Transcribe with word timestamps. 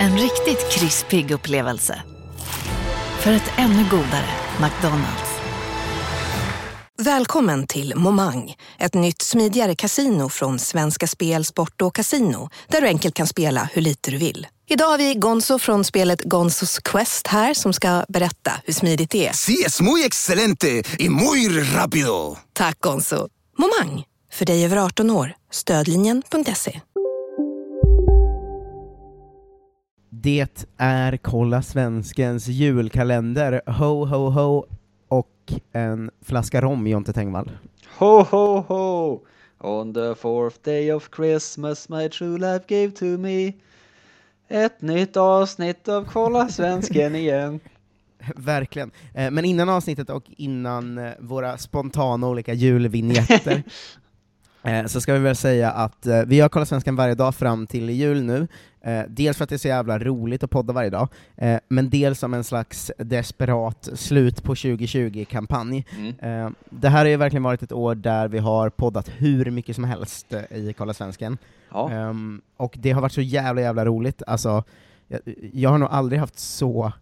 En 0.00 0.18
riktigt 0.18 0.72
krispig 0.72 1.30
upplevelse. 1.30 2.02
För 3.20 3.32
ett 3.32 3.50
ännu 3.56 3.84
godare 3.90 4.28
McDonalds. 4.62 5.30
Välkommen 6.98 7.66
till 7.66 7.92
Momang, 7.96 8.54
ett 8.78 8.94
nytt 8.94 9.22
smidigare 9.22 9.74
casino 9.74 10.28
från 10.28 10.58
Svenska 10.58 11.06
Spel, 11.06 11.44
Sport 11.44 11.82
och 11.82 11.94
Casino 11.94 12.50
där 12.68 12.80
du 12.80 12.86
enkelt 12.86 13.14
kan 13.14 13.26
spela 13.26 13.68
hur 13.72 13.82
lite 13.82 14.10
du 14.10 14.16
vill. 14.18 14.46
Idag 14.68 14.86
har 14.86 14.98
vi 14.98 15.14
Gonzo 15.14 15.58
från 15.58 15.84
spelet 15.84 16.22
Gonzos 16.22 16.78
Quest 16.78 17.26
här 17.26 17.54
som 17.54 17.72
ska 17.72 18.04
berätta 18.08 18.52
hur 18.64 18.72
smidigt 18.72 19.10
det 19.10 19.26
är. 19.28 19.32
Sí, 19.32 19.64
es 19.66 19.80
muy 19.80 20.04
excelente 20.04 20.82
y 20.98 21.08
muy 21.08 21.48
rápido. 21.62 22.36
Tack 22.52 22.80
Gonzo. 22.80 23.28
Momang, 23.58 24.04
för 24.32 24.44
dig 24.46 24.64
över 24.64 24.76
18 24.76 25.10
år. 25.10 25.34
Stödlinjen.se. 25.50 26.80
Det 30.22 30.66
är 30.76 31.16
Kolla 31.16 31.62
Svenskens 31.62 32.46
julkalender, 32.48 33.62
ho 33.66 34.04
ho 34.04 34.30
ho, 34.30 34.66
och 35.08 35.52
en 35.72 36.10
flaska 36.22 36.60
rom, 36.60 36.86
Jonte 36.86 37.12
Tengvall. 37.12 37.50
Ho 37.98 38.22
ho 38.22 38.60
ho! 38.60 39.20
On 39.58 39.94
the 39.94 40.14
fourth 40.14 40.56
day 40.64 40.92
of 40.92 41.08
Christmas 41.16 41.88
my 41.88 42.08
true 42.08 42.38
life 42.38 42.64
gave 42.68 42.90
to 42.90 43.04
me 43.04 43.52
Ett 44.48 44.82
nytt 44.82 45.16
avsnitt 45.16 45.88
av 45.88 46.04
Kolla 46.04 46.48
Svensken 46.48 47.14
igen. 47.16 47.60
Verkligen. 48.36 48.90
Eh, 49.14 49.30
Men 49.30 49.44
innan 49.44 49.68
avsnittet 49.68 50.10
och 50.10 50.24
innan 50.36 50.98
eh, 50.98 51.10
våra 51.18 51.58
spontana 51.58 52.28
olika 52.28 52.52
julvinjetter 52.52 53.62
eh, 54.64 54.86
så 54.86 55.00
ska 55.00 55.12
vi 55.12 55.18
väl 55.18 55.36
säga 55.36 55.70
att 55.70 56.06
eh, 56.06 56.22
vi 56.26 56.40
har 56.40 56.48
Kolla 56.48 56.66
Svenskan 56.66 56.96
varje 56.96 57.14
dag 57.14 57.34
fram 57.34 57.66
till 57.66 57.90
jul 57.90 58.22
nu, 58.22 58.48
Eh, 58.84 59.02
dels 59.08 59.36
för 59.36 59.44
att 59.44 59.50
det 59.50 59.56
är 59.56 59.58
så 59.58 59.68
jävla 59.68 59.98
roligt 59.98 60.42
att 60.42 60.50
podda 60.50 60.72
varje 60.72 60.90
dag, 60.90 61.08
eh, 61.36 61.58
men 61.68 61.90
dels 61.90 62.18
som 62.18 62.34
en 62.34 62.44
slags 62.44 62.92
desperat 62.98 63.88
slut 63.94 64.42
på 64.42 64.54
2020-kampanj. 64.54 65.86
Eh, 66.18 66.50
det 66.70 66.88
här 66.88 66.98
har 66.98 67.06
ju 67.06 67.16
verkligen 67.16 67.42
varit 67.42 67.62
ett 67.62 67.72
år 67.72 67.94
där 67.94 68.28
vi 68.28 68.38
har 68.38 68.70
poddat 68.70 69.10
hur 69.16 69.50
mycket 69.50 69.76
som 69.76 69.84
helst 69.84 70.34
i 70.50 70.72
Kolla 70.72 70.94
Svensken. 70.94 71.38
Ja. 71.72 71.90
Ehm, 71.90 72.40
och 72.56 72.74
det 72.78 72.90
har 72.90 73.00
varit 73.00 73.12
så 73.12 73.20
jävla 73.20 73.60
jävla 73.60 73.84
roligt, 73.84 74.22
alltså, 74.26 74.64
jag, 75.08 75.20
jag 75.52 75.70
har 75.70 75.78
nog 75.78 75.88
aldrig 75.88 76.20
haft 76.20 76.38
så 76.38 76.92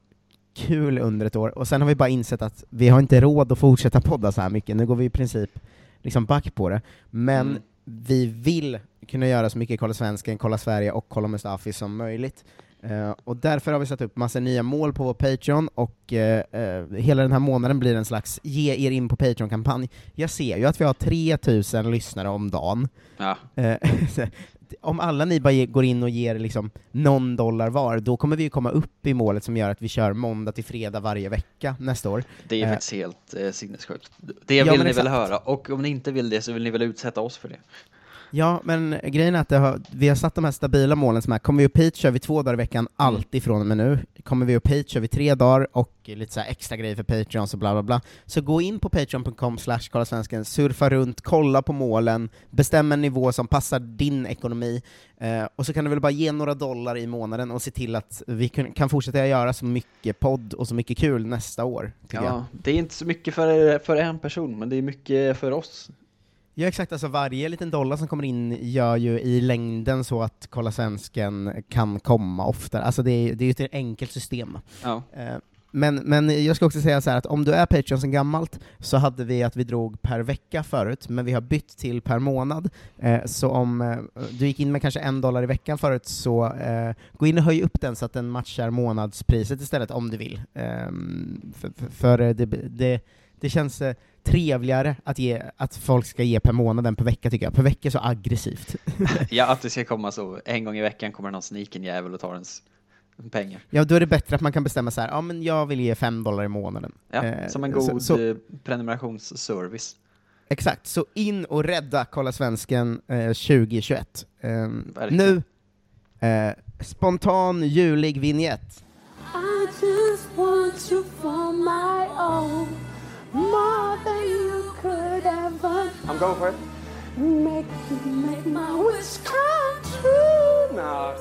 kul 0.54 0.98
under 0.98 1.26
ett 1.26 1.36
år, 1.36 1.58
och 1.58 1.68
sen 1.68 1.80
har 1.80 1.88
vi 1.88 1.94
bara 1.94 2.08
insett 2.08 2.42
att 2.42 2.64
vi 2.70 2.88
har 2.88 3.00
inte 3.00 3.20
råd 3.20 3.52
att 3.52 3.58
fortsätta 3.58 4.00
podda 4.00 4.32
så 4.32 4.40
här 4.40 4.50
mycket, 4.50 4.76
nu 4.76 4.86
går 4.86 4.96
vi 4.96 5.04
i 5.04 5.10
princip 5.10 5.50
liksom 6.02 6.24
back 6.26 6.54
på 6.54 6.68
det, 6.68 6.80
men 7.10 7.48
Mm. 7.50 7.62
vi 7.84 8.26
vill 8.26 8.78
kunna 9.08 9.28
göra 9.28 9.50
så 9.50 9.58
mycket 9.58 9.80
Kolla 9.80 9.94
Svensken, 9.94 10.38
Kolla 10.38 10.58
Sverige 10.58 10.92
och 10.92 11.06
Kolla 11.08 11.28
Mustafi 11.28 11.72
som 11.72 11.96
möjligt. 11.96 12.44
Eh, 12.82 13.10
och 13.24 13.36
därför 13.36 13.72
har 13.72 13.78
vi 13.78 13.86
satt 13.86 14.00
upp 14.00 14.16
massa 14.16 14.40
nya 14.40 14.62
mål 14.62 14.92
på 14.92 15.04
vår 15.04 15.14
Patreon, 15.14 15.68
och 15.74 16.12
eh, 16.12 16.42
eh, 16.52 16.86
hela 16.96 17.22
den 17.22 17.32
här 17.32 17.38
månaden 17.38 17.78
blir 17.78 17.94
en 17.96 18.04
slags 18.04 18.40
ge 18.42 18.86
er 18.86 18.90
in 18.90 19.08
på 19.08 19.16
Patreon-kampanj. 19.16 19.88
Jag 20.14 20.30
ser 20.30 20.56
ju 20.56 20.64
att 20.64 20.80
vi 20.80 20.84
har 20.84 20.94
3000 20.94 21.90
lyssnare 21.90 22.28
om 22.28 22.50
dagen. 22.50 22.88
Ja. 23.16 23.36
Om 24.80 25.00
alla 25.00 25.24
ni 25.24 25.40
bara 25.40 25.64
går 25.64 25.84
in 25.84 26.02
och 26.02 26.10
ger 26.10 26.38
liksom 26.38 26.70
någon 26.92 27.36
dollar 27.36 27.70
var, 27.70 27.98
då 27.98 28.16
kommer 28.16 28.36
vi 28.36 28.42
ju 28.42 28.50
komma 28.50 28.70
upp 28.70 29.06
i 29.06 29.14
målet 29.14 29.44
som 29.44 29.56
gör 29.56 29.70
att 29.70 29.82
vi 29.82 29.88
kör 29.88 30.12
måndag 30.12 30.52
till 30.52 30.64
fredag 30.64 31.00
varje 31.00 31.28
vecka 31.28 31.76
nästa 31.80 32.10
år. 32.10 32.24
Det 32.48 32.62
är 32.62 32.66
Eh, 32.66 32.70
faktiskt 32.72 32.92
helt 32.92 33.34
eh, 33.38 33.50
sinnessjukt. 33.50 34.10
Det 34.46 34.56
Ja, 34.56 34.64
vill 34.64 34.72
men 34.72 34.78
ni 34.86 34.92
väl 34.92 35.06
exakt. 35.06 35.08
höra, 35.10 35.38
och 35.38 35.70
om 35.70 35.82
ni 35.82 35.88
inte 35.88 36.12
vill 36.12 36.30
det 36.30 36.42
så 36.42 36.52
vill 36.52 36.62
ni 36.62 36.70
väl 36.70 36.82
utsätta 36.82 37.20
oss 37.20 37.36
för 37.36 37.48
det. 37.48 37.56
Ja, 38.34 38.60
men 38.64 38.96
grejen 39.02 39.34
är 39.34 39.40
att 39.40 39.50
har, 39.50 39.80
vi 39.90 40.08
har 40.08 40.16
satt 40.16 40.34
de 40.34 40.44
här 40.44 40.52
stabila 40.52 40.94
målen 40.94 41.22
som 41.22 41.32
är, 41.32 41.38
kommer 41.38 41.58
vi 41.58 41.66
upp 41.66 41.78
hit 41.78 41.96
kör 41.96 42.10
vi 42.10 42.18
två 42.18 42.42
dagar 42.42 42.54
i 42.54 42.56
veckan, 42.56 42.88
alltid 42.96 43.42
från 43.42 43.60
och 43.60 43.66
med 43.66 43.76
nu. 43.76 43.98
Kommer 44.24 44.46
vi 44.46 44.56
upp 44.56 44.68
hit 44.68 44.88
kör 44.88 45.00
vi 45.00 45.08
tre 45.08 45.34
dagar, 45.34 45.66
och 45.72 45.92
lite 46.04 46.32
så 46.32 46.40
extra 46.40 46.76
grejer 46.76 46.96
för 46.96 47.02
Patreons 47.02 47.52
och 47.52 47.58
bla 47.58 47.72
bla 47.72 47.82
bla. 47.82 48.00
Så 48.26 48.40
gå 48.40 48.60
in 48.60 48.78
på 48.78 48.88
patreon.com 48.88 49.58
slash 49.58 50.04
svensken, 50.04 50.44
surfa 50.44 50.90
runt, 50.90 51.20
kolla 51.20 51.62
på 51.62 51.72
målen, 51.72 52.28
bestäm 52.50 52.92
en 52.92 53.00
nivå 53.00 53.32
som 53.32 53.48
passar 53.48 53.78
din 53.78 54.26
ekonomi, 54.26 54.82
eh, 55.20 55.44
och 55.56 55.66
så 55.66 55.72
kan 55.72 55.84
du 55.84 55.90
väl 55.90 56.00
bara 56.00 56.12
ge 56.12 56.32
några 56.32 56.54
dollar 56.54 56.96
i 56.96 57.06
månaden 57.06 57.50
och 57.50 57.62
se 57.62 57.70
till 57.70 57.96
att 57.96 58.22
vi 58.26 58.48
kan, 58.48 58.72
kan 58.72 58.88
fortsätta 58.88 59.26
göra 59.26 59.52
så 59.52 59.64
mycket 59.64 60.20
podd 60.20 60.54
och 60.54 60.68
så 60.68 60.74
mycket 60.74 60.98
kul 60.98 61.26
nästa 61.26 61.64
år, 61.64 61.92
tycker 62.02 62.24
jag. 62.24 62.32
Ja, 62.32 62.44
det 62.52 62.70
är 62.70 62.74
inte 62.74 62.94
så 62.94 63.04
mycket 63.04 63.34
för, 63.34 63.78
för 63.78 63.96
en 63.96 64.18
person, 64.18 64.58
men 64.58 64.68
det 64.68 64.76
är 64.76 64.82
mycket 64.82 65.38
för 65.38 65.50
oss. 65.50 65.90
Ja 66.54 66.68
exakt, 66.68 66.92
alltså 66.92 67.08
varje 67.08 67.48
liten 67.48 67.70
dollar 67.70 67.96
som 67.96 68.08
kommer 68.08 68.24
in 68.24 68.58
gör 68.60 68.96
ju 68.96 69.20
i 69.20 69.40
längden 69.40 70.04
så 70.04 70.22
att 70.22 70.46
Kolla 70.50 70.72
Svensken 70.72 71.62
kan 71.68 72.00
komma 72.00 72.46
oftare, 72.46 72.82
alltså 72.82 73.02
det 73.02 73.10
är, 73.10 73.34
det 73.34 73.44
är 73.44 73.46
ju 73.60 73.64
ett 73.66 73.74
enkelt 73.74 74.10
system. 74.12 74.58
Ja. 74.82 75.02
Eh, 75.16 75.34
Men, 75.74 75.94
men 75.94 76.44
jag 76.44 76.56
ska 76.56 76.66
också 76.66 76.80
säga 76.80 77.00
så 77.00 77.10
här 77.10 77.16
att 77.18 77.26
om 77.26 77.44
du 77.44 77.52
är 77.52 77.66
Patreon 77.66 78.00
sen 78.00 78.10
gammalt, 78.10 78.60
så 78.78 78.96
hade 78.96 79.24
vi 79.24 79.42
att 79.42 79.56
vi 79.56 79.64
drog 79.64 80.02
per 80.02 80.20
vecka 80.20 80.62
förut, 80.62 81.08
men 81.08 81.24
vi 81.24 81.32
har 81.32 81.40
bytt 81.40 81.76
till 81.76 82.00
per 82.00 82.18
månad. 82.18 82.70
Eh, 82.98 83.20
Så 83.24 83.48
om 83.50 83.80
eh, 83.80 83.96
du 84.30 84.46
gick 84.46 84.60
in 84.60 84.72
med 84.72 84.82
kanske 84.82 85.00
en 85.00 85.20
dollar 85.20 85.42
i 85.42 85.46
veckan 85.46 85.78
förut, 85.78 86.06
så 86.06 86.52
gå 87.18 87.26
in 87.26 87.38
och 87.38 87.44
höj 87.44 87.62
upp 87.62 87.80
den 87.80 87.96
så 87.96 88.04
att 88.04 88.12
den 88.12 88.30
matchar 88.30 88.70
månadspriset 88.70 89.60
istället, 89.60 89.90
om 89.90 90.10
du 90.10 90.16
vill. 90.16 90.40
Ehm, 90.54 91.52
för 91.90 92.18
det, 92.18 92.46
det, 92.68 93.00
det 93.42 93.50
känns 93.50 93.82
eh, 93.82 93.94
trevligare 94.24 94.96
att, 95.04 95.18
ge, 95.18 95.42
att 95.56 95.76
folk 95.76 96.06
ska 96.06 96.22
ge 96.22 96.40
per 96.40 96.52
månad 96.52 96.86
än 96.86 96.96
per 96.96 97.04
vecka 97.04 97.30
tycker 97.30 97.46
jag. 97.46 97.54
Per 97.54 97.62
vecka 97.62 97.88
är 97.88 97.90
så 97.90 98.00
aggressivt. 98.02 98.76
ja, 99.30 99.46
att 99.46 99.62
det 99.62 99.70
ska 99.70 99.84
komma 99.84 100.12
så, 100.12 100.40
en 100.44 100.64
gång 100.64 100.76
i 100.76 100.82
veckan 100.82 101.12
kommer 101.12 101.30
någon 101.30 101.42
sniken 101.42 101.82
jävel 101.84 102.14
och 102.14 102.20
tar 102.20 102.32
ens 102.32 102.62
pengar. 103.30 103.60
Ja, 103.70 103.84
då 103.84 103.94
är 103.94 104.00
det 104.00 104.06
bättre 104.06 104.36
att 104.36 104.42
man 104.42 104.52
kan 104.52 104.64
bestämma 104.64 104.90
så 104.90 105.00
här, 105.00 105.08
ja 105.08 105.20
men 105.20 105.42
jag 105.42 105.66
vill 105.66 105.80
ge 105.80 105.94
fem 105.94 106.22
dollar 106.24 106.44
i 106.44 106.48
månaden. 106.48 106.92
Ja, 107.10 107.24
Eh, 107.24 107.48
som 107.48 107.64
en 107.64 107.72
så- 107.72 107.92
god 107.92 108.02
så- 108.02 108.20
eh, 108.20 108.36
prenumerationsservice. 108.64 109.96
Exakt, 110.48 110.86
så 110.86 111.06
in 111.14 111.44
och 111.44 111.64
rädda 111.64 112.04
Kolla 112.04 112.32
Svensken 112.32 113.00
eh, 113.08 113.32
2021. 113.32 114.26
Ehm, 114.40 114.92
Verkligen. 114.94 115.42
nu, 116.20 116.28
eh, 116.28 116.52
spontan 116.80 117.62
julig 117.68 118.20
vignett. 118.20 118.84
I 119.34 119.66
just 119.86 120.28
want 120.36 120.88
you 120.92 121.04
for 121.20 121.52
my 121.52 122.08
own, 122.22 122.66
more 123.32 123.98
than 124.04 124.22
you 124.22 124.72
could 124.82 125.26
ever. 125.26 125.90
I'm 126.08 126.18
going 126.18 126.36
for 126.36 126.48
it. 126.48 126.54
Make 127.16 127.66
make 128.04 128.46
my 128.46 128.74
wish 128.74 129.16
come 129.24 129.82
true. 129.82 130.76
No. 130.76 131.14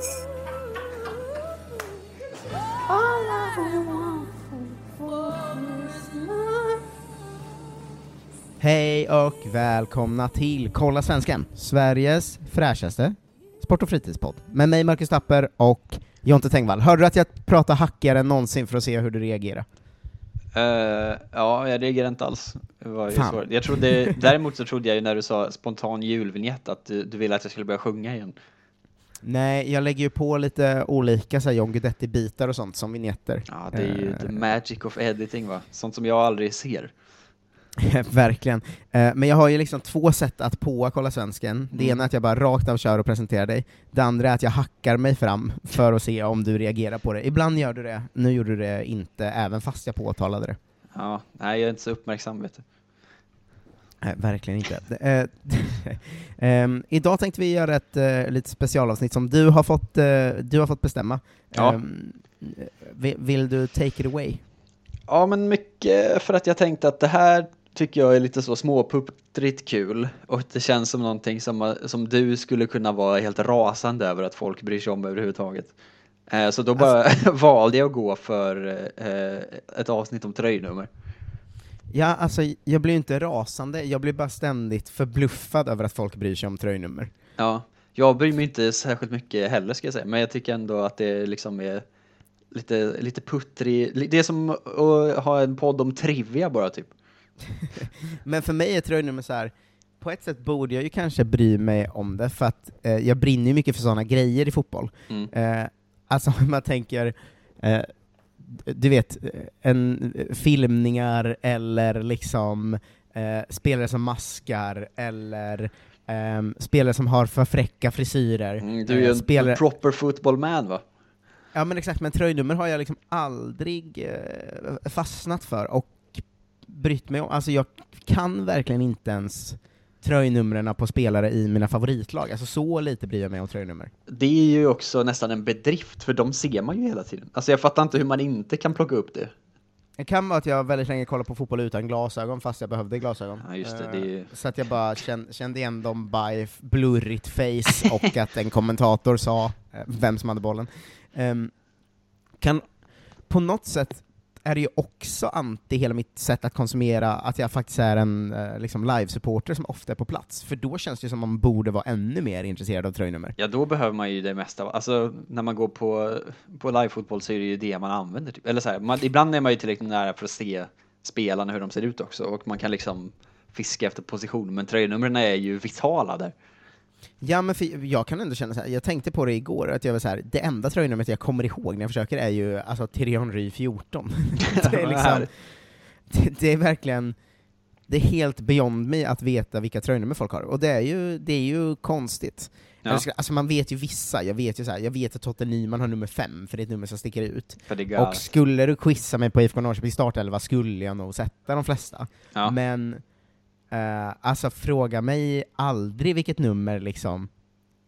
All 2.90 3.26
I 3.30 3.78
want 3.88 4.30
for 4.98 5.34
Christmas. 5.54 6.82
Hej 8.60 9.10
och 9.10 9.36
välkomna 9.54 10.30
till 10.30 10.70
Kolla 10.74 11.02
Svensken, 11.02 11.46
Sveriges 11.54 12.40
fräschaste 12.52 13.16
sport 13.64 13.84
och 13.84 13.90
fritidspodd. 13.90 14.36
Med 14.52 14.70
mig 14.70 14.84
Marcus 14.84 15.10
Tapper 15.10 15.50
och 15.58 16.00
Jonte 16.22 16.50
Tengvall. 16.50 16.82
Hörde 16.82 17.02
du 17.02 17.06
att 17.06 17.16
jag 17.16 17.26
pratade 17.46 17.80
hackigare 17.80 18.20
än 18.20 18.28
någonsin 18.28 18.68
för 18.68 18.78
att 18.78 18.84
se 18.84 19.00
hur 19.00 19.12
du 19.12 19.20
reagerar? 19.20 19.66
Eh, 20.56 21.18
ja, 21.32 21.70
jag 21.70 21.82
reagerar 21.82 22.08
inte 22.08 22.26
alls. 22.26 22.56
Jag 23.50 23.64
trodde, 23.64 24.16
däremot 24.20 24.56
så 24.56 24.66
trodde 24.66 24.88
jag 24.88 24.96
ju 24.96 25.02
när 25.02 25.16
du 25.16 25.22
sa 25.22 25.52
spontan 25.52 26.04
julvinjett 26.04 26.70
att 26.70 26.86
du, 26.86 27.04
du 27.04 27.18
ville 27.18 27.36
att 27.36 27.44
jag 27.44 27.52
skulle 27.52 27.66
börja 27.66 27.78
sjunga 27.78 28.16
igen. 28.16 28.34
Nej, 29.22 29.72
jag 29.72 29.84
lägger 29.84 30.04
ju 30.04 30.10
på 30.10 30.38
lite 30.38 30.84
olika 30.88 31.42
så 31.42 31.50
här 31.50 31.56
John 31.56 31.72
Guidetti-bitar 31.72 32.48
och 32.48 32.56
sånt 32.56 32.76
som 32.76 32.94
vignetter. 32.94 33.44
Ja, 33.48 33.70
det 33.72 33.78
är 33.78 33.96
ju 33.96 34.10
Eh, 34.10 34.18
the 34.18 34.32
magic 34.32 34.86
of 34.86 34.98
editing 34.98 35.48
va? 35.48 35.62
Sånt 35.72 35.96
som 35.96 36.06
jag 36.06 36.18
aldrig 36.18 36.54
ser. 36.54 36.92
Verkligen. 38.12 38.62
Eh, 38.92 39.12
men 39.16 39.30
jag 39.30 39.36
har 39.36 39.48
ju 39.48 39.58
liksom 39.58 39.82
två 39.82 40.12
sätt 40.12 40.42
att 40.42 40.60
påa 40.60 40.92
Kolla 40.92 41.12
Svensken. 41.12 41.70
Det 41.72 41.84
Mm. 41.84 41.92
ena 41.92 42.04
är 42.04 42.06
att 42.06 42.14
jag 42.14 42.22
bara 42.22 42.36
rakt 42.36 42.70
av 42.70 42.78
kör 42.78 43.00
och 43.00 43.06
presenterar 43.06 43.46
dig. 43.46 43.66
Det 43.92 44.02
andra 44.02 44.30
är 44.30 44.34
att 44.36 44.44
jag 44.44 44.52
hackar 44.52 44.98
mig 44.98 45.16
fram 45.16 45.54
för 45.64 45.94
att 45.94 46.04
se 46.04 46.24
om 46.24 46.44
du 46.44 46.58
reagerar 46.58 46.98
på 46.98 47.14
det. 47.14 47.28
Ibland 47.28 47.60
gör 47.60 47.74
du 47.74 47.84
det, 47.84 48.02
nu 48.14 48.32
gjorde 48.32 48.50
du 48.50 48.56
det 48.56 48.86
inte, 48.86 49.26
även 49.26 49.62
fast 49.62 49.86
jag 49.88 49.96
påtalade 49.96 50.46
det. 50.46 50.56
Ja, 50.94 51.22
nej 51.34 51.60
jag 51.60 51.66
är 51.66 51.70
inte 51.70 51.82
så 51.82 51.90
uppmärksam 51.92 52.42
vet 52.42 52.54
du. 52.58 52.64
Nej, 54.04 54.14
verkligen 54.18 54.58
inte. 54.58 54.80
Ehm, 56.38 56.84
idag 56.90 57.20
tänkte 57.20 57.42
vi 57.42 57.52
göra 57.52 57.76
ett 57.76 57.98
eh, 57.98 58.28
lite 58.30 58.50
specialavsnitt 58.50 59.14
som 59.14 59.30
du 59.30 59.50
har 59.50 59.64
fått, 59.64 59.98
eh, 59.98 60.30
du 60.42 60.60
har 60.60 60.68
fått 60.68 60.82
bestämma. 60.82 61.20
Ja. 61.50 61.74
Ehm, 61.74 62.14
vill, 62.92 63.16
vill 63.20 63.50
du 63.50 63.68
take 63.68 63.88
it 63.88 64.06
away? 64.06 64.38
Ja, 65.08 65.26
men 65.26 65.48
mycket 65.48 66.22
för 66.24 66.34
att 66.34 66.48
jag 66.48 66.58
tänkte 66.58 66.88
att 66.88 67.00
det 67.00 67.08
här 67.08 67.46
tycker 67.74 68.02
jag 68.02 68.16
är 68.16 68.20
lite 68.20 68.42
så 68.42 68.56
småputtrigt 68.56 69.66
kul 69.68 70.08
och 70.28 70.44
det 70.54 70.60
känns 70.60 70.90
som 70.90 71.02
någonting 71.02 71.42
som, 71.42 71.76
som 71.86 72.10
du 72.10 72.38
skulle 72.38 72.68
kunna 72.68 72.92
vara 72.92 73.20
helt 73.20 73.40
rasande 73.40 74.06
över 74.08 74.24
att 74.24 74.36
folk 74.36 74.62
bryr 74.62 74.80
sig 74.80 74.94
om 74.94 75.06
överhuvudtaget. 75.06 75.66
Eh, 76.32 76.50
Så 76.50 76.62
då 76.62 76.76
bara 76.76 77.06
valde 77.34 77.78
jag 77.78 77.86
att 77.86 77.94
gå 77.94 78.16
för 78.16 78.68
eh, 78.98 79.80
ett 79.80 79.90
avsnitt 79.90 80.26
om 80.26 80.34
tröjnummer. 80.34 80.88
Ja, 81.94 82.06
alltså 82.06 82.42
jag 82.64 82.82
blir 82.82 82.94
inte 82.94 83.20
rasande, 83.20 83.84
jag 83.84 84.02
blir 84.02 84.14
bara 84.14 84.30
ständigt 84.30 84.90
förbluffad 84.90 85.70
över 85.70 85.84
att 85.84 85.94
folk 85.94 86.16
bryr 86.16 86.36
sig 86.36 86.48
om 86.48 86.58
tröjnummer. 86.58 87.10
Ja, 87.36 87.62
jag 87.94 88.18
bryr 88.18 88.34
mig 88.34 88.44
inte 88.44 88.72
särskilt 88.72 89.12
mycket 89.12 89.52
heller 89.52 89.74
ska 89.74 89.88
jag 89.88 89.94
säga, 89.94 90.06
men 90.06 90.20
jag 90.20 90.32
tycker 90.32 90.54
ändå 90.54 90.82
att 90.82 90.98
det 90.98 91.26
liksom 91.26 91.60
är 91.60 91.84
lite, 92.50 92.96
lite 93.00 93.22
puttrig, 93.22 94.10
det 94.12 94.20
är 94.20 94.24
som 94.24 94.50
att 94.50 95.24
ha 95.24 95.42
en 95.42 95.56
podd 95.56 95.82
om 95.82 95.96
trivia 95.96 96.50
bara 96.50 96.70
typ. 96.70 96.88
Men 98.24 98.42
för 98.42 98.54
mig 98.54 98.76
är 98.76 98.82
tröjnummer 98.82 99.22
så 99.22 99.34
här. 99.34 99.52
på 100.00 100.12
ett 100.12 100.24
sätt 100.24 100.40
borde 100.40 100.76
jag 100.76 100.84
ju 100.84 100.90
kanske 100.90 101.24
bry 101.24 101.58
mig 101.58 101.88
om 101.88 102.18
det, 102.18 102.30
för 102.30 102.46
att 102.46 102.72
eh, 102.84 102.98
jag 102.98 103.18
brinner 103.18 103.48
ju 103.48 103.54
mycket 103.54 103.76
för 103.76 103.82
sådana 103.84 104.04
grejer 104.04 104.48
i 104.48 104.52
fotboll. 104.52 104.92
Mm. 105.10 105.30
Eh, 105.34 105.68
alltså 106.08 106.34
om 106.40 106.52
man 106.52 106.62
tänker, 106.62 107.14
eh, 107.62 107.82
du 108.66 108.90
vet, 108.90 109.18
en, 109.62 110.14
filmningar 110.34 111.36
eller 111.42 112.04
liksom 112.04 112.74
eh, 113.14 113.40
spelare 113.50 113.88
som 113.88 114.02
maskar, 114.04 114.90
eller 114.96 115.70
ehm, 116.08 116.56
spelare 116.60 116.94
som 116.94 117.08
har 117.08 117.26
för 117.26 117.46
fräcka 117.46 117.92
frisyrer. 117.92 118.56
Mm, 118.56 118.86
du 118.86 118.94
är 118.94 118.98
ju 118.98 119.04
Eh, 119.04 119.10
en 119.10 119.16
spelare- 119.16 119.56
proper 119.56 119.92
football 119.92 120.38
man 120.38 120.68
va? 120.68 120.82
Ja 121.54 121.66
men 121.66 121.78
exakt, 121.78 122.02
men 122.02 122.12
tröjnummer 122.12 122.56
har 122.56 122.68
jag 122.68 122.78
liksom 122.80 122.96
aldrig 123.10 124.08
eh, 124.10 124.90
fastnat 124.90 125.44
för 125.44 125.72
och 125.72 125.86
brytt 126.72 127.10
mig 127.10 127.22
om. 127.22 127.30
Alltså 127.30 127.52
jag 127.52 127.66
kan 128.06 128.46
verkligen 128.46 128.82
inte 128.82 129.12
ens 129.12 129.56
tröjnumren 130.02 130.76
på 130.76 130.88
spelare 130.88 131.32
i 131.32 131.48
mina 131.48 131.68
favoritlag. 131.68 132.32
Alltså 132.32 132.46
så 132.46 132.80
lite 132.80 133.08
bryr 133.08 133.22
jag 133.22 133.32
mig 133.32 133.42
om 133.42 133.48
tröjnummer. 133.48 133.90
Det 134.06 134.26
är 134.26 134.46
ju 134.60 134.68
också 134.68 135.04
nästan 135.04 135.32
en 135.32 135.44
bedrift, 135.44 136.04
för 136.04 136.14
de 136.14 136.34
ser 136.34 136.62
man 136.62 136.78
ju 136.82 136.88
hela 136.88 137.04
tiden. 137.04 137.30
Alltså 137.34 137.52
jag 137.52 137.60
fattar 137.60 137.84
inte 137.84 137.98
hur 137.98 138.06
man 138.06 138.20
inte 138.20 138.58
kan 138.58 138.74
plocka 138.74 138.96
upp 138.96 139.14
det. 139.14 139.30
Det 139.96 140.06
kan 140.06 140.30
vara 140.30 140.38
att 140.40 140.46
jag 140.46 140.64
väldigt 140.68 140.88
länge 140.88 141.06
kollade 141.06 141.28
på 141.28 141.36
fotboll 141.36 141.60
utan 141.60 141.88
glasögon, 141.88 142.42
fast 142.42 142.62
jag 142.62 142.70
behövde 142.70 143.00
glasögon. 143.00 143.42
Ja, 143.48 143.56
just 143.56 143.78
det, 143.78 143.84
Eh, 143.86 143.92
det 143.92 143.98
ju- 143.98 144.26
Så 144.34 144.48
att 144.48 144.58
jag 144.58 144.68
bara 144.68 144.96
kände, 145.32 145.60
igen 145.60 145.82
dem 145.82 146.10
by 146.12 146.48
blurrigt 146.60 147.28
face, 147.28 147.90
och 147.96 148.18
att 148.18 148.38
en 148.38 148.50
kommentator 148.50 149.18
sa 149.18 149.46
eh, 149.72 149.80
vem 149.88 150.18
som 150.18 150.30
hade 150.30 150.42
bollen. 150.42 150.68
Ehm, 151.14 151.52
kan, 152.40 152.62
på 153.28 153.40
något 153.40 153.66
sätt 153.66 154.04
är 154.44 154.56
det 154.56 154.62
ju 154.62 154.68
också 154.76 155.28
anti 155.28 155.78
hela 155.78 155.94
mitt 155.94 156.20
sätt 156.20 156.46
att 156.46 156.54
konsumera, 156.54 157.14
att 157.14 157.40
jag 157.40 157.52
faktiskt 157.52 157.80
är 157.80 157.98
en 157.98 158.34
eh, 158.34 158.60
liksom 158.60 158.86
live-supporter 158.86 159.54
som 159.54 159.66
ofta 159.68 159.92
är 159.92 159.96
på 159.96 160.06
plats, 160.06 160.44
för 160.44 160.56
då 160.56 160.78
känns 160.78 161.00
det 161.00 161.10
som 161.10 161.20
man 161.20 161.40
borde 161.40 161.72
vara 161.72 161.84
ännu 161.84 162.22
mer 162.22 162.44
intresserad 162.44 162.86
av 162.86 162.92
tröjnummer. 162.92 163.34
Ja, 163.38 163.48
då 163.48 163.66
behöver 163.66 163.94
man 163.94 164.12
ju 164.12 164.22
det 164.22 164.34
mesta. 164.34 164.70
Alltså, 164.70 165.14
när 165.28 165.42
man 165.42 165.56
går 165.56 165.68
på, 165.68 166.20
på 166.60 166.72
live-fotboll 166.72 167.22
så 167.22 167.34
är 167.34 167.40
det 167.40 167.46
ju 167.46 167.58
det 167.58 167.80
man 167.80 167.92
använder. 167.92 168.32
Typ. 168.32 168.48
Eller 168.48 168.62
så 168.62 168.70
här, 168.70 168.80
man, 168.80 169.00
ibland 169.02 169.36
är 169.36 169.42
man 169.42 169.52
ju 169.52 169.58
tillräckligt 169.58 169.90
nära 169.90 170.14
för 170.14 170.26
att 170.26 170.32
se 170.32 170.66
spelarna, 171.04 171.54
hur 171.54 171.60
de 171.60 171.70
ser 171.70 171.82
ut 171.82 172.02
också, 172.02 172.24
och 172.24 172.48
man 172.48 172.58
kan 172.58 172.72
liksom 172.72 173.12
fiska 173.54 173.88
efter 173.88 174.02
position, 174.02 174.56
men 174.56 174.66
tröjnumren 174.66 175.16
är 175.16 175.34
ju 175.34 175.60
vitala 175.60 176.18
där. 176.18 176.34
Ja, 177.20 177.42
men 177.42 177.56
för 177.56 177.86
jag 177.86 178.08
kan 178.08 178.22
ändå 178.22 178.36
känna 178.36 178.54
så 178.54 178.60
här, 178.60 178.68
jag 178.68 178.84
tänkte 178.84 179.12
på 179.12 179.26
det 179.26 179.34
igår, 179.34 179.72
att 179.72 179.86
jag 179.86 179.94
var 179.94 180.00
så 180.00 180.08
här, 180.08 180.22
det 180.32 180.40
enda 180.40 180.70
tröjnumret 180.70 181.08
jag 181.08 181.20
kommer 181.20 181.44
ihåg 181.44 181.76
när 181.76 181.82
jag 181.82 181.90
försöker 181.90 182.18
är 182.18 182.30
ju 182.30 182.60
alltså 182.60 182.88
Thierry 182.88 183.18
Henry 183.18 183.52
14. 183.52 184.14
det, 184.72 184.82
är 184.82 184.88
liksom, 184.88 185.26
det, 186.06 186.40
det 186.40 186.54
är 186.54 186.58
verkligen, 186.58 187.16
det 187.88 187.98
är 187.98 188.02
helt 188.02 188.40
beyond 188.40 188.88
me 188.88 189.06
att 189.06 189.22
veta 189.22 189.60
vilka 189.60 189.82
tröjnummer 189.82 190.16
folk 190.16 190.32
har, 190.32 190.42
och 190.42 190.60
det 190.60 190.68
är 190.68 190.82
ju, 190.82 191.18
det 191.18 191.34
är 191.34 191.44
ju 191.44 191.76
konstigt. 191.76 192.52
Ja. 192.84 193.00
Alltså 193.16 193.34
man 193.34 193.48
vet 193.48 193.72
ju 193.72 193.76
vissa, 193.76 194.24
jag 194.24 194.34
vet 194.34 194.60
ju 194.60 194.66
så 194.66 194.72
här, 194.72 194.80
jag 194.80 194.92
vet 194.92 195.16
att 195.16 195.22
Totte 195.22 195.46
Nyman 195.46 195.80
har 195.80 195.88
nummer 195.88 196.08
fem, 196.08 196.48
för 196.48 196.58
det 196.58 196.62
är 196.62 196.66
ett 196.66 196.70
nummer 196.70 196.88
som 196.88 196.98
sticker 196.98 197.22
ut. 197.22 197.58
Och 198.00 198.16
skulle 198.16 198.66
du 198.66 198.76
quizza 198.76 199.18
mig 199.18 199.30
på 199.30 199.42
IFK 199.42 199.62
Norrköping 199.62 199.92
startelva 199.92 200.40
skulle 200.40 200.86
jag 200.86 200.98
nog 200.98 201.16
sätta 201.16 201.56
de 201.56 201.64
flesta. 201.64 202.08
Ja. 202.34 202.52
Men, 202.52 203.02
eh, 203.72 204.14
alltså 204.22 204.50
fråga 204.50 205.02
mig 205.02 205.44
aldrig 205.56 206.16
vilket 206.16 206.40
nummer 206.40 206.80
liksom 206.80 207.30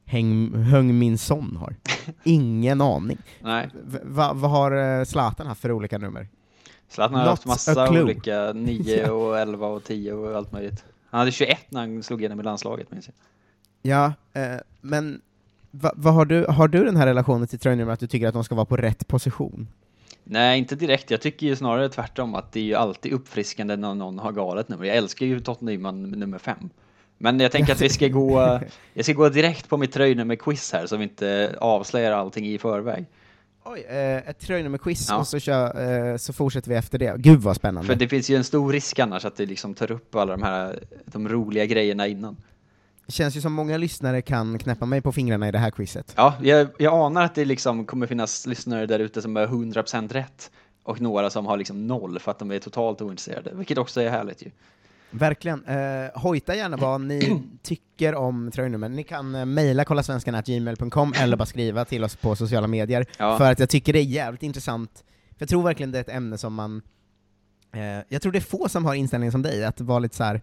Häng, 0.05 0.53
Höng 0.53 0.99
Min 0.99 1.17
Son 1.17 1.55
har. 1.55 1.75
Ingen 2.23 2.81
aning. 2.81 3.17
Nej. 3.41 3.69
V- 3.85 3.99
va- 4.03 4.33
vad 4.33 4.51
har 4.51 4.99
eh, 4.99 5.03
Zlatan 5.05 5.47
haft 5.47 5.61
för 5.61 5.71
olika 5.71 5.97
nummer? 5.97 6.27
Zlatan 6.89 7.13
har 7.15 7.21
Not 7.21 7.29
haft 7.29 7.45
massa 7.45 7.89
olika, 7.89 8.53
9 8.53 9.09
och 9.09 9.39
11 9.39 9.67
och 9.67 9.83
10 9.83 10.13
och 10.13 10.37
allt 10.37 10.51
möjligt. 10.51 10.85
Han 11.09 11.19
hade 11.19 11.31
21 11.31 11.57
när 11.69 11.79
han 11.79 12.03
slog 12.03 12.19
igenom 12.21 12.39
i 12.39 12.43
landslaget 12.43 12.91
minns 12.91 13.07
jag. 13.07 13.15
Ja, 13.91 14.13
eh, 14.41 14.57
men 14.81 15.21
va, 15.71 15.91
vad 15.95 16.13
har, 16.13 16.25
du, 16.25 16.45
har 16.45 16.67
du 16.67 16.83
den 16.85 16.95
här 16.95 17.07
relationen 17.07 17.47
till 17.47 17.59
tröjnummer 17.59 17.93
att 17.93 17.99
du 17.99 18.07
tycker 18.07 18.27
att 18.27 18.33
de 18.33 18.43
ska 18.43 18.55
vara 18.55 18.65
på 18.65 18.77
rätt 18.77 19.07
position? 19.07 19.67
Nej, 20.23 20.59
inte 20.59 20.75
direkt. 20.75 21.11
Jag 21.11 21.21
tycker 21.21 21.47
ju 21.47 21.55
snarare 21.55 21.89
tvärtom 21.89 22.35
att 22.35 22.51
det 22.51 22.59
är 22.59 22.63
ju 22.63 22.75
alltid 22.75 23.13
uppfriskande 23.13 23.75
när 23.75 23.93
någon 23.95 24.19
har 24.19 24.31
galet 24.31 24.69
nummer. 24.69 24.85
Jag 24.85 24.97
älskar 24.97 25.25
ju 25.25 25.39
Totte 25.39 25.65
Nyman 25.65 26.09
med 26.09 26.19
nummer 26.19 26.37
fem. 26.37 26.69
Men 27.17 27.39
jag 27.39 27.51
tänker 27.51 27.73
att 27.73 27.81
vi 27.81 27.89
ska 27.89 28.07
gå, 28.07 28.59
jag 28.93 29.05
ska 29.05 29.13
gå 29.13 29.29
direkt 29.29 29.69
på 29.69 29.77
mitt 29.77 29.95
tröjnummer-quiz 29.95 30.73
här 30.73 30.85
så 30.87 30.97
vi 30.97 31.03
inte 31.03 31.55
avslöjar 31.59 32.11
allting 32.11 32.47
i 32.47 32.57
förväg. 32.57 33.05
Oj, 33.65 33.85
eh, 33.89 34.29
ett 34.29 34.39
tröjnummer-quiz, 34.39 35.07
Ja. 35.09 35.17
och 35.17 35.27
så, 35.27 35.39
kör, 35.39 36.11
eh, 36.11 36.17
så 36.17 36.33
fortsätter 36.33 36.69
vi 36.69 36.75
efter 36.75 36.99
det. 36.99 37.15
Gud 37.17 37.39
vad 37.39 37.55
spännande. 37.55 37.87
För 37.87 37.95
det 37.95 38.07
finns 38.07 38.29
ju 38.29 38.35
en 38.35 38.43
stor 38.43 38.71
risk 38.73 38.99
annars 38.99 39.25
att 39.25 39.35
det 39.35 39.45
liksom 39.45 39.73
tar 39.73 39.91
upp 39.91 40.15
alla 40.15 40.31
de 40.31 40.43
här 40.43 40.79
de 41.05 41.29
roliga 41.29 41.65
grejerna 41.65 42.07
innan. 42.07 42.37
Känns 43.07 43.37
ju 43.37 43.41
som 43.41 43.53
många 43.53 43.77
lyssnare 43.77 44.21
kan 44.21 44.59
knäppa 44.59 44.85
mig 44.85 45.01
på 45.01 45.11
fingrarna 45.11 45.47
i 45.47 45.51
det 45.51 45.57
här 45.59 45.71
quizet. 45.71 46.13
Ja, 46.17 46.33
jag, 46.41 46.67
jag 46.79 46.93
anar 46.93 47.23
att 47.23 47.35
det 47.35 47.45
liksom 47.45 47.85
kommer 47.85 48.07
finnas 48.07 48.45
lyssnare 48.47 48.85
där 48.85 48.99
ute 48.99 49.21
som 49.21 49.37
är 49.37 49.47
100% 49.47 50.13
rätt 50.13 50.51
och 50.83 51.01
några 51.01 51.29
som 51.29 51.45
har 51.45 51.57
liksom 51.57 51.87
noll 51.87 52.19
för 52.19 52.31
att 52.31 52.39
de 52.39 52.51
är 52.51 52.59
totalt 52.59 53.01
ointresserade, 53.01 53.51
vilket 53.53 53.77
också 53.77 54.01
är 54.01 54.09
härligt 54.09 54.41
ju. 54.41 54.51
Verkligen. 55.11 55.65
Eh, 55.65 56.09
hojta 56.21 56.55
gärna 56.55 56.77
vad 56.77 57.01
ni 57.01 57.43
tycker 57.63 58.15
om 58.15 58.51
tröjnummer. 58.51 58.89
Ni 58.89 59.03
kan 59.03 59.35
eh, 59.35 59.45
mejla 59.45 59.85
kollasvenskan.gmail.com 59.85 61.13
eller 61.19 61.37
bara 61.37 61.45
skriva 61.45 61.85
till 61.85 62.03
oss 62.03 62.15
på 62.15 62.35
sociala 62.35 62.67
medier, 62.67 63.05
Ja. 63.17 63.37
för 63.37 63.51
att 63.51 63.59
jag 63.59 63.69
tycker 63.69 63.93
det 63.93 63.99
är 63.99 64.03
jävligt 64.03 64.43
intressant. 64.43 65.03
För 65.29 65.35
jag 65.39 65.49
tror 65.49 65.63
verkligen 65.63 65.91
det 65.91 65.97
är 65.97 66.01
ett 66.01 66.09
ämne 66.09 66.37
som 66.37 66.53
man... 66.53 66.81
Eh, 67.73 67.81
jag 68.09 68.21
tror 68.21 68.31
det 68.31 68.37
är 68.37 68.41
få 68.41 68.69
som 68.69 68.85
har 68.85 68.93
inställningen 68.93 69.31
som 69.31 69.41
dig, 69.41 69.65
att 69.65 69.81
vara 69.81 69.99
lite 69.99 70.15
så 70.15 70.23
här. 70.23 70.41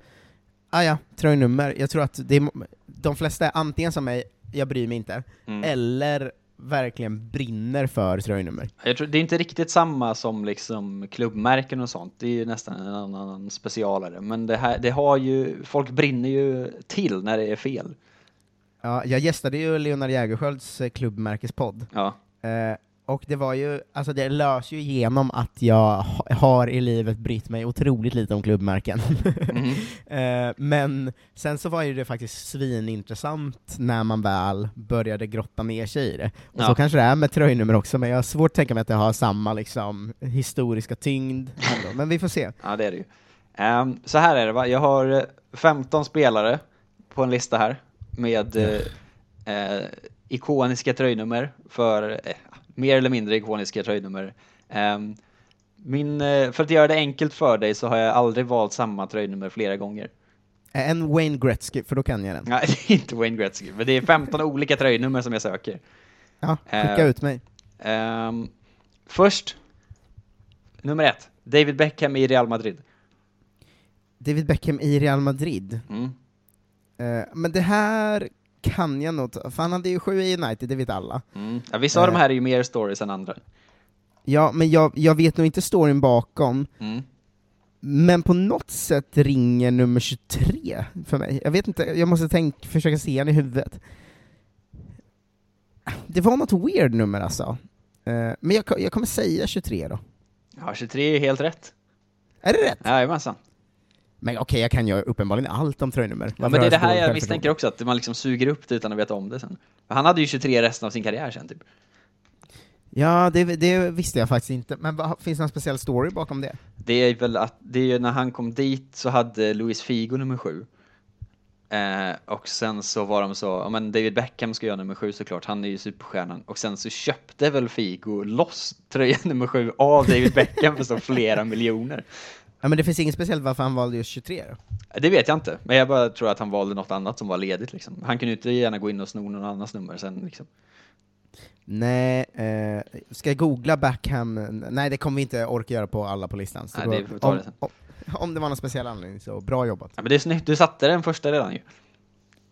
Ah 0.71 0.83
ja, 0.83 0.99
tröjnummer. 1.17 1.75
Jag 1.79 1.91
tror 1.91 2.03
att 2.03 2.21
det 2.29 2.37
är, 2.37 2.49
de 2.87 3.17
flesta 3.17 3.47
är 3.47 3.51
antingen 3.55 3.93
som 3.93 4.05
mig, 4.05 4.23
jag 4.53 4.69
bryr 4.69 4.87
mig 4.89 4.97
inte, 4.97 5.23
Mm. 5.47 5.65
eller 5.65 6.33
verkligen 6.57 7.31
brinner 7.31 7.87
för 7.87 8.19
tröjnummer. 8.21 8.69
Jag 8.85 8.97
tror, 8.97 9.07
det 9.07 9.19
är 9.19 9.21
inte 9.21 9.39
riktigt 9.39 9.71
samma 9.71 10.15
som 10.15 10.45
liksom 10.45 11.07
klubbmärken 11.11 11.81
och 11.81 11.91
sånt, 11.91 12.15
det 12.19 12.27
är 12.27 12.31
ju 12.31 12.45
nästan 12.45 12.81
en 12.87 12.95
annan 12.95 13.51
specialare, 13.51 14.21
men 14.21 14.47
det 14.47 14.57
här, 14.57 14.79
det 14.79 14.91
har 14.91 15.17
ju, 15.17 15.63
folk 15.65 15.91
brinner 15.91 16.29
ju 16.29 16.73
till 16.87 17.23
när 17.23 17.39
det 17.39 17.45
är 17.47 17.57
fel. 17.57 17.95
Ja, 18.83 19.05
jag 19.05 19.21
gästade 19.21 19.59
ju 19.59 19.79
Leonard 19.79 20.11
Jägerskiölds 20.11 20.81
eh, 20.81 20.89
klubbmärkespodd. 20.89 21.87
Ja. 21.93 22.15
Eh, 22.43 22.77
och 23.11 23.25
det 23.27 23.37
var 23.37 23.55
ju, 23.55 23.81
alltså 23.93 24.13
det 24.13 24.29
lös 24.29 24.73
ju 24.73 24.81
igenom 24.81 25.31
att 25.31 25.63
jag 25.63 25.97
ha- 26.03 26.35
har 26.35 26.67
i 26.71 26.81
livet 26.81 27.19
brytt 27.19 27.49
mig 27.49 27.65
otroligt 27.65 28.15
lite 28.15 28.35
om 28.35 28.43
klubbmärken. 28.43 29.01
Eh, 30.07 30.53
men 30.57 31.13
sen 31.35 31.59
så 31.59 31.69
var 31.69 31.83
ju 31.83 31.95
det 31.95 32.05
faktiskt 32.05 32.49
svinintressant 32.49 33.75
när 33.79 34.05
man 34.05 34.23
väl 34.23 34.69
började 34.75 35.27
grotta 35.27 35.63
ner 35.63 35.87
sig 35.87 36.15
i 36.15 36.17
det. 36.17 36.31
Och 36.47 36.61
Ja. 36.61 36.67
så 36.67 36.75
kanske 36.75 36.99
det 36.99 37.03
är 37.05 37.15
med 37.17 37.33
tröjnummer 37.33 37.75
också, 37.75 37.99
men 37.99 38.09
jag 38.09 38.17
har 38.17 38.23
svårt 38.23 38.51
att 38.51 38.55
tänka 38.55 38.75
mig 38.75 38.81
att 38.81 38.89
det 38.89 38.95
har 38.95 39.13
samma 39.13 39.53
liksom 39.53 40.13
historiska 40.21 40.95
tyngd 40.97 41.51
ändå. 41.57 41.97
Men 41.97 42.09
vi 42.09 42.19
får 42.19 42.29
se. 42.29 42.51
Ja, 42.63 42.77
det 42.77 42.85
är 42.85 42.91
det 42.91 42.97
ju. 42.97 43.05
Ehm, 43.55 44.01
så 44.05 44.19
här 44.19 44.37
är 44.37 44.47
det 44.47 44.53
va, 44.53 44.67
jag 44.67 44.79
har 44.81 45.11
eh, 45.11 45.23
15 45.53 46.05
spelare 46.05 46.59
på 47.15 47.23
en 47.23 47.31
lista 47.31 47.59
här 47.59 47.77
med 48.11 48.57
eh, 48.57 49.55
eh, 49.55 49.83
ikoniska 50.29 50.95
tröjnummer 50.95 51.53
för 51.71 52.11
eh, 52.11 52.33
mer 52.81 52.97
eller 52.97 53.11
mindre 53.11 53.37
ikoniska 53.37 53.83
tröjnummer. 53.83 54.35
Ehm, 54.69 55.15
min, 55.77 56.21
eh, 56.21 56.51
för 56.53 56.65
att 56.65 56.71
göra 56.71 56.89
det 56.89 56.95
enkelt 56.95 57.35
för 57.35 57.59
dig 57.59 57.75
så 57.75 57.89
har 57.89 57.97
jag 57.97 58.15
aldrig 58.15 58.47
valt 58.47 58.73
samma 58.73 59.07
tröjnummer 59.07 59.49
flera 59.49 59.77
gånger. 59.77 60.11
Eh, 60.73 60.91
En 60.91 61.09
Wayne 61.09 61.39
Gretzky, 61.39 61.83
för 61.85 61.97
då 61.97 62.03
kan 62.03 62.25
jag 62.25 62.37
den. 62.37 62.45
Nej, 62.49 62.65
det 62.67 62.93
är 62.95 62.97
inte 62.97 63.15
Wayne 63.17 63.37
Gretzky, 63.37 63.73
men 63.77 63.87
det 63.87 63.93
är 63.93 64.03
15 64.03 64.41
olika 64.41 64.77
tröjnummer 64.77 65.23
som 65.23 65.33
jag 65.33 65.43
söker. 65.43 65.81
Ja, 66.41 66.57
skicka 66.65 66.97
Eh, 66.97 67.07
ut 67.07 67.23
mig. 67.23 67.41
Ehm, 67.79 68.49
först, 69.07 69.57
nummer 70.83 71.05
ett, 71.05 71.29
David 71.45 71.77
Beckham 71.77 72.17
i 72.17 72.27
Real 72.27 72.49
Madrid. 72.49 72.83
David 74.19 74.47
Beckham 74.47 74.81
i 74.81 74.99
Real 74.99 75.21
Madrid. 75.21 75.81
Mm. 75.89 76.05
Eh, 76.99 77.25
men 77.35 77.53
det 77.53 77.61
här 77.61 78.29
kan 78.61 79.03
jag 79.03 79.15
nog 79.15 79.33
ta, 79.33 79.51
för 79.51 79.63
han 79.63 79.73
hade 79.73 79.89
ju 79.89 79.99
sju 80.01 80.23
i 80.23 80.37
United, 80.37 80.69
det 80.69 80.77
vet 80.77 80.91
alla. 80.91 81.23
Mm. 81.35 81.61
Ja, 81.73 81.79
vissa 81.79 82.01
av 82.01 82.07
Eh. 82.09 82.13
de 82.13 82.19
här 82.19 82.31
är 82.31 82.35
ju 82.35 82.41
mer 82.41 82.63
stories 82.63 83.03
än 83.03 83.11
andra. 83.11 83.35
Ja, 84.25 84.53
men 84.53 84.71
jag, 84.71 84.93
jag 84.99 85.15
vet 85.15 85.37
nog 85.37 85.47
inte 85.47 85.63
storyn 85.63 86.01
bakom, 86.01 86.67
Mm. 86.79 87.03
men 87.81 88.23
på 88.23 88.33
något 88.35 88.71
sätt 88.71 89.17
ringer 89.17 89.71
nummer 89.71 90.01
23 90.01 90.85
för 91.07 91.19
mig. 91.19 91.41
Jag 91.45 91.51
vet 91.51 91.69
inte, 91.69 91.83
jag 91.85 92.09
måste 92.09 92.29
tänka, 92.29 92.67
försöka 92.69 92.99
se 92.99 93.19
han 93.19 93.29
i 93.29 93.33
huvudet. 93.33 93.81
Det 96.07 96.21
var 96.21 96.37
något 96.37 96.53
weird 96.53 96.95
nummer 96.95 97.21
alltså. 97.21 97.57
Eh, 98.05 98.31
men 98.41 98.57
jag, 98.57 98.65
jag 98.81 98.93
kommer 98.93 99.07
säga 99.07 99.47
23 99.47 99.89
då. 99.89 99.99
Ja, 100.57 100.75
23 100.75 101.17
är 101.17 101.21
helt 101.21 101.41
rätt. 101.41 101.73
Är 102.41 102.53
det 102.53 102.59
rätt? 102.71 102.79
Jajamensan. 102.85 103.35
Men 104.21 104.39
okej, 104.39 104.61
jag 104.61 104.71
kan 104.71 104.89
ju 104.89 104.95
uppenbarligen 104.95 105.51
allt 105.51 105.83
om 105.83 105.91
tröjnummer. 105.91 106.33
Ja, 106.37 106.49
men 106.49 106.61
det 106.61 106.67
är 106.67 106.71
det 106.71 106.77
här 106.77 106.95
jag 106.95 107.15
misstänker 107.15 107.51
också, 107.51 107.69
att 107.69 107.81
man 107.81 107.97
liksom 107.97 108.15
suger 108.15 108.47
upp 108.47 108.69
det 108.69 108.75
utan 108.75 108.93
att 108.93 108.99
veta 108.99 109.15
om 109.15 109.29
det 109.29 109.41
sen. 109.41 109.57
Han 109.89 110.05
hade 110.05 110.21
ju 110.21 110.27
23 110.27 110.63
resten 110.63 110.87
av 110.87 110.91
sin 110.91 111.03
karriär 111.03 111.31
sen, 111.31 111.49
typ. 111.49 111.65
Ja, 112.91 113.31
det, 113.33 113.45
det 113.45 113.91
visste 113.91 114.19
jag 114.19 114.29
faktiskt 114.29 114.51
inte. 114.51 114.77
Men 114.77 114.97
vad, 114.97 115.21
finns 115.21 115.39
det 115.39 115.43
någon 115.43 115.49
speciell 115.49 115.79
story 115.79 116.11
bakom 116.11 116.41
det? 116.41 116.57
Det 116.77 116.95
är 116.95 117.15
väl 117.15 117.37
att, 117.37 117.57
det 117.59 117.81
är 117.81 117.85
ju 117.85 117.99
när 117.99 118.11
han 118.11 118.33
kom 118.33 118.55
dit 118.55 118.97
så 118.97 119.11
hade 119.11 119.55
Luis 119.55 119.83
Figo 119.83 120.17
nummer 120.17 120.37
sju. 120.37 120.67
Eh, 121.71 122.17
och 122.25 122.49
sen 122.49 122.83
så 122.83 123.05
var 123.05 123.23
de 123.23 123.35
så, 123.35 123.47
ja 123.47 123.69
men 123.69 123.93
David 123.93 124.15
Beckham 124.15 124.55
ska 124.55 124.67
göra 124.67 124.77
nummer 124.77 124.95
sju 124.95 125.13
såklart, 125.13 125.45
han 125.45 125.65
är 125.65 125.69
ju 125.69 125.79
superstjärnan. 125.79 126.43
Och 126.47 126.59
sen 126.59 126.77
så 126.77 126.89
köpte 126.89 127.51
väl 127.51 127.69
Figo 127.69 128.25
loss 128.25 128.75
tröja 128.89 129.17
nummer 129.23 129.47
sju 129.47 129.73
av 129.79 130.07
David 130.07 130.35
Beckham 130.35 130.77
för 130.77 130.85
så 130.85 130.99
flera 130.99 131.45
miljoner. 131.45 132.05
Ja, 132.61 132.69
men 132.69 132.77
det 132.79 132.85
finns 132.85 133.01
inget 133.01 133.15
speciellt 133.15 133.43
varför 133.43 133.63
han 133.63 133.75
valde 133.75 133.97
just 133.97 134.11
23 134.11 134.45
då? 134.51 134.57
Det 135.01 135.11
vet 135.11 135.29
jag 135.29 135.37
inte, 135.37 135.59
men 135.63 135.77
jag 135.77 135.89
bara 135.89 136.09
tror 136.09 136.29
att 136.31 136.39
han 136.39 136.51
valde 136.51 136.75
något 136.75 136.91
annat 136.91 137.19
som 137.19 137.29
var 137.29 137.39
ledigt 137.39 137.73
liksom. 137.73 138.03
Han 138.07 138.19
kunde 138.19 138.31
ju 138.31 138.37
inte 138.37 138.51
gärna 138.51 138.79
gå 138.79 138.91
in 138.91 139.01
och 139.01 139.09
sno 139.09 139.29
någon 139.29 139.45
annans 139.45 139.75
nummer 139.75 139.97
sen 139.97 140.15
liksom. 140.15 140.47
Nej, 141.65 142.25
eh, 142.35 142.83
ska 143.11 143.31
jag 143.31 143.37
googla 143.37 143.77
Beckham? 143.77 144.35
Nej, 144.71 144.91
det 144.91 144.97
kommer 144.97 145.17
vi 145.17 145.23
inte 145.23 145.47
orka 145.47 145.75
göra 145.75 145.87
på 145.87 146.05
alla 146.05 146.29
på 146.29 146.37
listan. 146.37 146.69
Så 146.69 146.79
Nej, 146.79 146.87
då- 146.87 146.93
det 146.93 147.07
får 147.07 147.15
vi 147.15 147.21
ta 147.21 147.29
om, 147.31 147.37
det 147.37 147.43
sen. 147.43 147.53
om, 147.59 147.69
om 148.07 148.35
det 148.35 148.41
var 148.41 148.49
någon 148.49 148.57
speciell 148.57 148.87
anledning, 148.87 149.21
så 149.21 149.41
bra 149.41 149.67
jobbat. 149.67 149.93
Ja, 149.97 150.03
men 150.03 150.09
det 150.09 150.15
är 150.15 150.19
snyggt, 150.19 150.47
du 150.47 150.57
satte 150.57 150.89
den 150.89 151.03
första 151.03 151.33
redan 151.33 151.53
ju. 151.53 151.59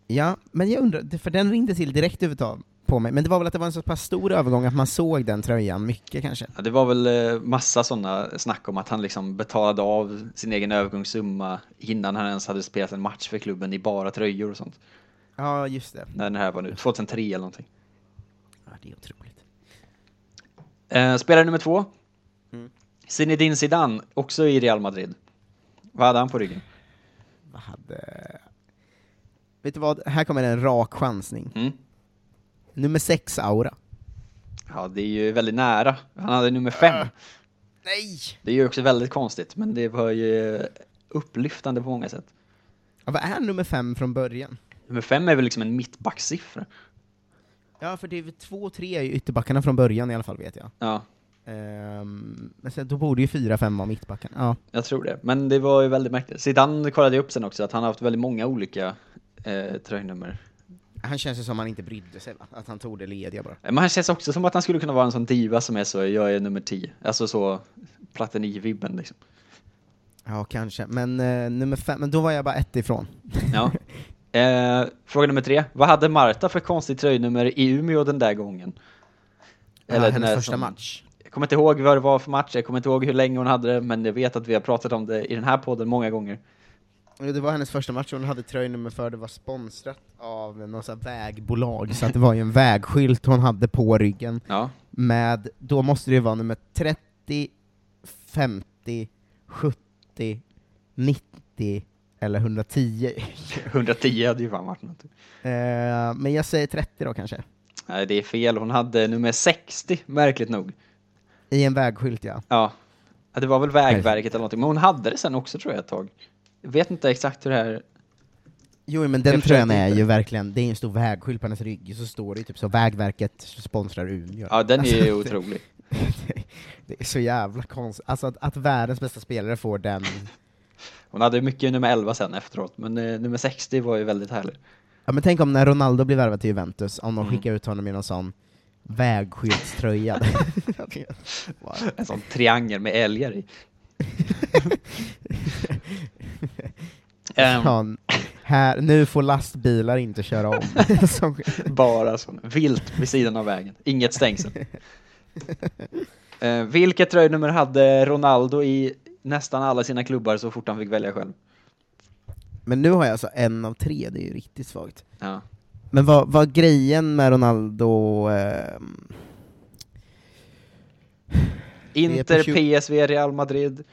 Ja, 0.07 0.37
men 0.51 0.69
jag 0.69 0.81
undrar, 0.81 1.17
för 1.17 1.29
den 1.31 1.51
ringde 1.51 1.75
till 1.75 1.93
direkt 1.93 2.23
övertag 2.23 2.61
på 2.89 2.99
mig, 2.99 3.11
men 3.11 3.23
det 3.23 3.29
var 3.29 3.37
väl 3.37 3.47
att 3.47 3.53
det 3.53 3.59
var 3.59 3.65
en 3.65 3.73
så 3.73 3.81
pass 3.81 4.03
stor 4.03 4.31
övergång 4.31 4.65
att 4.65 4.75
man 4.75 4.87
såg 4.87 5.25
den 5.25 5.41
tröjan 5.41 5.85
mycket 5.85 6.21
kanske? 6.21 6.45
Ja, 6.55 6.61
det 6.61 6.69
var 6.69 6.85
väl 6.85 7.07
eh, 7.07 7.41
massa 7.41 7.83
sådana 7.83 8.29
snack 8.37 8.69
om 8.69 8.77
att 8.77 8.89
han 8.89 9.01
liksom 9.01 9.37
betalade 9.37 9.81
av 9.81 10.29
sin 10.35 10.53
egen 10.53 10.71
övergångssumma 10.71 11.59
innan 11.77 12.15
han 12.15 12.27
ens 12.27 12.47
hade 12.47 12.63
spelat 12.63 12.91
en 12.91 13.01
match 13.01 13.29
för 13.29 13.37
klubben 13.37 13.73
i 13.73 13.79
bara 13.79 14.11
tröjor 14.11 14.51
och 14.51 14.57
sånt. 14.57 14.79
Ja, 15.35 15.67
just 15.67 15.93
det. 15.93 16.05
När 16.15 16.23
den 16.23 16.35
här 16.35 16.51
var 16.51 16.61
nu, 16.61 16.75
2003 16.75 17.21
eller 17.21 17.37
någonting. 17.37 17.65
Ja, 18.65 18.71
det 18.81 18.89
är 18.89 18.95
otroligt. 18.95 19.43
Eh, 20.89 21.15
spelare 21.15 21.45
nummer 21.45 21.57
två. 21.57 21.85
Mm. 22.51 22.69
Zinedine 23.07 23.55
Zidane, 23.55 24.01
också 24.13 24.47
i 24.47 24.59
Real 24.59 24.79
Madrid. 24.79 25.15
Vad 25.91 26.07
hade 26.07 26.19
han 26.19 26.29
på 26.29 26.39
ryggen? 26.39 26.61
Vad 27.51 27.61
hade... 27.61 28.39
Vet 29.61 29.73
du 29.73 29.79
vad, 29.79 30.01
här 30.05 30.23
kommer 30.23 30.43
en 30.43 30.61
rak 30.61 30.93
chansning. 30.93 31.51
Mm. 31.55 31.71
Nummer 32.79 32.99
sex, 32.99 33.39
Aura. 33.39 33.73
Ja, 34.67 34.87
det 34.87 35.01
är 35.01 35.07
ju 35.07 35.31
väldigt 35.31 35.55
nära. 35.55 35.95
Han 36.15 36.29
hade 36.29 36.51
nummer 36.51 36.71
fem. 36.71 37.07
Nej! 37.85 38.19
Det 38.41 38.51
är 38.51 38.55
ju 38.55 38.65
också 38.65 38.81
väldigt 38.81 39.09
konstigt, 39.09 39.55
men 39.55 39.73
det 39.73 39.87
var 39.87 40.09
ju 40.09 40.59
upplyftande 41.09 41.81
på 41.81 41.89
många 41.89 42.09
sätt. 42.09 42.25
Ja, 43.05 43.11
vad 43.11 43.21
är 43.21 43.39
nummer 43.39 43.63
fem 43.63 43.95
från 43.95 44.13
början? 44.13 44.57
Nummer 44.87 45.01
fem 45.01 45.29
är 45.29 45.35
väl 45.35 45.43
liksom 45.43 45.61
en 45.61 45.75
mittbacksiffra. 45.75 46.65
Ja, 47.79 47.97
för 47.97 48.07
det 48.07 48.17
är 48.17 48.23
väl 48.23 48.33
två 48.33 48.63
och 48.63 48.73
tre 48.73 48.97
är 48.97 49.01
ju 49.01 49.11
ytterbackarna 49.11 49.61
från 49.61 49.75
början 49.75 50.11
i 50.11 50.15
alla 50.15 50.23
fall, 50.23 50.37
vet 50.37 50.55
jag. 50.55 50.71
Ja, 50.79 51.01
Ehm, 51.49 52.53
men 52.57 52.71
sen, 52.71 52.87
då 52.87 52.97
borde 52.97 53.21
ju 53.21 53.27
fyra, 53.27 53.57
fem 53.57 53.77
vara 53.77 53.85
mittbacken. 53.85 54.31
Ja. 54.35 54.55
jag 54.71 54.85
tror 54.85 55.03
det. 55.03 55.19
Men 55.23 55.49
det 55.49 55.59
var 55.59 55.81
ju 55.81 55.87
väldigt 55.87 56.11
märkligt. 56.11 56.41
Zidane 56.41 56.91
kollade 56.91 57.15
jag 57.15 57.23
upp 57.23 57.31
sen 57.31 57.43
också, 57.43 57.63
att 57.63 57.71
han 57.71 57.83
har 57.83 57.89
haft 57.89 58.01
väldigt 58.01 58.19
många 58.19 58.45
olika 58.45 58.95
eh, 59.43 59.73
tröjnummer. 59.87 60.37
Han 61.03 61.17
känns 61.17 61.39
ju 61.39 61.43
som 61.43 61.59
han 61.59 61.67
inte 61.67 61.83
brydde 61.83 62.19
sig, 62.19 62.33
va? 62.33 62.45
Att 62.51 62.67
han 62.67 62.79
tog 62.79 62.99
det 62.99 63.07
lediga 63.07 63.43
bara. 63.43 63.55
Men 63.61 63.77
han 63.77 63.89
känns 63.89 64.09
också 64.09 64.33
som 64.33 64.45
att 64.45 64.53
han 64.53 64.63
skulle 64.63 64.79
kunna 64.79 64.93
vara 64.93 65.05
en 65.05 65.11
sån 65.11 65.25
diva 65.25 65.61
som 65.61 65.77
är 65.77 65.83
så, 65.83 66.05
jag 66.05 66.35
är 66.35 66.39
nummer 66.39 66.59
10. 66.61 66.91
Alltså 67.01 67.27
så, 67.27 67.59
Platini-vibben 68.13 68.97
liksom. 68.97 69.17
Ja, 70.25 70.43
kanske. 70.43 70.85
Men 70.87 71.19
eh, 71.19 71.49
nummer 71.49 71.77
fem, 71.77 71.99
men 71.99 72.11
då 72.11 72.21
var 72.21 72.31
jag 72.31 72.45
bara 72.45 72.55
ett 72.55 72.75
ifrån. 72.75 73.07
Ja. 73.53 73.71
Eh, 74.31 74.85
fråga 75.05 75.27
nummer 75.27 75.41
tre. 75.41 75.63
Vad 75.73 75.87
hade 75.87 76.09
Marta 76.09 76.49
för 76.49 76.59
konstigt 76.59 76.99
tröjnummer 76.99 77.59
i 77.59 77.69
Umeå 77.69 78.03
den 78.03 78.19
där 78.19 78.33
gången? 78.33 78.73
Eller 79.87 80.01
den 80.01 80.13
hennes 80.13 80.35
första 80.35 80.51
som- 80.51 80.59
match. 80.59 81.03
Jag 81.23 81.31
kommer 81.31 81.45
inte 81.45 81.55
ihåg 81.55 81.79
vad 81.79 81.97
det 81.97 82.01
var 82.01 82.19
för 82.19 82.31
match, 82.31 82.55
jag 82.55 82.65
kommer 82.65 82.79
inte 82.79 82.89
ihåg 82.89 83.05
hur 83.05 83.13
länge 83.13 83.37
hon 83.37 83.47
hade 83.47 83.73
det, 83.73 83.81
men 83.81 84.05
jag 84.05 84.13
vet 84.13 84.35
att 84.35 84.47
vi 84.47 84.53
har 84.53 84.61
pratat 84.61 84.91
om 84.93 85.05
det 85.05 85.25
i 85.31 85.35
den 85.35 85.43
här 85.43 85.57
podden 85.57 85.87
många 85.87 86.09
gånger. 86.09 86.39
Det 87.19 87.39
var 87.39 87.51
hennes 87.51 87.69
första 87.69 87.93
match, 87.93 88.13
hon 88.13 88.23
hade 88.23 88.43
tröjnummer 88.43 88.89
för, 88.89 89.09
det 89.09 89.17
var 89.17 89.27
sponsrat 89.27 89.97
av 90.17 90.57
något 90.57 90.87
här 90.87 90.95
vägbolag, 90.95 91.95
så 91.95 92.05
att 92.05 92.13
det 92.13 92.19
var 92.19 92.33
ju 92.33 92.41
en 92.41 92.51
vägskylt 92.51 93.25
hon 93.25 93.39
hade 93.39 93.67
på 93.67 93.97
ryggen, 93.97 94.41
Ja, 94.47 94.69
med, 94.89 95.47
då 95.57 95.81
måste 95.81 96.11
det 96.11 96.19
vara 96.19 96.35
nummer 96.35 96.57
30, 96.73 97.47
50, 98.25 99.09
70, 99.47 100.41
90 100.95 101.85
eller 102.19 102.39
110. 102.39 103.13
110 103.65 104.25
hade 104.27 104.43
ju 104.43 104.49
fan 104.49 104.65
varit 104.65 104.81
något. 104.81 105.03
Eh, 105.41 106.13
men 106.15 106.33
jag 106.33 106.45
säger 106.45 106.67
30 106.67 107.03
då 107.03 107.13
kanske. 107.13 107.43
Nej, 107.85 108.05
det 108.05 108.13
är 108.13 108.23
fel. 108.23 108.57
Hon 108.57 108.71
hade 108.71 109.07
nummer 109.07 109.31
60, 109.31 110.03
märkligt 110.05 110.49
nog. 110.49 110.71
I 111.49 111.63
en 111.63 111.73
vägskylt 111.73 112.23
ja. 112.23 112.41
Ja, 112.47 112.71
Ja, 113.33 113.39
det 113.39 113.47
var 113.47 113.59
väl 113.59 113.71
Vägverket 113.71 114.31
eller 114.31 114.39
någonting, 114.39 114.59
men 114.59 114.67
hon 114.67 114.77
hade 114.77 115.09
det 115.09 115.17
sen 115.17 115.35
också 115.35 115.59
tror 115.59 115.73
jag 115.73 115.79
ett 115.79 115.87
tag. 115.87 116.09
Vet 116.61 116.91
inte 116.91 117.09
exakt 117.09 117.45
hur 117.45 117.51
det 117.51 117.57
här... 117.57 117.81
Jo 118.85 119.07
men 119.07 119.21
den 119.21 119.41
tröjan 119.41 119.71
är 119.71 119.87
ju 119.87 120.03
verkligen, 120.03 120.53
det 120.53 120.61
är 120.61 120.69
en 120.69 120.75
stor 120.75 120.91
vägskylt 120.91 121.41
på 121.41 121.47
hennes 121.47 121.61
rygg, 121.61 121.95
så 121.97 122.05
står 122.05 122.35
det 122.35 122.39
ju 122.39 122.43
typ 122.45 122.57
så 122.59 122.67
Vägverket 122.67 123.33
sponsrar 123.41 124.07
Umeå. 124.09 124.47
Ja, 124.51 124.63
den 124.63 124.79
är 124.79 124.83
Alltså, 124.83 124.95
ju 125.05 125.13
otrolig. 125.13 125.61
Det, 125.89 126.43
det 126.85 126.95
är 126.99 127.03
så 127.03 127.19
jävla 127.19 127.63
konstigt, 127.63 128.05
alltså 128.09 128.27
att, 128.27 128.37
att 128.41 128.57
världens 128.57 128.99
bästa 128.99 129.19
spelare 129.19 129.57
får 129.57 129.77
den, 129.77 130.03
Hon 131.11 131.21
hade 131.21 131.41
mycket 131.41 131.71
nummer 131.71 131.91
11 131.91 132.13
sen 132.13 132.33
efteråt, 132.33 132.77
men 132.77 132.97
eh, 132.97 133.19
nummer 133.19 133.37
60 133.37 133.79
var 133.79 133.95
ju 133.97 134.03
väldigt 134.03 134.31
härlig. 134.31 134.55
ja 135.05 135.11
men 135.13 135.23
tänk 135.23 135.39
om 135.39 135.53
när 135.53 135.65
Ronaldo 135.65 136.05
blir 136.05 136.17
värvad 136.17 136.41
till 136.41 136.47
Juventus, 136.47 136.99
om 137.03 137.15
de 137.15 137.25
Mm. 137.27 137.37
skickar 137.37 137.53
ut 137.53 137.65
honom 137.65 137.87
i 137.87 137.91
någon 137.91 138.03
sån 138.03 138.33
vägskyltströja. 138.83 140.21
En 141.95 142.05
sån 142.05 142.21
triangel 142.31 142.79
med 142.81 142.95
älgar 142.95 143.31
i. 143.33 143.45
Ehm, 147.35 147.61
Han, 147.61 147.97
här, 148.43 148.81
nu 148.81 149.05
får 149.05 149.23
lastbilar 149.23 149.97
inte 149.97 150.23
köra 150.23 150.49
om. 150.49 150.61
Bara 151.65 152.17
sån, 152.17 152.39
vilt 152.43 152.99
vid 152.99 153.09
sidan 153.09 153.37
av 153.37 153.45
vägen, 153.45 153.75
inget 153.83 154.13
stängsel. 154.13 154.51
Eh, 156.39 156.63
vilket 156.63 157.09
tröjnummer 157.09 157.49
hade 157.49 158.05
Ronaldo 158.05 158.63
i 158.63 158.93
nästan 159.21 159.63
alla 159.63 159.83
sina 159.83 160.03
klubbar 160.03 160.37
så 160.37 160.51
fort 160.51 160.67
han 160.67 160.77
fick 160.77 160.89
välja 160.89 161.11
själv? 161.11 161.33
men 162.69 162.81
nu 162.81 162.91
har 162.91 163.05
jag 163.05 163.11
alltså 163.11 163.29
en 163.33 163.65
av 163.65 163.73
tre, 163.73 164.09
det 164.11 164.19
är 164.19 164.23
ju 164.23 164.33
riktigt 164.33 164.67
svagt. 164.67 165.05
Ja. 165.19 165.41
Men 165.91 166.05
vad 166.05 166.31
vad 166.31 166.53
grejen 166.53 167.15
med 167.15 167.29
Ronaldo, 167.29 168.27
ehm, 168.27 169.07
Inter, 171.93 172.37
på 172.37 172.43
tjugo- 172.51 172.55
PSV, 172.79 173.07
Real 173.07 173.31
Madrid. 173.31 173.83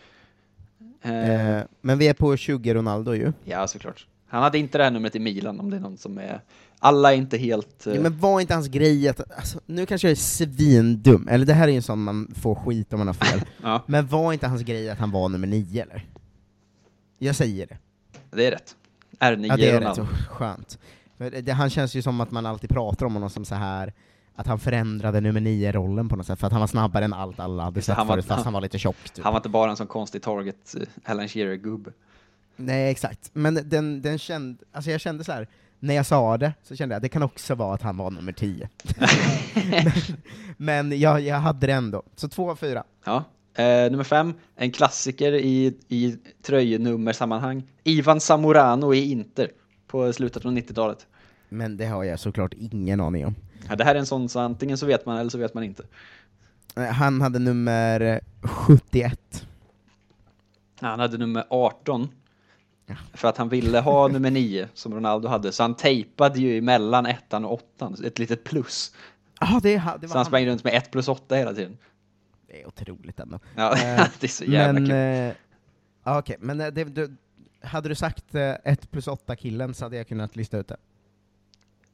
Eh, 1.03 1.57
eh, 1.59 1.62
men 1.81 1.99
vi 1.99 2.09
är 2.09 2.15
på 2.15 2.37
20 2.37 2.75
Ronaldo 2.75 3.15
ju. 3.15 3.33
ja, 3.45 3.67
såklart. 3.69 4.07
Han 4.29 4.43
hade 4.43 4.59
inte 4.59 4.79
det 4.79 4.85
här 4.85 4.91
numret 4.91 5.17
i 5.17 5.19
Milan 5.19 5.61
om 5.61 5.71
det 5.71 5.76
är 5.76 5.81
någon 5.81 5.97
som 5.99 6.19
är... 6.19 6.41
Alla 6.79 7.12
är 7.12 7.17
inte 7.17 7.38
helt... 7.38 7.87
eh, 7.87 7.95
Ja, 7.95 8.00
men 8.00 8.19
var 8.19 8.41
inte 8.41 8.55
hans 8.55 8.67
grej 8.69 9.09
att, 9.09 9.21
alltså, 9.37 9.61
nu 9.67 9.87
kanske 9.87 10.07
jag 10.09 10.12
är 10.12 10.17
svindum, 10.17 11.29
eller 11.29 11.47
det 11.47 11.53
här 11.55 11.65
är 11.69 11.73
ju 11.73 11.76
en 11.76 11.83
sån 11.83 12.03
man 12.03 12.35
får 12.35 12.55
skit 12.55 12.93
om 12.93 12.99
man 12.99 13.07
har 13.07 13.15
fel, 13.15 13.41
Ja, 13.62 13.83
men 13.87 14.07
var 14.07 14.33
inte 14.33 14.47
hans 14.47 14.62
grej 14.62 14.91
att 14.91 14.99
han 14.99 15.11
var 15.11 15.29
nummer 15.29 15.47
nio 15.47 15.83
eller? 15.83 16.07
Jag 17.19 17.37
säger 17.37 17.67
det. 17.67 17.79
det 18.37 18.47
är 18.47 18.50
rätt. 18.50 18.76
R9 19.21 19.47
Ja 19.47 19.57
det 19.57 19.71
är 19.71 19.81
Ronaldo. 19.81 20.03
rätt 20.03 20.09
så 20.11 20.17
skönt. 20.35 20.79
Det, 21.43 21.53
han 21.53 21.71
känns 21.71 21.95
ju 21.95 22.03
som 22.03 22.21
att 22.21 22.31
man 22.31 22.47
alltid 22.47 22.71
pratar 22.71 23.07
om 23.07 23.15
honom 23.15 23.31
som 23.31 23.45
så 23.45 23.55
här 23.55 23.93
att 24.37 24.47
han 24.47 24.59
förändrade 24.59 25.21
nummer 25.21 25.40
nio-rollen 25.40 26.09
på 26.09 26.16
något 26.16 26.26
sätt, 26.26 26.38
för 26.40 26.47
att 26.47 26.52
han 26.52 26.61
var 26.61 26.66
snabbare 26.66 27.05
än 27.05 27.12
allt 27.12 27.40
alla 27.40 27.62
hade 27.62 27.83
sett 27.83 27.97
han 27.97 28.07
var- 28.07 28.14
förut, 28.14 28.26
fast 28.26 28.45
han 28.45 28.52
var 28.52 28.61
lite 28.61 28.78
tjock. 28.78 28.97
Typ. 29.14 29.25
Han 29.25 29.33
var 29.33 29.38
inte 29.38 29.49
bara 29.49 29.71
en 29.71 29.76
sån 29.76 29.87
konstig 29.87 30.23
target 30.23 30.75
eh, 30.81 31.11
Alan 31.11 31.28
Shearer-gubbe. 31.28 31.93
Nej, 32.57 32.90
exakt. 32.90 33.31
Men 33.33 33.55
den, 33.64 34.02
den 34.02 34.19
kände, 34.19 34.64
alltså 34.73 34.90
jag 34.90 35.00
kände 35.00 35.25
så 35.25 35.33
här. 35.33 35.47
när 35.78 35.95
jag 35.95 36.07
sa 36.07 36.37
det, 36.38 36.52
så 36.62 36.76
kände 36.76 36.93
jag 36.93 36.97
att 36.97 37.02
det 37.02 37.09
kan 37.09 37.23
också 37.23 37.55
vara 37.55 37.75
att 37.75 37.83
han 37.83 37.97
var 37.97 38.11
nummer 38.11 38.33
10. 38.33 38.69
men 39.71 39.93
men 40.57 41.00
jag, 41.00 41.21
jag 41.21 41.37
hade 41.37 41.66
det 41.66 41.73
ändå. 41.73 42.02
Så 42.16 42.28
två 42.28 42.50
av 42.50 42.57
fyra. 42.57 42.85
Ja. 43.05 43.25
Eh, 43.55 43.90
nummer 43.90 44.05
fem, 44.05 44.35
en 44.57 44.71
klassiker 44.73 45.33
i, 45.33 45.75
i 45.88 46.16
tröjnummersammanhang. 46.43 47.62
Ivan 47.85 48.21
Zamorano 48.21 48.95
i 48.95 49.11
Inter 49.12 49.50
på 49.87 50.12
slutet 50.12 50.45
av 50.45 50.52
90-talet. 50.52 51.07
Men 51.49 51.76
det 51.76 51.87
har 51.87 52.05
jag 52.05 52.21
såklart 52.21 52.52
ingen 52.59 53.00
aning 53.00 53.26
om. 53.26 53.35
Ja, 53.68 53.76
det 53.76 53.85
här 53.85 53.94
är 53.94 53.99
en 53.99 54.06
sån 54.06 54.28
så 54.28 54.40
antingen 54.40 54.78
så 54.78 54.87
vet 54.87 55.06
man 55.06 55.18
eller 55.18 55.30
så 55.30 55.38
vet 55.38 55.54
man 55.54 55.64
inte. 55.64 55.82
Han 56.92 57.20
hade 57.20 57.38
nummer 57.38 58.20
71. 58.42 59.46
Ja, 60.80 60.88
Han 60.88 61.00
hade 61.00 61.18
nummer 61.18 61.44
18. 61.50 62.08
För 63.14 63.28
att 63.28 63.37
han 63.37 63.49
ville 63.49 63.80
ha 63.80 64.08
nummer 64.08 64.30
9 64.30 64.68
som 64.75 64.94
Ronaldo 64.94 65.28
hade, 65.28 65.52
så 65.52 65.62
han 65.62 65.75
tejpade 65.75 66.40
ju 66.40 66.58
emellan 66.58 67.06
ettan 67.06 67.44
och 67.44 67.52
åttan, 67.52 67.96
ett 68.04 68.18
litet 68.18 68.44
plus. 68.44 68.94
Ja, 69.40 69.61
det, 69.62 69.73
det 69.75 69.78
var 69.85 70.08
Så 70.08 70.16
han 70.18 70.25
sprang 70.25 70.46
runt 70.46 70.64
med 70.64 70.75
1 70.75 70.90
plus 70.90 71.08
8 71.08 71.35
hela 71.35 71.54
tiden. 71.54 71.78
Det 72.46 72.62
är 72.62 72.68
otroligt 72.68 73.20
ändå. 73.20 73.38
Ja, 73.56 73.73
Eh, 73.76 74.06
det 74.20 74.26
är 74.26 74.28
så 74.28 74.44
jävla 74.44 74.80
men, 74.80 74.88
kul. 74.88 75.42
ja, 76.04 76.18
Okej, 76.18 76.37
men 76.40 76.61
eh, 76.61 76.66
det, 76.66 76.85
du, 76.85 77.16
hade 77.62 77.88
du 77.88 77.94
sagt 77.94 78.35
1 78.35 78.90
plus 78.90 79.08
8 79.08 79.37
killen 79.37 79.75
så 79.75 79.85
hade 79.85 79.96
jag 79.96 80.08
kunnat 80.08 80.37
lista 80.37 80.58
ut 80.58 80.68
det. 80.68 80.76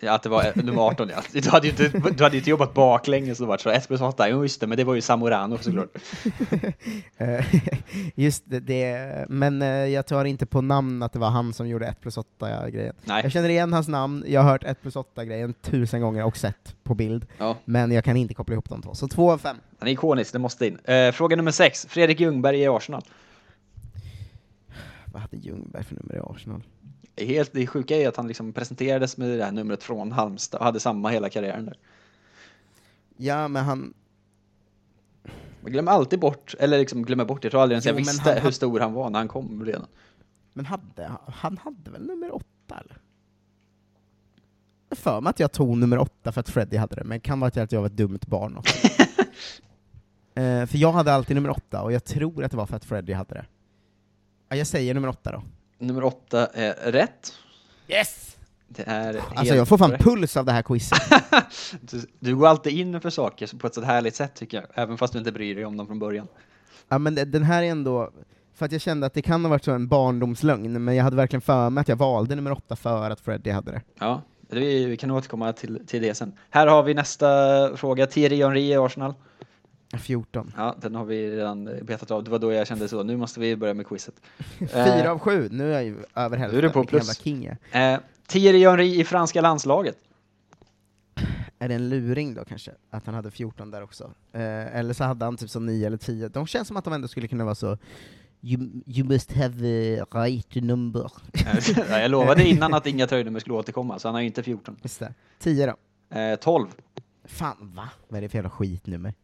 Ja, 0.04 0.12
att 0.14 0.22
det 0.22 0.28
var 0.28 0.44
eh, 0.44 0.64
nummer 0.64 0.82
18 0.82 1.08
ja. 1.08 1.22
Du 1.42 1.50
hade 1.50 1.66
ju 1.66 1.70
inte, 1.70 2.10
du 2.10 2.24
hade 2.24 2.36
inte 2.36 2.50
jobbat 2.50 2.74
baklänges 2.74 3.40
och 3.40 3.46
varit 3.46 3.60
så 3.60 3.70
1 3.70 3.88
plus 3.88 4.00
8, 4.00 4.28
jo 4.28 4.42
just 4.42 4.60
det, 4.60 4.66
men 4.66 4.76
det 4.78 4.84
var 4.84 4.94
ju 4.94 5.00
Zamorano 5.00 5.58
såklart. 5.58 5.88
Eh, 7.16 7.44
Just 8.14 8.42
det, 8.46 8.60
det, 8.60 9.26
men 9.28 9.62
eh, 9.62 9.68
jag 9.68 10.06
tar 10.06 10.24
inte 10.24 10.46
på 10.46 10.60
namn 10.60 11.02
att 11.02 11.12
det 11.12 11.18
var 11.18 11.30
han 11.30 11.52
som 11.52 11.68
gjorde 11.68 11.86
1 11.86 12.00
plus 12.00 12.16
8 12.16 12.70
grejen. 12.70 12.94
Nej. 13.04 13.20
Jag 13.22 13.32
känner 13.32 13.48
igen 13.48 13.72
hans 13.72 13.88
namn, 13.88 14.24
jag 14.26 14.40
har 14.42 14.50
hört 14.50 14.64
1 14.64 14.82
plus 14.82 14.96
8 14.96 15.24
grejen 15.24 15.54
tusen 15.54 16.00
gånger 16.00 16.24
och 16.24 16.36
sett 16.36 16.76
på 16.82 16.94
bild, 16.94 17.26
Ja. 17.38 17.56
men 17.64 17.92
jag 17.92 18.04
kan 18.04 18.16
inte 18.16 18.34
koppla 18.34 18.52
ihop 18.52 18.68
de 18.68 18.82
två. 18.82 18.94
Så 18.94 19.08
2 19.08 19.32
av 19.32 19.38
5. 19.38 19.56
Han 19.78 19.88
är 19.88 19.92
ikonisk, 19.92 20.32
det 20.32 20.38
måste 20.38 20.66
in. 20.66 20.78
Eh, 20.84 21.12
fråga 21.12 21.36
nummer 21.36 21.50
6, 21.50 21.86
Fredrik 21.88 22.20
Ljungberg 22.20 22.60
i 22.60 22.66
Arsenal. 22.68 23.02
Vad 25.12 25.22
hade 25.22 25.36
Ljungberg 25.36 25.84
för 25.84 25.94
nummer 25.94 26.14
i 26.16 26.20
Arsenal? 26.34 26.62
Helt, 27.16 27.52
det 27.52 27.66
sjuka 27.66 27.96
är 27.96 28.08
att 28.08 28.16
han 28.16 28.28
liksom 28.28 28.52
presenterades 28.52 29.16
med 29.16 29.38
det 29.38 29.44
här 29.44 29.52
numret 29.52 29.82
från 29.82 30.12
Halmstad 30.12 30.58
och 30.58 30.64
hade 30.64 30.80
samma 30.80 31.08
hela 31.08 31.28
karriären 31.28 31.64
där. 31.64 31.78
Ja, 33.16 33.48
men 33.48 33.64
han... 33.64 33.94
Man 35.60 35.72
glömmer 35.72 35.92
alltid 35.92 36.20
bort, 36.20 36.54
eller 36.58 36.78
liksom 36.78 37.02
glömmer 37.02 37.24
bort, 37.24 37.44
jag 37.44 37.50
tror 37.50 37.62
aldrig 37.62 37.74
ens 37.74 37.86
jag 37.86 37.92
Jo, 37.92 37.96
visste 37.96 38.32
han 38.32 38.42
hur 38.42 38.50
stor 38.50 38.80
han 38.80 38.92
var 38.92 39.10
när 39.10 39.18
han 39.18 39.28
kom 39.28 39.64
redan. 39.64 39.86
Men 40.52 40.66
hade, 40.66 41.12
han 41.26 41.58
hade 41.58 41.90
väl 41.90 42.06
nummer 42.06 42.34
8 42.34 42.46
eller? 42.68 42.98
För 44.90 45.20
mig 45.20 45.30
att 45.30 45.40
jag 45.40 45.52
tog 45.52 45.76
nummer 45.76 45.98
8 45.98 46.32
för 46.32 46.40
att 46.40 46.48
Freddy 46.48 46.76
hade 46.76 46.94
det, 46.94 47.04
men 47.04 47.18
det 47.18 47.20
kan 47.20 47.40
vara 47.40 47.62
att 47.62 47.72
jag 47.72 47.80
var 47.80 47.86
ett 47.86 47.96
dumt 47.96 48.20
barn 48.26 48.56
också. 48.56 48.88
eh, 50.34 50.66
för 50.66 50.78
jag 50.78 50.92
hade 50.92 51.12
alltid 51.12 51.36
nummer 51.36 51.50
8, 51.50 51.82
och 51.82 51.92
jag 51.92 52.04
tror 52.04 52.44
att 52.44 52.50
det 52.50 52.56
var 52.56 52.66
för 52.66 52.76
att 52.76 52.84
Freddy 52.84 53.12
hade 53.12 53.34
det. 53.34 53.44
Ja, 54.48 54.56
jag 54.56 54.66
säger 54.66 54.94
nummer 54.94 55.08
8 55.08 55.32
då. 55.32 55.42
Nummer 55.82 56.04
8 56.04 56.46
är 56.54 56.92
rätt. 56.92 57.32
Yes! 57.88 58.36
Det 58.68 58.82
är 58.86 59.20
Alltså 59.34 59.54
jag 59.54 59.68
får 59.68 59.78
fan 59.78 59.88
korrekt. 59.88 60.04
puls 60.04 60.36
av 60.36 60.44
det 60.44 60.52
här 60.52 60.62
quizet. 60.62 60.98
Du, 61.80 62.02
du 62.20 62.36
går 62.36 62.46
alltid 62.46 62.72
in 62.78 63.00
för 63.00 63.10
saker 63.10 63.58
på 63.58 63.66
ett 63.66 63.74
så 63.74 63.82
härligt 63.82 64.14
sätt 64.16 64.34
tycker 64.34 64.56
jag, 64.56 64.66
även 64.74 64.98
fast 64.98 65.12
du 65.12 65.18
inte 65.18 65.32
bryr 65.32 65.54
dig 65.54 65.64
om 65.64 65.76
dem 65.76 65.86
från 65.86 65.98
början. 65.98 66.28
ja 66.88 66.98
men 66.98 67.14
det- 67.14 67.24
den 67.24 67.42
här 67.42 67.62
är 67.62 67.66
ändå, 67.70 68.10
för 68.54 68.66
att 68.66 68.72
jag 68.72 68.80
kände 68.80 69.06
att 69.06 69.14
det 69.14 69.22
kan 69.22 69.44
ha 69.44 69.48
varit 69.50 69.64
så 69.64 69.72
en 69.72 69.88
barndomslögn, 69.88 70.84
men 70.84 70.96
jag 70.96 71.04
hade 71.04 71.16
verkligen 71.16 71.40
för 71.40 71.70
mig 71.70 71.80
att 71.80 71.88
jag 71.88 71.96
valde 71.96 72.34
nummer 72.34 72.52
8 72.52 72.76
för 72.76 73.10
att 73.10 73.20
Freddy 73.20 73.50
hade 73.50 73.70
det. 73.70 73.80
Ja, 73.98 74.22
det, 74.50 74.86
vi 74.86 74.96
kan 74.96 75.10
återkomma 75.10 75.52
till, 75.52 75.86
till 75.86 76.02
det 76.02 76.14
sen. 76.14 76.32
Här 76.50 76.66
har 76.66 76.82
vi 76.82 76.94
nästa 76.94 77.26
fråga, 77.76 78.06
Thierry 78.06 78.42
Henry 78.42 78.60
i 78.60 78.76
Arsenal. 78.76 79.14
14. 79.98 80.52
Ja, 80.56 80.76
den 80.80 80.94
har 80.94 81.04
vi 81.04 81.30
redan 81.36 81.64
betat 81.82 82.10
av. 82.10 82.24
Det 82.24 82.30
var 82.30 82.38
då 82.38 82.52
jag 82.52 82.66
kände 82.66 82.88
så, 82.88 83.02
nu 83.02 83.16
måste 83.16 83.40
vi 83.40 83.56
börja 83.56 83.74
med 83.74 83.86
quizet. 83.86 84.14
Fyra 84.58 85.12
av 85.12 85.18
sju, 85.18 85.48
nu 85.52 85.68
är 85.68 85.72
jag 85.72 85.84
ju 85.84 85.96
över 86.14 86.36
hälften. 86.36 86.60
Nu 86.60 86.66
är 86.66 86.68
du 86.68 86.70
på 86.70 86.84
plus. 86.84 87.18
king 87.18 87.56
jag. 87.70 87.92
Eh, 87.92 88.00
Thierry 88.26 89.00
i 89.00 89.04
franska 89.04 89.40
landslaget. 89.40 89.96
Är 91.58 91.68
det 91.68 91.74
en 91.74 91.88
luring 91.88 92.34
då 92.34 92.44
kanske? 92.44 92.72
Att 92.90 93.06
han 93.06 93.14
hade 93.14 93.30
14 93.30 93.70
där 93.70 93.82
också? 93.82 94.04
Eh, 94.32 94.76
eller 94.76 94.94
så 94.94 95.04
hade 95.04 95.24
han 95.24 95.36
typ 95.36 95.50
så 95.50 95.60
9 95.60 95.86
eller 95.86 95.96
10. 95.96 96.28
De 96.28 96.46
känns 96.46 96.68
som 96.68 96.76
att 96.76 96.84
de 96.84 96.92
ändå 96.92 97.08
skulle 97.08 97.28
kunna 97.28 97.44
vara 97.44 97.54
så 97.54 97.78
You, 98.44 98.70
you 98.86 99.08
must 99.08 99.32
have 99.32 100.00
a 100.02 100.06
right 100.12 100.54
number. 100.54 101.10
Ja, 101.90 101.98
jag 101.98 102.10
lovade 102.10 102.48
innan 102.48 102.74
att 102.74 102.86
inga 102.86 103.06
tröjnummer 103.06 103.40
skulle 103.40 103.54
återkomma, 103.54 103.98
så 103.98 104.08
han 104.08 104.14
har 104.14 104.20
ju 104.20 104.26
inte 104.26 104.42
14. 104.42 104.76
Just 104.82 105.00
det. 105.00 105.14
10 105.38 105.66
då? 105.66 106.18
Eh, 106.18 106.36
12. 106.36 106.68
Fan, 107.24 107.56
va? 107.60 107.88
Vad 108.08 108.18
är 108.18 108.22
det 108.22 108.28
för 108.28 108.38
jävla 108.38 108.50
skitnummer? 108.50 109.14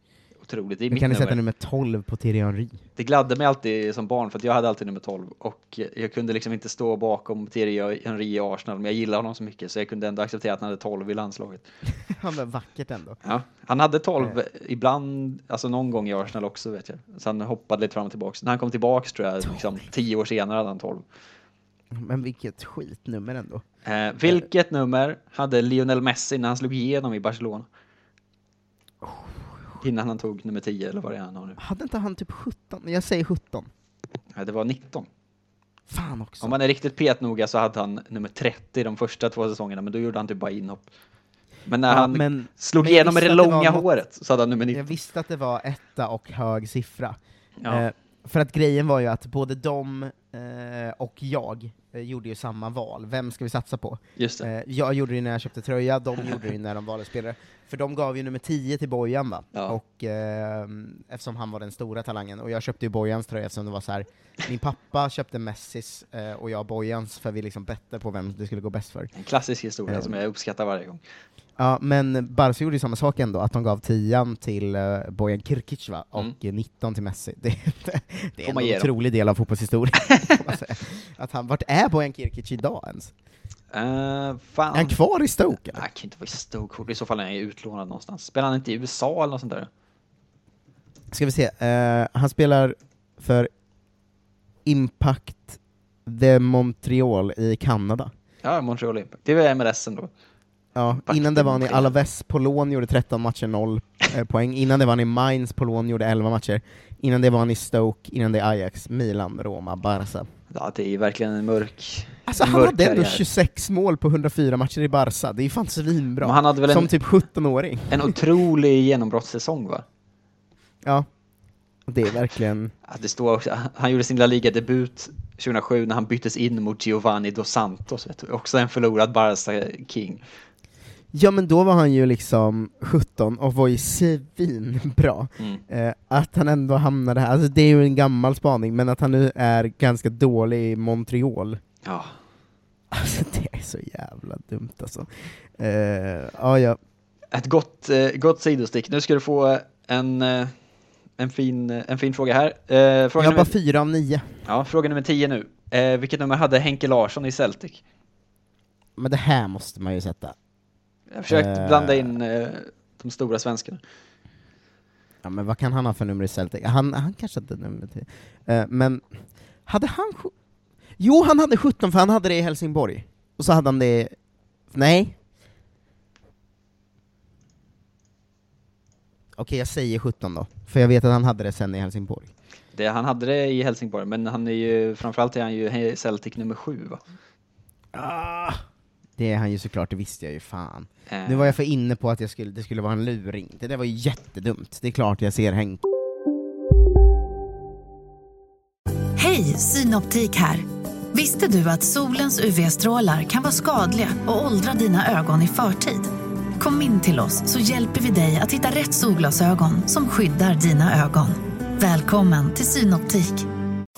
Otroligt, 0.49 0.79
det 0.79 0.85
är 0.85 0.89
mitt 0.89 0.99
kan 0.99 1.09
ni 1.09 1.15
sätta 1.15 1.35
nummer 1.35 1.51
12 1.51 2.03
på 2.03 2.15
Thierry 2.15 2.39
Henry? 2.39 2.67
Det 2.95 3.03
gladde 3.03 3.35
mig 3.35 3.47
alltid 3.47 3.95
som 3.95 4.07
barn, 4.07 4.31
för 4.31 4.37
att 4.37 4.43
jag 4.43 4.53
hade 4.53 4.69
alltid 4.69 4.87
nummer 4.87 4.99
12. 4.99 5.27
Och 5.37 5.79
jag 5.95 6.13
kunde 6.13 6.33
liksom 6.33 6.53
inte 6.53 6.69
stå 6.69 6.97
bakom 6.97 7.47
Thierry 7.47 8.01
Henry 8.05 8.25
i 8.25 8.39
Arsenal, 8.39 8.77
men 8.77 8.85
jag 8.85 8.93
gillar 8.93 9.17
honom 9.17 9.35
så 9.35 9.43
mycket, 9.43 9.71
så 9.71 9.79
jag 9.79 9.89
kunde 9.89 10.07
ändå 10.07 10.21
acceptera 10.21 10.53
att 10.53 10.59
han 10.59 10.69
hade 10.69 10.81
12 10.81 11.11
i 11.11 11.13
landslaget. 11.13 11.61
Han 12.21 12.35
var 12.35 12.45
vackert 12.45 12.91
ändå. 12.91 13.15
Ja, 13.23 13.41
han 13.65 13.79
hade 13.79 13.99
12 13.99 14.41
ibland, 14.67 15.39
alltså 15.47 15.69
någon 15.69 15.91
gång 15.91 16.09
i 16.09 16.13
Arsenal 16.13 16.45
också 16.45 16.71
vet 16.71 16.89
jag. 16.89 16.97
Så 17.17 17.29
han 17.29 17.41
hoppade 17.41 17.81
lite 17.81 17.93
fram 17.93 18.05
och 18.05 18.11
tillbaka. 18.11 18.39
När 18.43 18.51
han 18.51 18.59
kom 18.59 18.71
tillbaks 18.71 19.13
tror 19.13 19.27
jag, 19.27 19.43
liksom, 19.51 19.79
tio 19.91 20.15
år 20.15 20.25
senare 20.25 20.57
hade 20.57 20.69
han 20.69 20.79
12. 20.79 20.99
Men 21.89 22.23
vilket 22.23 22.63
skitnummer 22.63 23.35
ändå. 23.35 23.61
Eh, 23.83 24.13
vilket 24.21 24.71
nummer 24.71 25.17
hade 25.31 25.61
Lionel 25.61 26.01
Messi 26.01 26.37
när 26.37 26.47
han 26.47 26.57
slog 26.57 26.73
igenom 26.73 27.13
i 27.13 27.19
Barcelona? 27.19 27.65
Innan 29.85 30.07
han 30.07 30.17
tog 30.17 30.45
nummer 30.45 30.59
10 30.59 30.89
eller 30.89 31.01
vad 31.01 31.11
det 31.11 31.17
är 31.17 31.21
han 31.21 31.35
har 31.35 31.45
nu. 31.45 31.55
Hade 31.57 31.83
inte 31.83 31.97
han 31.97 32.15
typ 32.15 32.31
17? 32.31 32.81
Jag 32.85 33.03
säger 33.03 33.23
17. 33.23 33.65
Nej, 34.35 34.45
det 34.45 34.51
var 34.51 34.65
19. 34.65 35.05
Fan 35.85 36.21
också. 36.21 36.43
Om 36.43 36.49
man 36.49 36.61
är 36.61 36.67
riktigt 36.67 36.95
petnoga 36.95 37.47
så 37.47 37.57
hade 37.57 37.79
han 37.79 37.99
nummer 38.09 38.29
30 38.29 38.83
de 38.83 38.97
första 38.97 39.29
två 39.29 39.49
säsongerna, 39.49 39.81
men 39.81 39.93
då 39.93 39.99
gjorde 39.99 40.19
han 40.19 40.27
typ 40.27 40.37
bara 40.37 40.51
inhopp. 40.51 40.89
Men 41.65 41.81
när 41.81 41.87
Ja, 41.93 41.95
han 41.99 42.11
men- 42.11 42.47
slog 42.55 42.83
men 42.83 42.91
igenom 42.93 43.13
med 43.13 43.23
det 43.23 43.27
det 43.29 43.35
långa 43.35 43.55
var 43.55 43.63
något- 43.63 43.83
håret 43.83 44.17
så 44.21 44.33
hade 44.33 44.41
han 44.43 44.49
nummer 44.49 44.65
19. 44.65 44.77
Jag 44.77 44.83
visste 44.87 45.19
att 45.19 45.27
det 45.27 45.35
var 45.37 45.61
etta 45.63 46.07
och 46.07 46.31
hög 46.31 46.69
siffra. 46.69 47.15
Ja. 47.61 47.81
Eh, 47.81 47.91
för 48.23 48.39
att 48.39 48.51
grejen 48.51 48.87
var 48.87 48.99
ju 48.99 49.07
att 49.07 49.25
både 49.25 49.55
de 49.55 50.03
eh, 50.03 50.89
och 50.97 51.23
jag 51.23 51.71
eh, 51.91 52.01
gjorde 52.01 52.29
ju 52.29 52.35
samma 52.35 52.69
val. 52.69 53.05
Vem 53.05 53.31
ska 53.31 53.43
vi 53.43 53.49
satsa 53.49 53.77
på? 53.77 53.97
Just. 54.15 54.41
Eh, 54.41 54.59
jag 54.67 54.93
gjorde 54.93 55.13
det 55.13 55.21
när 55.21 55.31
jag 55.31 55.41
köpte 55.41 55.61
tröja, 55.61 55.99
de 55.99 56.15
gjorde 56.15 56.49
det 56.49 56.57
när 56.57 56.75
de 56.75 56.85
valde 56.85 57.05
spelare. 57.05 57.35
För 57.67 57.77
de 57.77 57.95
gav 57.95 58.17
ju 58.17 58.23
nummer 58.23 58.39
10 58.39 58.77
till 58.77 58.89
Bojan 58.89 59.29
va? 59.29 59.43
Ja. 59.51 59.67
Och, 59.69 60.03
eh, 60.03 60.67
eftersom 61.09 61.35
han 61.35 61.51
var 61.51 61.59
den 61.59 61.71
stora 61.71 62.03
talangen, 62.03 62.39
och 62.39 62.51
jag 62.51 62.63
köpte 62.63 62.85
ju 62.85 62.89
Bojans 62.89 63.27
tröja 63.27 63.45
eftersom 63.45 63.65
det 63.65 63.71
var 63.71 63.81
så 63.81 63.91
här. 63.91 64.05
min 64.49 64.59
pappa 64.59 65.09
köpte 65.09 65.39
Messis 65.39 66.05
eh, 66.11 66.33
och 66.33 66.49
jag 66.49 66.65
Bojans 66.65 67.19
för 67.19 67.31
vi 67.31 67.41
liksom 67.41 67.63
bette 67.65 67.99
på 67.99 68.11
vem 68.11 68.33
det 68.37 68.45
skulle 68.45 68.61
gå 68.61 68.69
bäst 68.69 68.89
för. 68.89 69.09
En 69.13 69.23
klassisk 69.23 69.63
historia 69.63 69.95
Eh. 69.95 70.01
som 70.01 70.13
jag 70.13 70.25
uppskattar 70.25 70.65
varje 70.65 70.85
gång. 70.85 70.99
Ja, 71.61 71.77
men 71.81 72.33
Barca 72.35 72.63
gjorde 72.63 72.75
ju 72.75 72.79
samma 72.79 72.95
sak 72.95 73.19
ändå, 73.19 73.39
att 73.39 73.53
de 73.53 73.63
gav 73.63 73.77
10 73.77 74.35
till 74.39 74.75
uh, 74.75 75.09
Bojan 75.09 75.41
Kirkic 75.41 75.89
va? 75.89 76.05
och 76.09 76.21
Mm. 76.23 76.35
eh, 76.41 76.53
19 76.53 76.93
till 76.93 77.03
Messi. 77.03 77.33
Det, 77.37 77.49
det, 77.85 78.01
det 78.35 78.49
är 78.49 78.49
en 78.49 78.77
otrolig 78.77 79.13
del 79.13 79.29
av 79.29 79.35
fotbollshistorien. 79.35 79.93
att 81.17 81.31
han, 81.31 81.47
vart 81.47 81.63
är 81.67 81.89
Bojan 81.89 82.13
Kirkic 82.13 82.51
idag 82.51 82.83
ens? 82.87 83.13
Uh, 83.75 84.39
fan. 84.51 84.73
Är 84.73 84.77
han 84.77 84.87
kvar 84.87 85.23
i 85.23 85.27
Stoke? 85.27 85.71
Han 85.73 85.89
kan 85.93 86.03
inte 86.03 86.17
vara 86.19 86.25
i 86.25 86.27
Stoke, 86.27 86.91
i 86.91 86.95
så 86.95 87.05
fall 87.05 87.19
är 87.19 87.23
han 87.23 87.33
utlånad 87.33 87.87
någonstans. 87.87 88.25
Spelar 88.25 88.47
han 88.47 88.55
inte 88.55 88.71
i 88.71 88.75
USA 88.75 89.23
eller 89.23 89.31
något 89.31 89.41
sånt 89.41 89.53
där? 89.53 89.67
Ska 91.11 91.25
vi 91.25 91.31
se, 91.31 91.49
eh, 91.65 92.07
han 92.13 92.29
spelar 92.29 92.75
för 93.17 93.49
Impact 94.63 95.59
de 96.05 96.39
Montreal 96.39 97.33
i 97.37 97.55
Kanada. 97.55 98.11
Ja, 98.41 98.61
Montreal 98.61 98.97
Impact. 98.97 99.21
Det 99.25 99.31
är 99.31 99.35
väl 99.35 99.57
MLS 99.57 99.87
ändå. 99.87 100.09
Ja, 100.79 101.13
innan 101.13 101.33
det 101.33 101.43
var 101.43 101.51
han 101.51 101.63
i. 101.63 101.67
Alaves 101.67 102.23
på 102.23 102.39
lån, 102.39 102.71
gjorde 102.71 102.87
13 102.87 103.21
matcher, 103.21 103.47
0 103.47 103.81
eh, 104.15 104.23
poäng. 104.25 104.53
Innan 104.53 104.79
det 104.79 104.85
var 104.85 104.91
han 104.91 104.99
i 104.99 105.05
Mainz 105.05 105.53
på 105.53 105.65
lån, 105.65 105.89
gjorde 105.89 106.05
11 106.05 106.29
matcher. 106.29 106.61
Innan 107.01 107.21
det 107.21 107.29
var 107.29 107.39
han 107.39 107.51
i 107.51 107.55
Stoke, 107.55 108.09
innan 108.15 108.31
det 108.31 108.45
Ajax, 108.45 108.89
Milan, 108.89 109.39
Roma, 109.43 109.75
Barca. 109.75 110.25
Ja, 110.53 110.71
det 110.75 110.93
är 110.93 110.97
verkligen 110.97 111.33
en 111.33 111.45
mörk, 111.45 112.07
Alltså 112.25 112.43
en 112.43 112.49
han 112.49 112.61
mörk 112.61 112.71
hade 112.71 112.83
ändå 112.85 112.95
karriär. 113.03 113.17
26 113.17 113.69
mål 113.69 113.97
på 113.97 114.07
104 114.07 114.57
matcher 114.57 114.81
i 114.81 114.89
Barca, 114.89 115.33
det 115.33 115.43
är 115.43 115.49
fan 115.49 115.67
svinbra. 115.67 116.25
Men 116.25 116.35
han 116.35 116.45
hade 116.45 116.61
väl 116.61 116.71
Som 116.73 116.83
en- 116.83 116.89
typ 116.89 117.03
17-åring. 117.03 117.79
En 117.89 118.01
otrolig 118.01 118.81
genombrottssäsong 118.83 119.67
va? 119.67 119.83
Ja. 120.85 121.05
Det 121.85 122.01
är 122.01 122.11
verkligen... 122.11 122.71
Ja, 122.87 122.93
det 123.01 123.07
står 123.07 123.33
också, 123.35 123.57
han 123.75 123.91
gjorde 123.91 124.03
sin 124.03 124.17
La 124.17 124.25
Liga-debut 124.25 125.09
2007 125.31 125.85
när 125.85 125.95
han 125.95 126.05
byttes 126.05 126.37
in 126.37 126.63
mot 126.63 126.85
Giovanni 126.85 127.31
Dos 127.31 127.49
Santos, 127.49 128.07
vet 128.07 128.17
du. 128.17 128.31
också 128.31 128.57
en 128.57 128.69
förlorad 128.69 129.11
Barca-king. 129.11 130.23
Ja 131.11 131.31
men 131.31 131.47
då 131.47 131.63
var 131.63 131.73
han 131.73 131.93
ju 131.93 132.05
liksom 132.05 132.69
17 132.81 133.39
och 133.39 133.53
var 133.53 133.67
ju 133.67 133.77
svinbra. 133.77 135.27
Mm. 135.39 135.57
Eh, 135.67 135.93
att 136.07 136.35
han 136.35 136.47
ändå 136.47 136.75
hamnade 136.75 137.21
här, 137.21 137.31
alltså 137.31 137.47
det 137.47 137.61
är 137.61 137.67
ju 137.67 137.83
en 137.83 137.95
gammal 137.95 138.35
spaning, 138.35 138.75
men 138.75 138.89
att 138.89 138.99
han 139.01 139.11
nu 139.11 139.31
är 139.35 139.63
ganska 139.63 140.09
dålig 140.09 140.71
i 140.71 140.75
Montreal. 140.75 141.57
Ja. 141.85 142.05
Alltså 142.89 143.23
det 143.33 143.47
är 143.57 143.61
så 143.61 143.77
jävla 143.93 144.37
dumt 144.49 144.71
alltså. 144.79 145.05
Eh, 145.59 145.67
ja, 146.37 146.59
ja. 146.59 146.77
Ett 147.31 147.47
gott, 147.47 147.89
eh, 147.89 148.07
gott 148.15 148.41
sidostick. 148.41 148.89
Nu 148.89 149.01
ska 149.01 149.13
du 149.13 149.19
få 149.19 149.57
en, 149.87 150.21
eh, 150.21 150.47
en 151.17 151.29
fin, 151.29 151.69
en 151.69 151.97
fin 151.97 152.13
fråga 152.13 152.33
här. 152.33 152.47
Eh, 152.47 153.09
fråga 153.09 153.25
Jag 153.25 153.31
nummer, 153.33 153.45
fyra 153.45 153.81
av 153.81 153.87
nio. 153.87 154.21
ja, 154.47 154.65
fråga 154.65 154.89
nummer 154.89 155.01
10 155.01 155.27
nu. 155.27 155.47
Eh, 155.71 155.97
vilket 155.99 156.19
nummer 156.19 156.35
hade 156.35 156.59
Henke 156.59 156.87
Larsson 156.87 157.25
i 157.25 157.31
Celtic? 157.31 157.83
Men 158.95 159.11
det 159.11 159.17
här 159.17 159.47
måste 159.47 159.81
man 159.81 159.93
ju 159.93 160.01
sätta. 160.01 160.33
Jag 161.09 161.15
har 161.15 161.21
försökt 161.23 161.47
Eh. 161.59 161.67
blanda 161.67 161.95
in 161.95 162.21
eh, 162.21 162.47
de 163.01 163.11
stora 163.11 163.39
svenskarna. 163.39 163.77
Ja 165.21 165.29
men 165.29 165.45
vad 165.45 165.57
kan 165.57 165.73
han 165.73 165.85
ha 165.85 165.93
för 165.93 166.05
nummer 166.05 166.23
i 166.23 166.27
Celtic? 166.27 166.63
Han, 166.65 166.93
han 166.93 167.13
kanske 167.13 167.39
hade 167.39 167.55
nummer 167.55 167.87
10. 167.87 168.05
Eh, 168.45 168.65
men, 168.67 169.01
hade 169.63 169.87
han... 169.87 170.13
Jo, 170.97 171.23
han 171.27 171.39
hade 171.39 171.57
17 171.57 171.91
för 171.91 171.99
han 171.99 172.09
hade 172.09 172.29
det 172.29 172.35
i 172.37 172.41
Helsingborg. 172.41 173.07
Och 173.37 173.45
så 173.45 173.53
hade 173.53 173.67
han 173.67 173.79
det... 173.79 174.07
Nej. 174.71 175.17
Okej, 179.35 179.57
jag 179.59 179.67
säger 179.67 179.99
17 179.99 180.35
då. 180.35 180.47
För 180.67 180.79
jag 180.79 180.87
vet 180.87 181.03
att 181.05 181.11
han 181.11 181.23
hade 181.23 181.43
det 181.43 181.51
sen 181.51 181.75
i 181.75 181.79
Helsingborg. 181.79 182.27
Det, 182.71 182.87
han 182.87 183.05
hade 183.05 183.25
det 183.25 183.45
i 183.47 183.63
Helsingborg, 183.63 184.05
men 184.05 184.27
han 184.27 184.47
är 184.47 184.51
ju, 184.51 184.95
framförallt 184.95 185.35
är 185.35 185.41
han 185.41 185.53
ju 185.53 185.95
Celtic 185.95 186.37
nummer 186.37 186.55
7 186.55 186.87
va? 186.87 186.99
Ah. 187.91 188.53
Det 189.19 189.31
är 189.31 189.37
han 189.37 189.51
ju 189.51 189.59
såklart, 189.59 189.89
det 189.89 189.95
visste 189.95 190.25
jag 190.25 190.33
ju 190.33 190.39
fan. 190.39 190.87
Eh, 191.09 191.19
Nu 191.29 191.35
var 191.35 191.45
jag 191.45 191.55
för 191.55 191.63
inne 191.63 191.95
på 191.95 192.09
att 192.11 192.19
jag 192.19 192.29
skulle, 192.29 192.51
det 192.51 192.63
skulle 192.63 192.81
vara 192.81 192.93
en 192.93 193.05
luring. 193.05 193.55
Det 193.59 193.67
där 193.67 193.77
var 193.77 193.85
ju 193.85 193.91
jättedumt. 193.91 194.77
Det 194.81 194.87
är 194.87 194.91
klart 194.91 195.21
jag 195.21 195.33
ser 195.33 195.53
Henk. 195.53 195.81
Hej, 199.17 199.43
Synoptik 199.43 200.35
här. 200.35 200.59
Visste 201.13 201.47
du 201.47 201.69
att 201.69 201.83
solens 201.83 202.39
UV-strålar 202.39 203.23
kan 203.23 203.41
vara 203.43 203.51
skadliga 203.51 204.07
och 204.27 204.45
åldra 204.45 204.73
dina 204.73 205.19
ögon 205.19 205.41
i 205.41 205.47
förtid? 205.47 206.01
Kom 206.59 206.81
in 206.81 206.99
till 206.99 207.19
oss 207.19 207.41
så 207.45 207.59
hjälper 207.59 208.01
vi 208.01 208.09
dig 208.09 208.39
att 208.39 208.51
hitta 208.51 208.69
rätt 208.69 208.93
solglasögon 208.93 209.87
som 209.87 210.09
skyddar 210.09 210.55
dina 210.55 211.05
ögon. 211.05 211.27
Välkommen 211.79 212.53
till 212.53 212.65
Synoptik. 212.65 213.33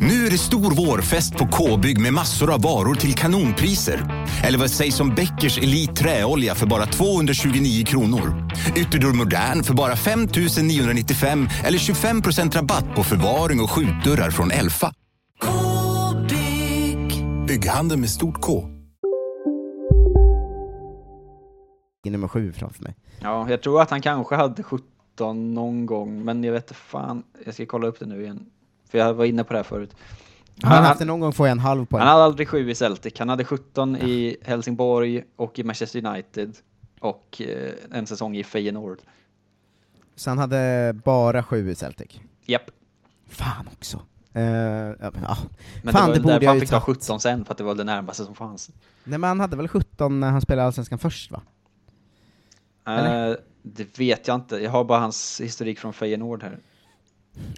Nu 0.00 0.26
är 0.26 0.30
det 0.30 0.38
stor 0.38 0.86
vårfest 0.86 1.36
på 1.36 1.46
K-bygg 1.46 2.00
med 2.00 2.12
massor 2.12 2.54
av 2.54 2.62
varor 2.62 2.94
till 2.94 3.14
kanonpriser. 3.14 4.26
Eller 4.44 4.58
vad 4.58 4.70
sägs 4.70 5.00
om 5.00 5.14
Bäckers 5.14 5.58
Elite 5.58 5.92
Träolja 5.92 6.54
för 6.54 6.66
bara 6.66 6.86
229 6.86 7.84
kronor? 7.84 8.50
Ytterdörr 8.76 9.12
Modern 9.12 9.62
för 9.62 9.74
bara 9.74 9.96
5 9.96 10.20
995 10.62 11.48
eller 11.64 11.78
25% 11.78 12.52
rabatt 12.52 12.94
på 12.96 13.04
förvaring 13.04 13.60
och 13.60 13.70
skjutdörrar 13.70 14.30
från 14.30 14.50
Elfa. 14.50 14.92
K-bygg. 15.42 17.24
Bygghandeln 17.46 18.00
med 18.00 18.10
stort 18.10 18.40
K. 18.40 18.64
nummer 22.10 22.28
sju 22.28 22.52
framför 22.52 22.82
mig. 22.82 22.94
Ja, 23.20 23.50
jag 23.50 23.62
tror 23.62 23.82
att 23.82 23.90
han 23.90 24.02
kanske 24.02 24.34
hade 24.34 24.62
17 24.62 25.54
någon 25.54 25.86
gång, 25.86 26.24
men 26.24 26.44
jag 26.44 26.52
vet 26.52 26.64
inte 26.64 26.74
fan. 26.74 27.22
Jag 27.44 27.54
ska 27.54 27.66
kolla 27.66 27.86
upp 27.86 27.98
det 28.00 28.06
nu 28.06 28.22
igen. 28.22 28.46
För 28.88 28.98
jag 28.98 29.14
var 29.14 29.24
inne 29.24 29.44
på 29.44 29.52
det 29.52 29.58
här 29.58 29.64
förut. 29.64 29.96
Han 30.62 30.84
det 30.98 31.04
någon 31.04 31.20
gång 31.20 31.32
jag 31.46 31.52
en 31.52 31.58
halv 31.58 31.86
poäng. 31.86 32.00
Han 32.00 32.08
hade 32.08 32.24
aldrig 32.24 32.48
sju 32.48 32.70
i 32.70 32.74
Celtic. 32.74 33.18
Han 33.18 33.28
hade 33.28 33.44
17 33.44 33.96
i 33.96 34.36
Helsingborg 34.42 35.24
och 35.36 35.58
i 35.58 35.64
Manchester 35.64 36.06
United. 36.06 36.56
Och 37.00 37.42
eh, 37.42 37.72
en 37.92 38.06
säsong 38.06 38.36
i 38.36 38.44
Feyenoord. 38.44 38.98
Så 40.16 40.30
han 40.30 40.38
hade 40.38 40.94
bara 41.04 41.42
sju 41.42 41.70
i 41.70 41.74
Celtic. 41.74 42.20
Japp. 42.46 42.70
Fan 43.28 43.68
också. 43.72 44.00
Uh, 44.36 44.42
ja. 44.42 45.36
Men 45.82 45.92
Fan, 45.92 45.94
det 45.94 45.98
var 46.00 46.14
det 46.14 46.20
borde 46.20 46.44
jag 46.44 46.50
han 46.50 46.60
fick 46.60 46.70
ta 46.70 46.80
tagit. 46.80 46.98
17 46.98 47.20
sen, 47.20 47.44
för 47.44 47.52
att 47.52 47.58
det 47.58 47.64
var 47.64 47.74
det 47.74 47.84
närmaste 47.84 48.24
som 48.24 48.34
fanns. 48.34 48.70
Nej 49.04 49.18
men 49.18 49.28
han 49.28 49.40
hade 49.40 49.56
väl 49.56 49.68
17 49.68 50.20
när 50.20 50.30
han 50.30 50.40
spelade 50.40 50.66
Allsvenskan 50.66 50.98
först 50.98 51.30
va? 51.30 51.42
Eh, 52.86 53.36
det 53.62 53.98
vet 53.98 54.28
jag 54.28 54.34
inte. 54.34 54.56
Jag 54.56 54.70
har 54.70 54.84
bara 54.84 54.98
hans 54.98 55.40
historik 55.40 55.78
från 55.78 55.92
Feyenoord 55.92 56.42
här. 56.42 56.58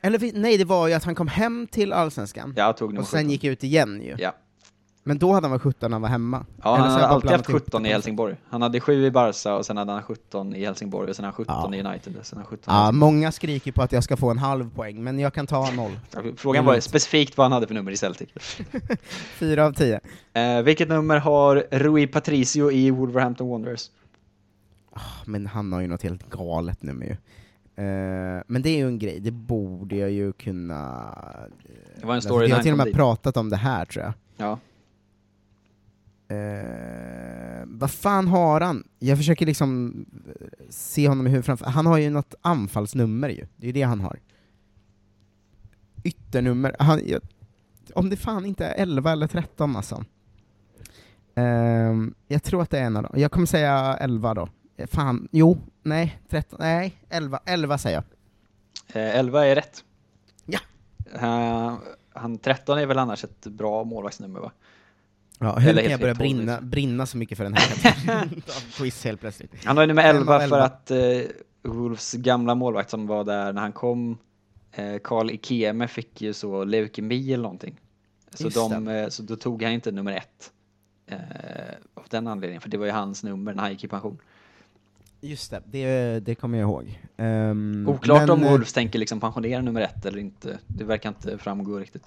Eller 0.03 0.31
nej, 0.41 0.59
det 0.59 0.64
var 0.64 0.88
ju 0.88 0.95
att 0.95 1.05
han 1.05 1.14
kom 1.14 1.29
hem 1.29 1.67
till 1.71 1.93
Allsvenskan, 1.93 2.55
Jag 2.57 2.77
tog 2.77 2.99
och 2.99 3.07
sen 3.07 3.19
17. 3.21 3.31
gick 3.31 3.45
ut 3.45 3.64
igen 3.64 4.03
ju. 4.05 4.17
Ja. 4.19 4.33
Men 5.05 5.19
då 5.19 5.33
hade 5.33 5.45
han 5.45 5.51
väl 5.51 5.61
17 5.61 5.91
när 5.91 5.95
han 5.95 6.03
var 6.03 6.09
hemma? 6.09 6.47
Ja, 6.64 6.75
Eller 6.77 6.85
han 6.85 6.93
hade 6.93 7.07
alltid 7.07 7.31
haft 7.31 7.47
blandat 7.47 7.49
ihop 7.49 7.62
17 7.62 7.87
i. 7.87 7.88
Helsingborg. 7.88 8.37
Han 8.49 8.62
hade 8.62 8.81
7 8.81 9.07
i 9.07 9.11
Barca 9.11 9.55
och 9.55 9.67
sen 9.67 9.77
hade 9.77 9.93
han 9.93 10.03
17 10.03 10.57
i 10.57 10.64
Helsingborg 10.64 11.11
och 11.11 11.17
sen 11.17 11.25
hade 11.25 11.35
han 11.37 11.45
17 11.47 11.73
Ja. 11.73 11.79
i 11.79 11.83
United. 11.85 12.17
och 12.17 12.27
Sen 12.27 12.38
hade 12.38 12.49
han 12.49 12.59
17 12.59 12.75
i 12.75 12.77
Ja, 12.77 12.93
många 12.93 13.33
skriker 13.33 13.73
på 13.73 13.83
att 13.83 13.93
jag 13.93 14.05
ska 14.05 14.17
få 14.17 14.31
en 14.31 14.38
halv 14.38 14.71
poäng, 14.71 15.05
men 15.05 15.19
jag 15.19 15.35
kan 15.35 15.47
ta 15.47 15.71
noll. 15.71 15.99
Frågan 16.37 16.64
var 16.64 16.81
specifikt 16.81 17.37
vad 17.37 17.45
han 17.45 17.53
hade 17.53 17.67
för 17.67 17.75
nummer 17.75 17.93
i 17.93 17.97
Celtic. 17.97 18.29
Fyra 19.38 19.67
av 19.67 19.73
tio. 19.73 20.01
Eh, 20.33 20.62
vilket 20.62 20.88
nummer 20.88 21.17
har 21.17 21.67
Rui 21.71 22.07
Patricio 22.07 22.71
i 22.71 22.91
Wolverhampton 22.91 23.49
Wanderers? 23.49 23.91
Men 25.25 25.47
han 25.47 25.73
har 25.73 25.81
ju 25.81 25.87
något 25.87 26.03
helt 26.03 26.31
galet 26.31 26.83
nummer 26.83 27.07
ju. 27.07 27.17
Eh, 27.85 28.43
men 28.47 28.62
det 28.62 28.69
är 28.71 28.77
ju 28.77 28.87
en 28.87 28.99
grej, 28.99 29.21
det 29.21 29.31
borde 29.31 29.97
jag 29.97 30.11
ju 30.11 30.33
kunna... 30.33 31.14
Det 32.01 32.05
var 32.07 32.11
en 32.11 32.14
Alltså, 32.14 32.29
story 32.29 32.49
när 32.49 32.57
har 32.57 32.62
till 32.62 32.73
och 32.73 32.79
med 32.79 32.87
dit. 32.87 32.95
pratat 32.95 33.37
om 33.37 33.51
det 33.51 33.57
här 33.57 33.85
tror 33.85 34.05
jag. 34.05 34.12
Ja. 34.37 34.59
Eh, 36.37 37.64
vad 37.67 37.91
fan 37.91 38.29
har 38.29 38.61
han? 38.61 38.85
Jag 38.99 39.19
försöker 39.19 39.47
liksom 39.47 39.95
eh, 40.29 40.47
se 40.69 41.09
honom 41.09 41.27
i 41.27 41.31
huvudet 41.31 41.47
framför. 41.47 41.67
Han 41.67 41.87
har 41.87 41.99
ju 41.99 42.11
något 42.11 42.35
anfallsnummer 42.41 43.29
ju, 43.29 43.47
det 43.57 43.64
är 43.64 43.67
ju 43.67 43.73
det 43.73 43.83
han 43.83 44.01
har. 44.01 44.19
Ytternummer, 46.05 46.77
han, 46.79 47.01
jag, 47.07 47.21
om 47.95 48.11
det 48.11 48.17
fan 48.17 48.47
inte 48.47 48.67
är 48.67 48.83
11 48.83 49.12
eller 49.12 49.27
13 49.27 49.77
alltså. 49.77 50.05
Ehm, 51.35 52.14
jag 52.27 52.43
tror 52.43 52.62
att 52.62 52.71
det 52.71 52.79
är 52.79 52.85
en 52.85 52.97
av 52.97 53.03
dem. 53.03 53.12
Jag 53.17 53.31
kommer 53.33 53.47
säga 53.47 53.97
11 54.01 54.35
då. 54.35 54.49
Eh, 54.79 54.87
Fan, 54.87 55.29
jo, 55.33 55.59
nej, 55.83 56.19
13, 56.29 56.59
nej, 56.61 56.99
11, 57.09 57.41
11 57.45 57.79
säger 57.79 57.97
jag. 57.97 58.05
Eh, 59.03 59.17
11 59.19 59.47
är 59.47 59.55
rätt. 59.55 59.85
Ja. 60.47 60.59
Eh, 61.14 61.79
han 62.12 62.38
13 62.38 62.79
är 62.79 62.87
väl 62.87 62.99
annars 62.99 63.25
ett 63.25 63.47
bra 63.47 63.85
målvaktsnummer 63.85 64.41
va? 64.41 64.53
Ja, 65.38 65.59
hur 65.59 65.71
Eller 65.71 65.83
kan 65.83 65.91
jag 65.91 66.01
börja 66.01 66.14
brinna, 66.14 66.61
brinna 66.61 67.07
så 67.07 67.17
mycket 67.19 67.38
för 67.38 67.45
den 67.45 67.55
här 67.55 68.29
quiz 68.77 69.05
helt 69.05 69.21
plötsligt? 69.21 69.64
Han 69.64 69.77
har 69.77 69.85
ju 69.85 69.87
nummer 69.87 70.03
Fem 70.03 70.17
11 70.17 70.35
av 70.35 70.38
för 70.38 70.45
11. 70.45 70.64
att 70.64 70.91
eh, 70.91 70.99
Wolves 71.62 72.12
gamla 72.12 72.55
målvakt 72.55 72.91
som 72.91 73.07
var 73.07 73.25
där 73.25 73.53
när 73.53 73.61
han 73.61 73.73
kom, 73.73 74.19
eh, 74.73 74.99
Karl 75.05 75.31
Ikeme 75.31 75.88
fick 75.88 76.23
ju 76.23 76.33
så 76.33 76.64
leukemi 76.64 77.33
eller 77.33 77.43
någonting. 77.43 77.81
Så, 78.35 78.49
de, 78.49 78.88
eh, 78.88 79.09
så 79.09 79.23
då 79.23 79.37
tog 79.37 79.62
han 79.62 79.73
inte 79.73 79.91
nummer 79.93 80.12
ett. 80.12 80.53
Eh, 81.07 81.19
av 81.95 82.05
den 82.11 82.27
anledningen, 82.27 82.61
för 82.61 82.69
det 82.69 82.77
var 82.77 82.87
ju 82.87 82.93
hans 82.93 83.23
nummer 83.23 83.55
när 83.55 83.62
han 83.62 83.73
gick 83.73 83.85
i 83.85 83.88
pension. 83.88 84.19
Just 85.20 85.50
det, 85.50 85.62
det, 85.66 86.20
det 86.20 86.35
kommer 86.35 86.59
jag 86.59 86.68
ihåg. 86.68 87.00
Um, 87.16 87.88
Oklart 87.88 88.31
om 88.31 88.40
Wolves 88.40 88.72
tänker 88.72 88.98
liksom 88.98 89.20
pensionera 89.20 89.62
nummer 89.62 89.81
ett 89.81 90.07
eller 90.07 90.18
inte. 90.18 90.59
Det 90.66 90.85
verkar 90.85 91.09
inte 91.09 91.38
framgå 91.38 91.78
riktigt. 91.78 92.02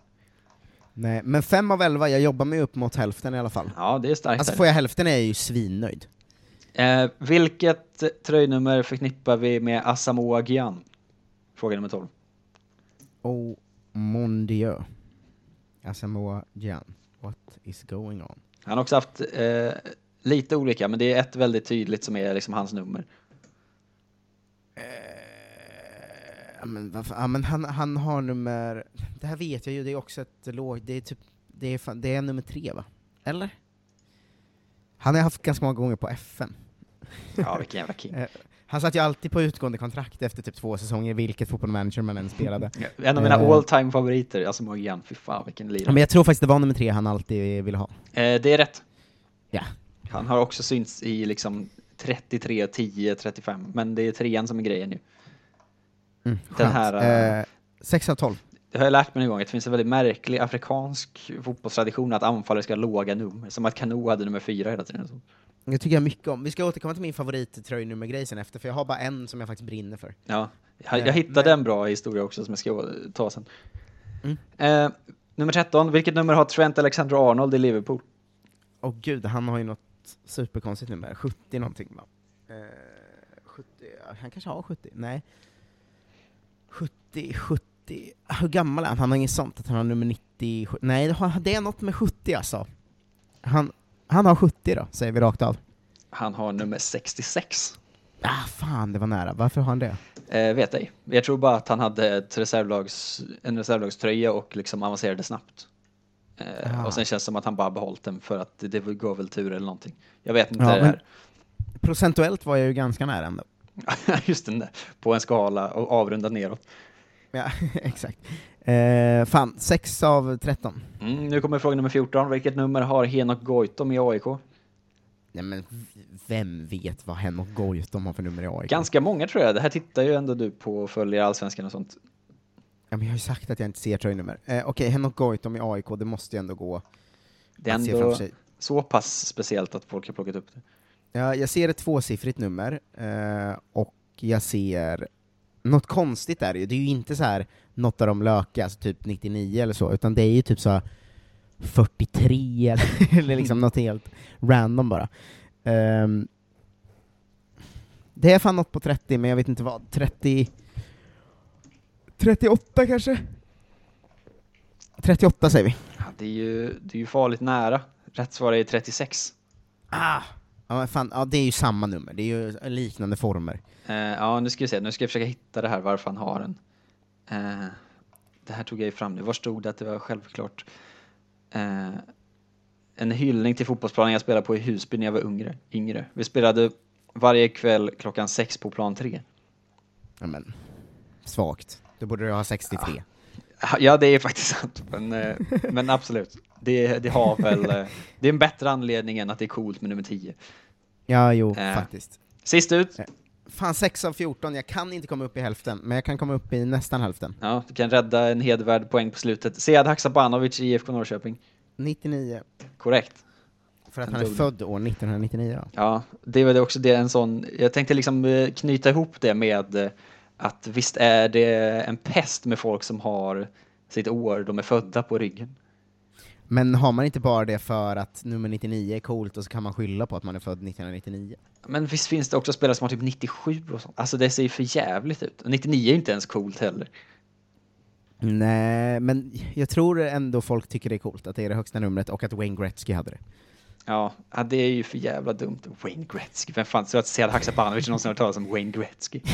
Nej, 0.93 1.21
men 1.23 1.43
fem 1.43 1.71
av 1.71 1.81
elva, 1.81 2.09
jag 2.09 2.21
jobbar 2.21 2.45
mig 2.45 2.59
upp 2.59 2.75
mot 2.75 2.95
hälften 2.95 3.35
i 3.35 3.39
alla 3.39 3.49
fall. 3.49 3.71
Ja, 3.75 3.99
det 3.99 4.11
är 4.11 4.15
starkt. 4.15 4.39
Alltså 4.39 4.53
får 4.53 4.65
jag 4.65 4.73
hälften 4.73 5.07
är 5.07 5.11
jag 5.11 5.21
ju 5.21 5.33
svinnöjd. 5.33 6.05
Eh, 6.73 7.09
vilket 7.17 8.03
tröjnummer 8.25 8.83
förknippar 8.83 9.37
vi 9.37 9.59
med 9.59 9.81
Asamoah 9.85 10.51
Gyan? 10.51 10.83
Fråga 11.55 11.75
nummer 11.75 11.89
12. 11.89 12.07
Oh 13.21 13.55
mon 13.91 14.47
dieu. 14.47 14.75
Asamoah 15.83 16.43
Gyan, 16.53 16.83
what 17.19 17.37
is 17.63 17.83
going 17.83 18.21
on? 18.21 18.39
Han 18.63 18.77
har 18.77 18.81
också 18.81 18.95
haft 18.95 19.21
eh, 19.33 19.71
lite 20.21 20.55
olika, 20.55 20.87
men 20.87 20.99
det 20.99 21.13
är 21.13 21.19
ett 21.19 21.35
väldigt 21.35 21.65
tydligt 21.65 22.03
som 22.03 22.15
är 22.15 22.33
liksom 22.33 22.53
hans 22.53 22.73
nummer. 22.73 23.05
Ja, 26.59 26.65
men, 26.65 26.91
varför, 26.91 27.15
ja, 27.15 27.27
men 27.27 27.43
han, 27.43 27.65
han 27.65 27.97
har 27.97 28.21
nummer, 28.21 28.83
det 29.19 29.27
här 29.27 29.35
vet 29.35 29.65
jag 29.65 29.75
ju, 29.75 29.83
det 29.83 29.91
är 29.91 29.95
också 29.95 30.21
ett 30.21 30.55
lågt, 30.55 30.81
det 30.85 30.93
är 30.93 31.01
typ, 31.01 31.19
det 31.47 31.67
är, 31.67 31.77
fan, 31.77 32.01
det 32.01 32.15
är 32.15 32.21
nummer 32.21 32.41
tre 32.41 32.71
va? 32.73 32.83
Eller? 33.23 33.49
Han 34.97 35.15
har 35.15 35.21
haft 35.21 35.41
ganska 35.41 35.65
många 35.65 35.75
gånger 35.75 35.95
på 35.95 36.09
FM. 36.09 36.53
Ja, 37.35 37.57
vilken 37.57 37.79
jävla 37.79 37.93
king. 37.93 38.13
Eh, 38.17 38.27
Han 38.65 38.81
satt 38.81 38.95
ju 38.95 38.99
alltid 38.99 39.31
på 39.31 39.41
utgående 39.41 39.77
kontrakt 39.77 40.21
efter 40.21 40.41
typ 40.41 40.55
två 40.55 40.77
säsonger, 40.77 41.13
vilket 41.13 41.49
fotbollmanager 41.49 42.01
man 42.01 42.17
än 42.17 42.29
spelade. 42.29 42.71
En 42.97 43.17
av 43.17 43.23
mina 43.23 43.35
Eh, 43.35 43.49
all 43.49 43.63
time 43.63 43.91
favoriter, 43.91 44.45
Asamoah 44.45 44.79
Gyan. 44.79 45.01
Fy 45.05 45.15
fan 45.15 45.43
vilken 45.45 45.67
ja, 45.67 45.73
lirare. 45.73 45.93
Men 45.93 45.99
jag 46.01 46.09
tror 46.09 46.23
faktiskt 46.23 46.41
det 46.41 46.47
var 46.47 46.59
nummer 46.59 46.73
tre 46.73 46.89
han 46.89 47.07
alltid 47.07 47.63
ville 47.63 47.77
ha. 47.77 47.89
Eh, 48.13 48.41
det 48.41 48.45
är 48.45 48.57
rätt. 48.57 48.83
Ja. 49.49 49.61
Han 50.11 50.27
har 50.27 50.39
också 50.39 50.63
synts 50.63 51.03
i 51.03 51.25
liksom 51.25 51.69
33, 51.97 52.67
10, 52.67 53.15
35, 53.15 53.65
men 53.73 53.95
det 53.95 54.01
är 54.07 54.11
trean 54.11 54.47
som 54.47 54.59
är 54.59 54.63
grejen 54.63 54.91
ju. 54.91 54.97
Mm, 56.23 56.37
Den 56.57 56.71
här, 56.71 57.39
eh, 57.39 57.45
sex 57.81 58.09
av 58.09 58.15
tolv. 58.15 58.41
Det 58.71 58.77
har 58.77 58.85
jag 58.85 58.91
lärt 58.91 59.15
mig 59.15 59.23
en 59.23 59.29
gång, 59.29 59.41
att 59.41 59.47
det 59.47 59.51
finns 59.51 59.67
en 59.67 59.71
väldigt 59.71 59.87
märklig 59.87 60.37
afrikansk 60.39 61.31
fotbollstradition 61.43 62.13
att 62.13 62.23
anfallare 62.23 62.63
ska 62.63 62.73
ha 62.73 62.77
låga 62.77 63.15
nummer. 63.15 63.49
Som 63.49 63.65
att 63.65 63.75
Kano 63.75 64.09
hade 64.09 64.25
nummer 64.25 64.39
fyra 64.39 64.69
hela 64.69 64.83
tiden. 64.83 65.21
Det 65.65 65.77
tycker 65.77 65.95
jag 65.95 66.03
mycket 66.03 66.27
om. 66.27 66.43
Vi 66.43 66.51
ska 66.51 66.65
återkomma 66.65 66.93
till 66.93 67.01
min 67.01 67.13
favorittröjnummergrej 67.13 68.25
sen 68.25 68.37
efter, 68.37 68.59
för 68.59 68.67
jag 68.67 68.73
har 68.75 68.85
bara 68.85 68.97
en 68.97 69.27
som 69.27 69.39
jag 69.39 69.49
faktiskt 69.49 69.65
brinner 69.65 69.97
för. 69.97 70.15
Ja, 70.25 70.49
jag, 70.77 70.99
jag 70.99 71.07
Eh, 71.07 71.13
hittade 71.13 71.49
men- 71.49 71.59
en 71.59 71.63
bra 71.63 71.85
historia 71.85 72.23
också 72.23 72.45
som 72.45 72.51
jag 72.51 72.59
ska 72.59 72.85
ta 73.13 73.29
sen. 73.29 73.45
Mm. 74.23 74.37
Eh, 74.57 74.91
nummer 75.35 75.53
13, 75.53 75.91
vilket 75.91 76.15
nummer 76.15 76.33
har 76.33 76.45
Trent 76.45 76.77
Alexander-Arnold 76.79 77.53
i 77.55 77.57
Liverpool? 77.57 78.01
Åh 78.81 78.93
gud, 79.01 79.25
han 79.25 79.47
har 79.47 79.57
ju 79.57 79.63
något 79.63 79.79
superkonstigt 80.25 80.89
nummer, 80.89 81.15
70 81.15 81.59
någonting 81.59 81.95
va? 81.95 82.03
Eh, 82.47 82.55
70, 83.43 83.67
ja, 83.79 84.13
han 84.21 84.31
kanske 84.31 84.49
har 84.49 84.61
70? 84.61 84.89
Nej. 84.93 85.23
70, 86.69 87.33
70, 87.33 88.11
hur 88.39 88.47
gammal 88.47 88.83
är 88.83 88.89
han? 88.89 88.97
Han 88.97 89.11
har 89.11 89.17
inget 89.17 89.31
sånt, 89.31 89.59
att 89.59 89.67
han 89.67 89.77
har 89.77 89.83
nummer 89.83 90.05
90, 90.05 90.67
nej 90.81 91.15
det 91.41 91.53
är 91.53 91.61
något 91.61 91.81
med 91.81 91.95
70 91.95 92.33
alltså. 92.33 92.67
Han, 93.41 93.71
han 94.07 94.25
har 94.25 94.35
70 94.35 94.75
då, 94.75 94.87
säger 94.91 95.11
vi 95.11 95.19
rakt 95.19 95.41
av. 95.41 95.57
Han 96.09 96.33
har 96.33 96.51
nummer 96.51 96.77
66. 96.77 97.79
Ah 98.21 98.45
fan, 98.47 98.93
det 98.93 98.99
var 98.99 99.07
nära. 99.07 99.33
Varför 99.33 99.61
har 99.61 99.67
han 99.67 99.79
det? 99.79 99.97
Eh, 100.27 100.53
vet 100.55 100.73
ej. 100.73 100.91
Jag 101.03 101.23
tror 101.23 101.37
bara 101.37 101.55
att 101.55 101.67
han 101.67 101.79
hade 101.79 102.17
ett 102.17 102.37
reservlags, 102.37 103.21
en 103.41 103.57
reservlagströja 103.57 104.33
och 104.33 104.55
liksom 104.55 104.83
avancerade 104.83 105.23
snabbt. 105.23 105.67
Ah. 106.63 106.85
Och 106.85 106.93
sen 106.93 107.05
känns 107.05 107.23
det 107.23 107.25
som 107.25 107.35
att 107.35 107.45
han 107.45 107.55
bara 107.55 107.71
behållit 107.71 108.03
den 108.03 108.19
för 108.21 108.37
att 108.37 108.53
det 108.57 108.79
går 108.79 109.15
väl 109.15 109.27
tur 109.29 109.51
eller 109.51 109.65
någonting. 109.65 109.95
Jag 110.23 110.33
vet 110.33 110.51
inte 110.51 110.63
Ja, 110.63 110.75
det 110.75 110.85
här. 110.85 111.03
Procentuellt 111.81 112.45
var 112.45 112.57
jag 112.57 112.67
ju 112.67 112.73
ganska 112.73 113.05
nära 113.05 113.25
ändå. 113.25 113.43
Just 114.25 114.45
den 114.45 114.59
där. 114.59 114.69
På 114.99 115.13
en 115.13 115.19
skala 115.19 115.71
och 115.71 115.91
avrundat 115.91 116.31
neråt. 116.31 116.67
Ja, 117.31 117.51
exakt. 117.73 118.17
Eh, 118.61 119.25
fan, 119.25 119.55
6 119.57 120.03
av 120.03 120.37
13. 120.37 120.81
Mm, 121.01 121.27
nu 121.27 121.41
kommer 121.41 121.59
fråga 121.59 121.75
nummer 121.75 121.89
14. 121.89 122.29
Vilket 122.29 122.55
nummer 122.55 122.81
har 122.81 123.05
Henok 123.05 123.43
Goitom 123.43 123.91
i 123.91 123.99
AIK? 123.99 124.25
Nej 125.31 125.43
men 125.43 125.63
vem 126.27 126.67
vet 126.67 127.07
vad 127.07 127.15
Henok 127.15 127.53
Goitom 127.53 128.05
har 128.05 128.13
för 128.13 128.23
nummer 128.23 128.43
i 128.43 128.47
AIK? 128.47 128.69
Ganska 128.69 129.01
många 129.01 129.27
tror 129.27 129.43
jag. 129.43 129.55
Det 129.55 129.61
här 129.61 129.69
tittar 129.69 130.03
ju 130.03 130.13
ändå 130.13 130.33
du 130.33 130.51
på 130.51 130.83
och 130.83 130.89
följer 130.89 131.21
allsvenskan 131.23 131.65
och 131.65 131.71
sånt. 131.71 131.97
Ja, 132.91 132.97
men 132.97 133.07
jag 133.07 133.11
har 133.11 133.15
ju 133.15 133.19
sagt 133.19 133.49
att 133.49 133.59
jag 133.59 133.67
inte 133.67 133.79
ser 133.79 133.97
tröjnummer. 133.97 134.39
Eh, 134.45 134.63
Okej, 134.65 134.89
Henok 134.89 135.15
Goitom 135.15 135.55
i 135.55 135.59
AIK, 135.61 135.85
det 135.99 136.05
måste 136.05 136.35
ju 136.35 136.39
ändå 136.39 136.55
gå 136.55 136.81
Det 137.57 137.71
är 137.71 137.75
ändå 137.75 138.17
så 138.59 138.81
pass 138.81 139.25
speciellt 139.25 139.75
att 139.75 139.85
folk 139.85 140.07
har 140.07 140.13
plockat 140.13 140.35
upp 140.35 140.47
det. 140.53 140.61
Ja, 141.19 141.35
jag 141.35 141.49
ser 141.49 141.69
ett 141.69 141.77
tvåsiffrigt 141.77 142.39
nummer, 142.39 142.79
eh, 142.93 143.57
och 143.73 143.95
jag 144.15 144.41
ser 144.41 145.07
något 145.63 145.85
konstigt 145.85 146.41
är 146.41 146.53
det 146.53 146.59
ju, 146.59 146.65
det 146.65 146.75
är 146.75 146.79
ju 146.79 146.87
inte 146.87 147.15
så 147.15 147.23
här 147.23 147.47
något 147.73 148.01
av 148.01 148.07
de 148.07 148.21
lökiga, 148.21 148.63
alltså 148.63 148.79
typ 148.79 149.05
99 149.05 149.63
eller 149.63 149.73
så, 149.73 149.93
utan 149.93 150.15
det 150.15 150.21
är 150.21 150.31
ju 150.31 150.41
typ 150.41 150.59
så 150.59 150.69
här 150.69 150.81
43 151.59 152.69
eller, 152.69 153.19
eller 153.19 153.35
liksom 153.35 153.61
något 153.61 153.75
helt 153.75 154.09
random 154.39 154.89
bara. 154.89 155.09
Ehm, 155.63 156.27
det 158.13 158.33
är 158.33 158.39
fan 158.39 158.55
något 158.55 158.71
på 158.71 158.79
30, 158.79 159.17
men 159.17 159.29
jag 159.29 159.37
vet 159.37 159.47
inte 159.47 159.63
vad. 159.63 159.91
30... 159.91 160.49
38 162.21 162.87
kanske? 162.87 163.19
38 165.01 165.49
säger 165.49 165.65
vi. 165.65 165.75
Ja, 165.97 166.03
det, 166.17 166.25
är 166.25 166.29
ju, 166.29 166.79
det 166.81 166.97
är 166.97 166.99
ju 166.99 167.05
farligt 167.05 167.41
nära. 167.41 167.81
Rätt 168.13 168.33
svar 168.33 168.53
är 168.53 168.63
36. 168.63 169.33
Ah! 169.89 170.21
Ja, 170.67 170.87
fan, 170.87 171.11
ja, 171.13 171.25
det 171.25 171.37
är 171.37 171.43
ju 171.43 171.51
samma 171.51 171.87
nummer, 171.87 172.13
det 172.13 172.21
är 172.23 172.25
ju 172.25 172.69
liknande 172.69 173.15
former. 173.15 173.61
Eh, 173.85 173.95
ja, 173.95 174.39
nu 174.39 174.49
ska 174.49 174.63
vi 174.63 174.67
se. 174.67 174.79
Nu 174.79 174.91
ska 174.91 175.03
jag 175.03 175.09
försöka 175.09 175.25
hitta 175.25 175.61
det 175.61 175.69
här 175.69 175.79
varför 175.81 176.09
han 176.09 176.17
har 176.17 176.39
den. 176.39 176.55
Eh, 177.27 177.65
det 178.45 178.53
här 178.53 178.63
tog 178.63 178.79
jag 178.79 178.85
ju 178.85 178.91
fram 178.91 179.15
nu. 179.15 179.21
Var 179.21 179.33
stod 179.33 179.63
det 179.63 179.69
att 179.69 179.77
det 179.77 179.85
var 179.85 179.99
självklart? 179.99 180.65
Eh, 181.51 181.89
en 182.95 183.11
hyllning 183.11 183.55
till 183.55 183.65
fotbollsplanen 183.65 184.11
jag 184.11 184.21
spelade 184.21 184.45
på 184.45 184.55
i 184.55 184.59
Husby 184.59 184.97
när 184.97 185.05
jag 185.05 185.11
var 185.11 185.25
yngre. 185.25 185.57
yngre. 185.71 186.05
Vi 186.13 186.23
spelade 186.23 186.69
varje 187.13 187.49
kväll 187.49 187.91
klockan 187.99 188.27
sex 188.27 188.57
på 188.57 188.71
plan 188.71 188.95
tre. 188.95 189.21
Ja, 190.19 190.27
men, 190.27 190.53
svagt. 191.25 191.81
Då 192.01 192.07
borde 192.07 192.25
du 192.25 192.31
ha 192.31 192.43
63. 192.43 193.03
Ja, 193.79 193.97
det 193.97 194.07
är 194.07 194.19
faktiskt 194.19 194.47
sant. 194.47 194.83
Men, 194.89 195.13
eh, 195.13 195.35
men 195.71 195.89
absolut. 195.89 196.35
Det, 196.59 196.99
det 196.99 197.09
har 197.09 197.35
väl... 197.37 197.59
eh, 197.69 197.85
Det 198.19 198.27
är 198.27 198.33
en 198.33 198.39
bättre 198.39 198.69
anledning 198.71 199.17
än 199.17 199.29
att 199.29 199.39
det 199.39 199.45
är 199.45 199.49
coolt 199.49 199.81
med 199.81 199.89
nummer 199.89 200.03
10. 200.03 200.33
Ja, 201.05 201.33
jo, 201.33 201.55
Eh, 201.57 201.75
faktiskt. 201.75 202.19
Sist 202.43 202.71
ut. 202.71 202.97
Fan, 203.47 203.73
6 203.73 204.05
av 204.05 204.13
14, 204.13 204.55
jag 204.55 204.65
kan 204.67 204.93
inte 204.93 205.07
komma 205.07 205.25
upp 205.25 205.37
i 205.37 205.41
hälften, 205.41 205.79
men 205.83 205.95
jag 205.95 206.05
kan 206.05 206.17
komma 206.17 206.33
upp 206.33 206.53
i 206.53 206.65
nästan 206.65 207.01
hälften. 207.01 207.35
Ja, 207.41 207.63
du 207.67 207.73
kan 207.73 207.89
rädda 207.89 208.29
en 208.31 208.41
hedervärd 208.41 208.89
poäng 208.89 209.11
på 209.11 209.19
slutet. 209.19 209.61
Sead 209.61 209.87
Haksabanovic 209.87 210.59
i 210.59 210.65
IFK 210.73 210.91
Norrköping. 210.91 211.37
99. 211.75 212.41
Korrekt. 212.77 213.13
För 213.91 214.01
att 214.01 214.11
han 214.11 214.21
är 214.21 214.25
född 214.25 214.61
år 214.61 214.87
1999 214.87 215.59
då. 215.63 215.67
Ja, 215.75 216.03
det 216.23 216.43
var 216.43 216.53
det 216.53 216.61
också 216.61 216.79
det 216.79 216.95
en 216.95 217.09
sån, 217.09 217.45
jag 217.59 217.73
tänkte 217.73 217.93
liksom 217.93 218.25
eh, 218.25 218.51
knyta 218.51 218.89
ihop 218.89 219.15
det 219.21 219.33
med 219.33 219.75
eh, 219.75 219.89
att 220.41 220.67
visst 220.67 220.97
är 220.97 221.29
det 221.29 221.81
en 221.81 221.97
pest 221.97 222.45
med 222.45 222.59
folk 222.59 222.83
som 222.83 222.99
har 222.99 223.47
sitt 223.89 224.07
år 224.07 224.43
de 224.43 224.59
är 224.59 224.63
födda 224.63 225.03
på 225.03 225.17
ryggen. 225.17 225.55
Men 226.43 226.75
har 226.75 226.91
man 226.91 227.05
inte 227.05 227.19
bara 227.19 227.45
det 227.45 227.59
för 227.59 227.95
att 227.95 228.21
nummer 228.25 228.49
99 228.49 228.95
är 228.95 228.99
coolt 228.99 229.37
och 229.37 229.43
så 229.43 229.49
kan 229.49 229.63
man 229.63 229.73
skylla 229.73 230.05
på 230.07 230.15
att 230.15 230.23
man 230.23 230.35
är 230.35 230.39
född 230.39 230.53
1999? 230.53 231.35
Men 231.67 231.85
visst 231.85 232.07
finns 232.07 232.29
det 232.29 232.37
också 232.37 232.53
spelare 232.53 232.75
som 232.75 232.85
har 232.85 232.89
typ 232.89 233.01
97 233.01 233.63
och 233.73 233.81
sånt. 233.81 233.99
Alltså 233.99 234.17
det 234.17 234.29
ser 234.29 234.43
ju 234.43 234.49
för 234.49 234.77
jävligt 234.77 235.23
ut. 235.23 235.41
Och 235.41 235.49
99 235.49 235.91
är 235.91 235.95
inte 235.95 236.11
ens 236.11 236.25
coolt 236.25 236.59
heller. 236.59 236.89
Nej, 238.19 238.99
men 238.99 239.31
jag 239.53 239.69
tror 239.69 240.01
ändå 240.01 240.41
folk 240.41 240.67
tycker 240.67 240.89
det 240.89 240.95
är 240.95 240.99
coolt 240.99 241.27
att 241.27 241.35
det 241.35 241.45
är 241.45 241.49
det 241.49 241.55
högsta 241.55 241.79
numret 241.79 242.09
och 242.09 242.23
att 242.23 242.33
Wayne 242.33 242.55
Gretzky 242.55 242.93
hade 242.93 243.11
det. 243.11 243.19
Ja, 243.85 244.13
det 244.45 244.55
är 244.57 244.69
ju 244.69 244.83
för 244.83 244.97
jävla 244.97 245.33
dumt. 245.33 245.59
Wayne 245.81 246.05
Gretzky, 246.13 246.53
vem 246.55 246.65
fan 246.65 246.85
tror 246.85 246.99
att 246.99 247.07
Sead 247.07 247.29
Haksabanovic 247.31 247.87
någonsin 247.87 248.09
har 248.09 248.11
hört 248.13 248.17
talas 248.17 248.37
om 248.37 248.49
Wayne 248.51 248.71
Gretzky? 248.71 249.19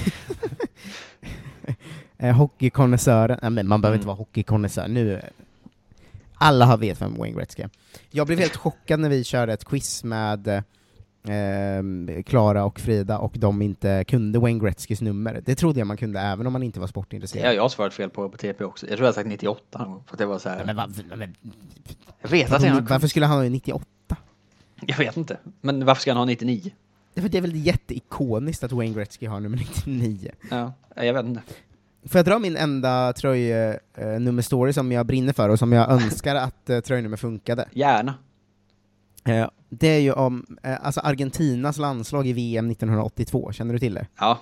Eh, 2.19 2.35
Hockeykonnässören, 2.35 3.39
nej 3.41 3.51
men 3.51 3.67
man 3.67 3.81
behöver 3.81 3.95
Mm. 3.95 3.99
inte 3.99 4.07
vara 4.07 4.17
hockeykonnässör, 4.17 4.87
nu... 4.87 5.21
Alla 6.35 6.65
har 6.65 6.77
vet 6.77 7.01
vem 7.01 7.15
Wayne 7.17 7.37
Gretzky 7.37 7.63
är. 7.63 7.69
Jag 8.09 8.27
blev 8.27 8.39
helt 8.39 8.55
chockad 8.55 8.99
när 8.99 9.09
vi 9.09 9.23
körde 9.23 9.53
ett 9.53 9.65
quiz 9.65 10.03
med 10.03 10.47
eh, 10.47 12.23
Klara 12.25 12.63
och 12.65 12.79
Frida 12.79 13.17
och 13.19 13.33
de 13.37 13.61
inte 13.61 14.03
kunde 14.03 14.39
Wayne 14.39 14.59
Gretzkys 14.59 15.01
nummer. 15.01 15.41
Det 15.45 15.55
trodde 15.55 15.79
jag 15.79 15.87
man 15.87 15.97
kunde 15.97 16.19
även 16.19 16.47
om 16.47 16.53
man 16.53 16.63
inte 16.63 16.79
var 16.79 16.87
Det 16.87 16.91
sportintresserad. 16.91 17.45
har 17.45 17.53
jag 17.53 17.71
svarat 17.71 17.93
fel 17.93 18.09
på 18.09 18.29
på 18.29 18.37
TP 18.37 18.63
också. 18.63 18.85
Jag 18.87 18.97
tror 18.97 19.05
jag 19.05 19.07
har 19.07 19.13
sagt 19.13 19.27
98 19.27 19.79
någon 19.79 19.91
gång, 19.91 20.03
för 20.07 20.13
att 20.15 20.19
det 20.19 20.25
var 20.25 20.39
så 20.39 20.49
här. 20.49 20.65
Men, 20.65 20.75
va, 20.75 20.89
men, 21.15 21.35
har 22.21 22.81
varför 22.81 23.07
skulle 23.07 23.25
han 23.25 23.37
ha 23.37 23.49
98? 23.49 23.85
Jag 24.85 24.97
vet 24.97 25.17
inte. 25.17 25.37
Men 25.61 25.85
varför 25.85 26.01
ska 26.01 26.11
han 26.11 26.17
ha 26.17 26.25
99? 26.25 26.71
Det 27.13 27.21
är- 27.21 27.29
det 27.29 27.37
är 27.37 27.41
väl 27.41 27.55
jätteikoniskt 27.65 28.63
att 28.63 28.71
Wayne 28.71 28.93
Gretzky 28.95 29.25
har 29.25 29.39
nummer 29.39 29.57
99. 29.57 30.31
Ja, 30.49 30.73
jag 30.95 31.13
vet 31.13 31.25
inte. 31.25 31.41
Får 32.05 32.19
jag 32.19 32.25
dra 32.25 32.39
min 32.39 32.57
enda 32.57 33.13
tröjnummerstory 33.13 34.73
som 34.73 34.91
jag 34.91 35.05
brinner 35.05 35.33
för 35.33 35.49
och 35.49 35.59
som 35.59 35.71
jag 35.71 35.91
önskar 35.91 36.35
att 36.45 36.69
uh, 36.69 36.79
tröjnummer 36.79 37.17
funkade? 37.17 37.67
Gärna. 37.71 38.13
Eh, 39.25 39.49
det 39.69 39.87
är 39.87 39.99
ju 39.99 40.11
om 40.13 40.57
eh, 40.63 40.85
alltså 40.85 40.99
Argentinas 40.99 41.77
landslag 41.77 42.27
i 42.27 42.33
VM 42.33 42.71
1982, 42.71 43.51
känner 43.51 43.73
du 43.73 43.79
till 43.79 43.93
det? 43.93 44.07
Ja. 44.19 44.39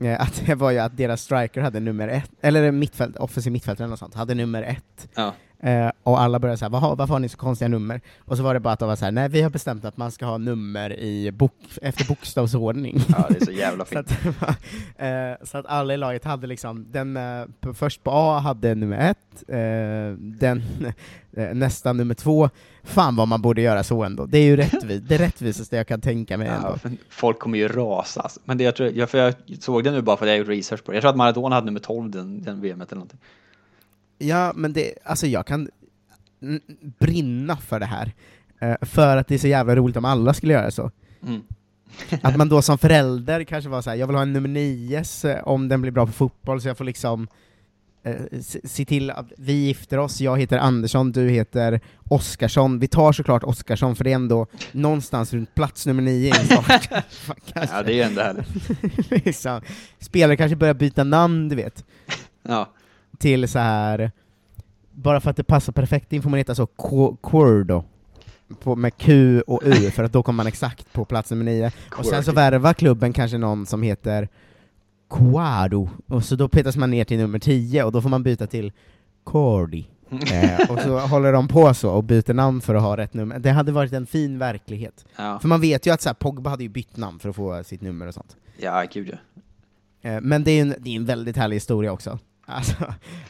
Eh, 0.00 0.20
att 0.20 0.42
det 0.46 0.54
var 0.54 0.70
ju 0.70 0.78
att 0.78 0.96
deras 0.96 1.22
striker 1.22 1.60
hade 1.60 1.80
nummer 1.80 2.08
ett, 2.08 2.30
eller 2.40 2.70
mittfält, 2.72 3.16
offensiv 3.16 3.52
mittfältare 3.52 3.84
eller 3.84 3.90
något 3.90 3.98
sånt, 3.98 4.14
hade 4.14 4.34
nummer 4.34 4.62
ett. 4.62 5.08
Ja. 5.14 5.34
Eh, 5.62 5.90
och 6.02 6.20
alla 6.20 6.38
började 6.38 6.58
säga, 6.58 6.68
varför, 6.68 7.12
har 7.12 7.18
ni 7.18 7.28
så 7.28 7.36
konstiga 7.36 7.68
nummer? 7.68 8.00
Och 8.18 8.36
så 8.36 8.42
var 8.42 8.54
det 8.54 8.60
bara 8.60 8.72
att 8.72 8.78
de 8.78 8.88
var 8.88 8.96
såhär, 8.96 9.12
nej 9.12 9.28
vi 9.28 9.42
har 9.42 9.50
bestämt 9.50 9.84
att 9.84 9.96
man 9.96 10.10
ska 10.10 10.26
ha 10.26 10.38
nummer 10.38 10.98
i 10.98 11.30
bok, 11.32 11.52
efter 11.82 12.04
bokstavsordning. 12.04 13.00
Ja, 13.08 13.26
det 13.28 13.40
är 13.40 13.44
så 13.44 13.52
jävla 13.52 13.84
så, 13.84 13.90
fint. 13.90 14.12
att, 14.40 14.58
eh, 14.96 15.46
så 15.46 15.58
att 15.58 15.66
alla 15.66 15.94
i 15.94 15.96
laget 15.96 16.24
hade 16.24 16.46
liksom, 16.46 16.86
den 16.92 17.16
eh, 17.16 17.44
på, 17.60 17.74
först 17.74 18.02
på 18.02 18.10
A 18.10 18.38
hade 18.38 18.74
nummer 18.74 19.10
ett, 19.10 19.44
eh, 19.48 20.18
den 20.18 20.62
eh, 21.36 21.54
nästa 21.54 21.92
nummer 21.92 22.14
två, 22.14 22.50
fan 22.82 23.16
vad 23.16 23.28
man 23.28 23.42
borde 23.42 23.62
göra 23.62 23.82
så 23.82 24.04
ändå. 24.04 24.26
Det 24.26 24.38
är 24.38 24.44
ju 24.44 24.56
rättvist, 24.56 25.08
det 25.08 25.18
rättvisaste 25.18 25.76
jag 25.76 25.86
kan 25.86 26.00
tänka 26.00 26.36
mig. 26.38 26.46
Ja, 26.62 26.78
folk 27.08 27.38
kommer 27.38 27.58
ju 27.58 27.68
rasa. 27.68 28.30
Men 28.44 28.58
det, 28.58 28.64
jag, 28.64 28.76
tror, 28.76 28.90
jag, 28.90 29.10
för 29.10 29.18
jag 29.18 29.34
såg 29.60 29.84
det 29.84 29.90
nu 29.90 30.02
bara 30.02 30.16
för 30.16 30.26
att 30.26 30.30
jag 30.30 30.38
gjort 30.38 30.48
research 30.48 30.84
på 30.84 30.92
det. 30.92 30.96
Jag 30.96 31.02
tror 31.02 31.10
att 31.10 31.16
Maradona 31.16 31.54
hade 31.54 31.66
nummer 31.66 31.80
12 31.80 32.10
den, 32.10 32.42
den 32.42 32.60
VMet 32.60 32.92
eller 32.92 33.00
någonting. 33.00 33.20
Ja, 34.20 34.52
men 34.56 34.72
det, 34.72 34.94
alltså 35.04 35.26
jag 35.26 35.46
kan 35.46 35.68
brinna 36.98 37.56
för 37.56 37.80
det 37.80 37.86
här. 37.86 38.12
Eh, 38.60 38.76
för 38.82 39.16
att 39.16 39.28
det 39.28 39.34
är 39.34 39.38
så 39.38 39.48
jävla 39.48 39.76
roligt 39.76 39.96
om 39.96 40.04
alla 40.04 40.34
skulle 40.34 40.52
göra 40.52 40.70
så. 40.70 40.90
Mm. 41.22 41.42
Att 42.22 42.36
man 42.36 42.48
då 42.48 42.62
som 42.62 42.78
förälder 42.78 43.44
kanske 43.44 43.70
var 43.70 43.82
så 43.82 43.90
här, 43.90 43.96
jag 43.96 44.06
vill 44.06 44.16
ha 44.16 44.22
en 44.22 44.32
nummer 44.32 44.48
9 44.48 45.04
om 45.42 45.68
den 45.68 45.82
blir 45.82 45.92
bra 45.92 46.06
på 46.06 46.12
fotboll, 46.12 46.60
så 46.60 46.68
jag 46.68 46.78
får 46.78 46.84
liksom 46.84 47.28
eh, 48.02 48.40
se, 48.64 48.84
till 48.84 49.10
att 49.10 49.26
vi 49.38 49.52
gifter 49.52 49.98
oss, 49.98 50.20
jag 50.20 50.40
heter 50.40 50.58
Andersson, 50.58 51.12
du 51.12 51.28
heter 51.28 51.80
Oskarsson. 52.08 52.78
Vi 52.78 52.88
tar 52.88 53.12
såklart 53.12 53.44
Oskarsson, 53.44 53.96
för 53.96 54.04
det 54.04 54.10
är 54.10 54.14
ändå 54.14 54.46
någonstans 54.72 55.32
runt 55.32 55.54
plats 55.54 55.86
nummer 55.86 56.02
9 56.02 56.26
i 56.26 56.38
en 56.38 56.46
start. 56.46 56.88
Kanske. 57.52 57.76
Ja, 57.76 57.82
det 57.82 57.92
är 57.92 57.96
ju 57.96 58.02
ändå 58.02 58.20
härligt. 58.20 59.24
liksom. 59.26 59.60
Spelare 59.98 60.36
kanske 60.36 60.56
börjar 60.56 60.74
byta 60.74 61.04
namn, 61.04 61.48
du 61.48 61.56
vet. 61.56 61.84
Ja. 62.42 62.68
Till 63.20 63.48
så 63.48 63.58
här 63.58 64.10
bara 64.90 65.20
för 65.20 65.30
att 65.30 65.36
det 65.36 65.44
passar 65.44 65.72
perfekt 65.72 66.12
in 66.12 66.22
får 66.22 66.30
man 66.30 66.38
heta 66.38 66.54
så, 66.54 66.64
Qu- 66.64 67.16
Quirdo. 67.22 67.84
på, 68.62 68.76
med 68.76 68.96
Q 68.96 69.40
och 69.46 69.60
U, 69.64 69.72
för 69.90 70.04
att 70.04 70.12
då 70.12 70.22
kommer 70.22 70.36
man 70.36 70.46
exakt 70.46 70.92
på 70.92 71.04
plats 71.04 71.30
nummer 71.30 71.44
nio. 71.44 71.72
Och 71.98 72.06
sen 72.06 72.24
så 72.24 72.32
värvar 72.32 72.74
klubben 72.74 73.12
kanske 73.12 73.38
någon 73.38 73.66
som 73.66 73.82
heter 73.82 74.28
Quado, 75.10 75.88
och 76.06 76.24
så 76.24 76.36
då 76.36 76.48
petas 76.48 76.76
man 76.76 76.90
ner 76.90 77.04
till 77.04 77.18
nummer 77.18 77.38
10, 77.38 77.84
och 77.84 77.92
då 77.92 78.02
får 78.02 78.08
man 78.08 78.22
byta 78.22 78.46
till 78.46 78.72
Cordy. 79.24 79.84
eh, 80.32 80.70
och 80.70 80.80
så 80.80 80.98
håller 80.98 81.32
de 81.32 81.48
på 81.48 81.74
så, 81.74 81.90
och 81.90 82.04
byter 82.04 82.34
namn 82.34 82.60
för 82.60 82.74
att 82.74 82.82
ha 82.82 82.96
rätt 82.96 83.14
nummer. 83.14 83.38
Det 83.38 83.50
hade 83.50 83.72
varit 83.72 83.92
en 83.92 84.06
fin 84.06 84.38
verklighet. 84.38 85.04
Ja. 85.16 85.38
För 85.38 85.48
man 85.48 85.60
vet 85.60 85.86
ju 85.86 85.90
att 85.90 86.00
så 86.02 86.08
här, 86.08 86.14
Pogba 86.14 86.50
hade 86.50 86.62
ju 86.62 86.68
bytt 86.68 86.96
namn 86.96 87.18
för 87.18 87.28
att 87.28 87.36
få 87.36 87.64
sitt 87.64 87.80
nummer 87.80 88.06
och 88.06 88.14
sånt. 88.14 88.36
Ja, 88.56 88.84
gud 88.92 89.08
ja. 89.12 90.10
Eh, 90.10 90.20
men 90.20 90.44
det 90.44 90.50
är 90.50 90.54
ju 90.54 90.60
en, 90.60 90.74
det 90.78 90.90
är 90.90 90.96
en 90.96 91.04
väldigt 91.06 91.36
härlig 91.36 91.56
historia 91.56 91.92
också. 91.92 92.18
Alltså, 92.50 92.74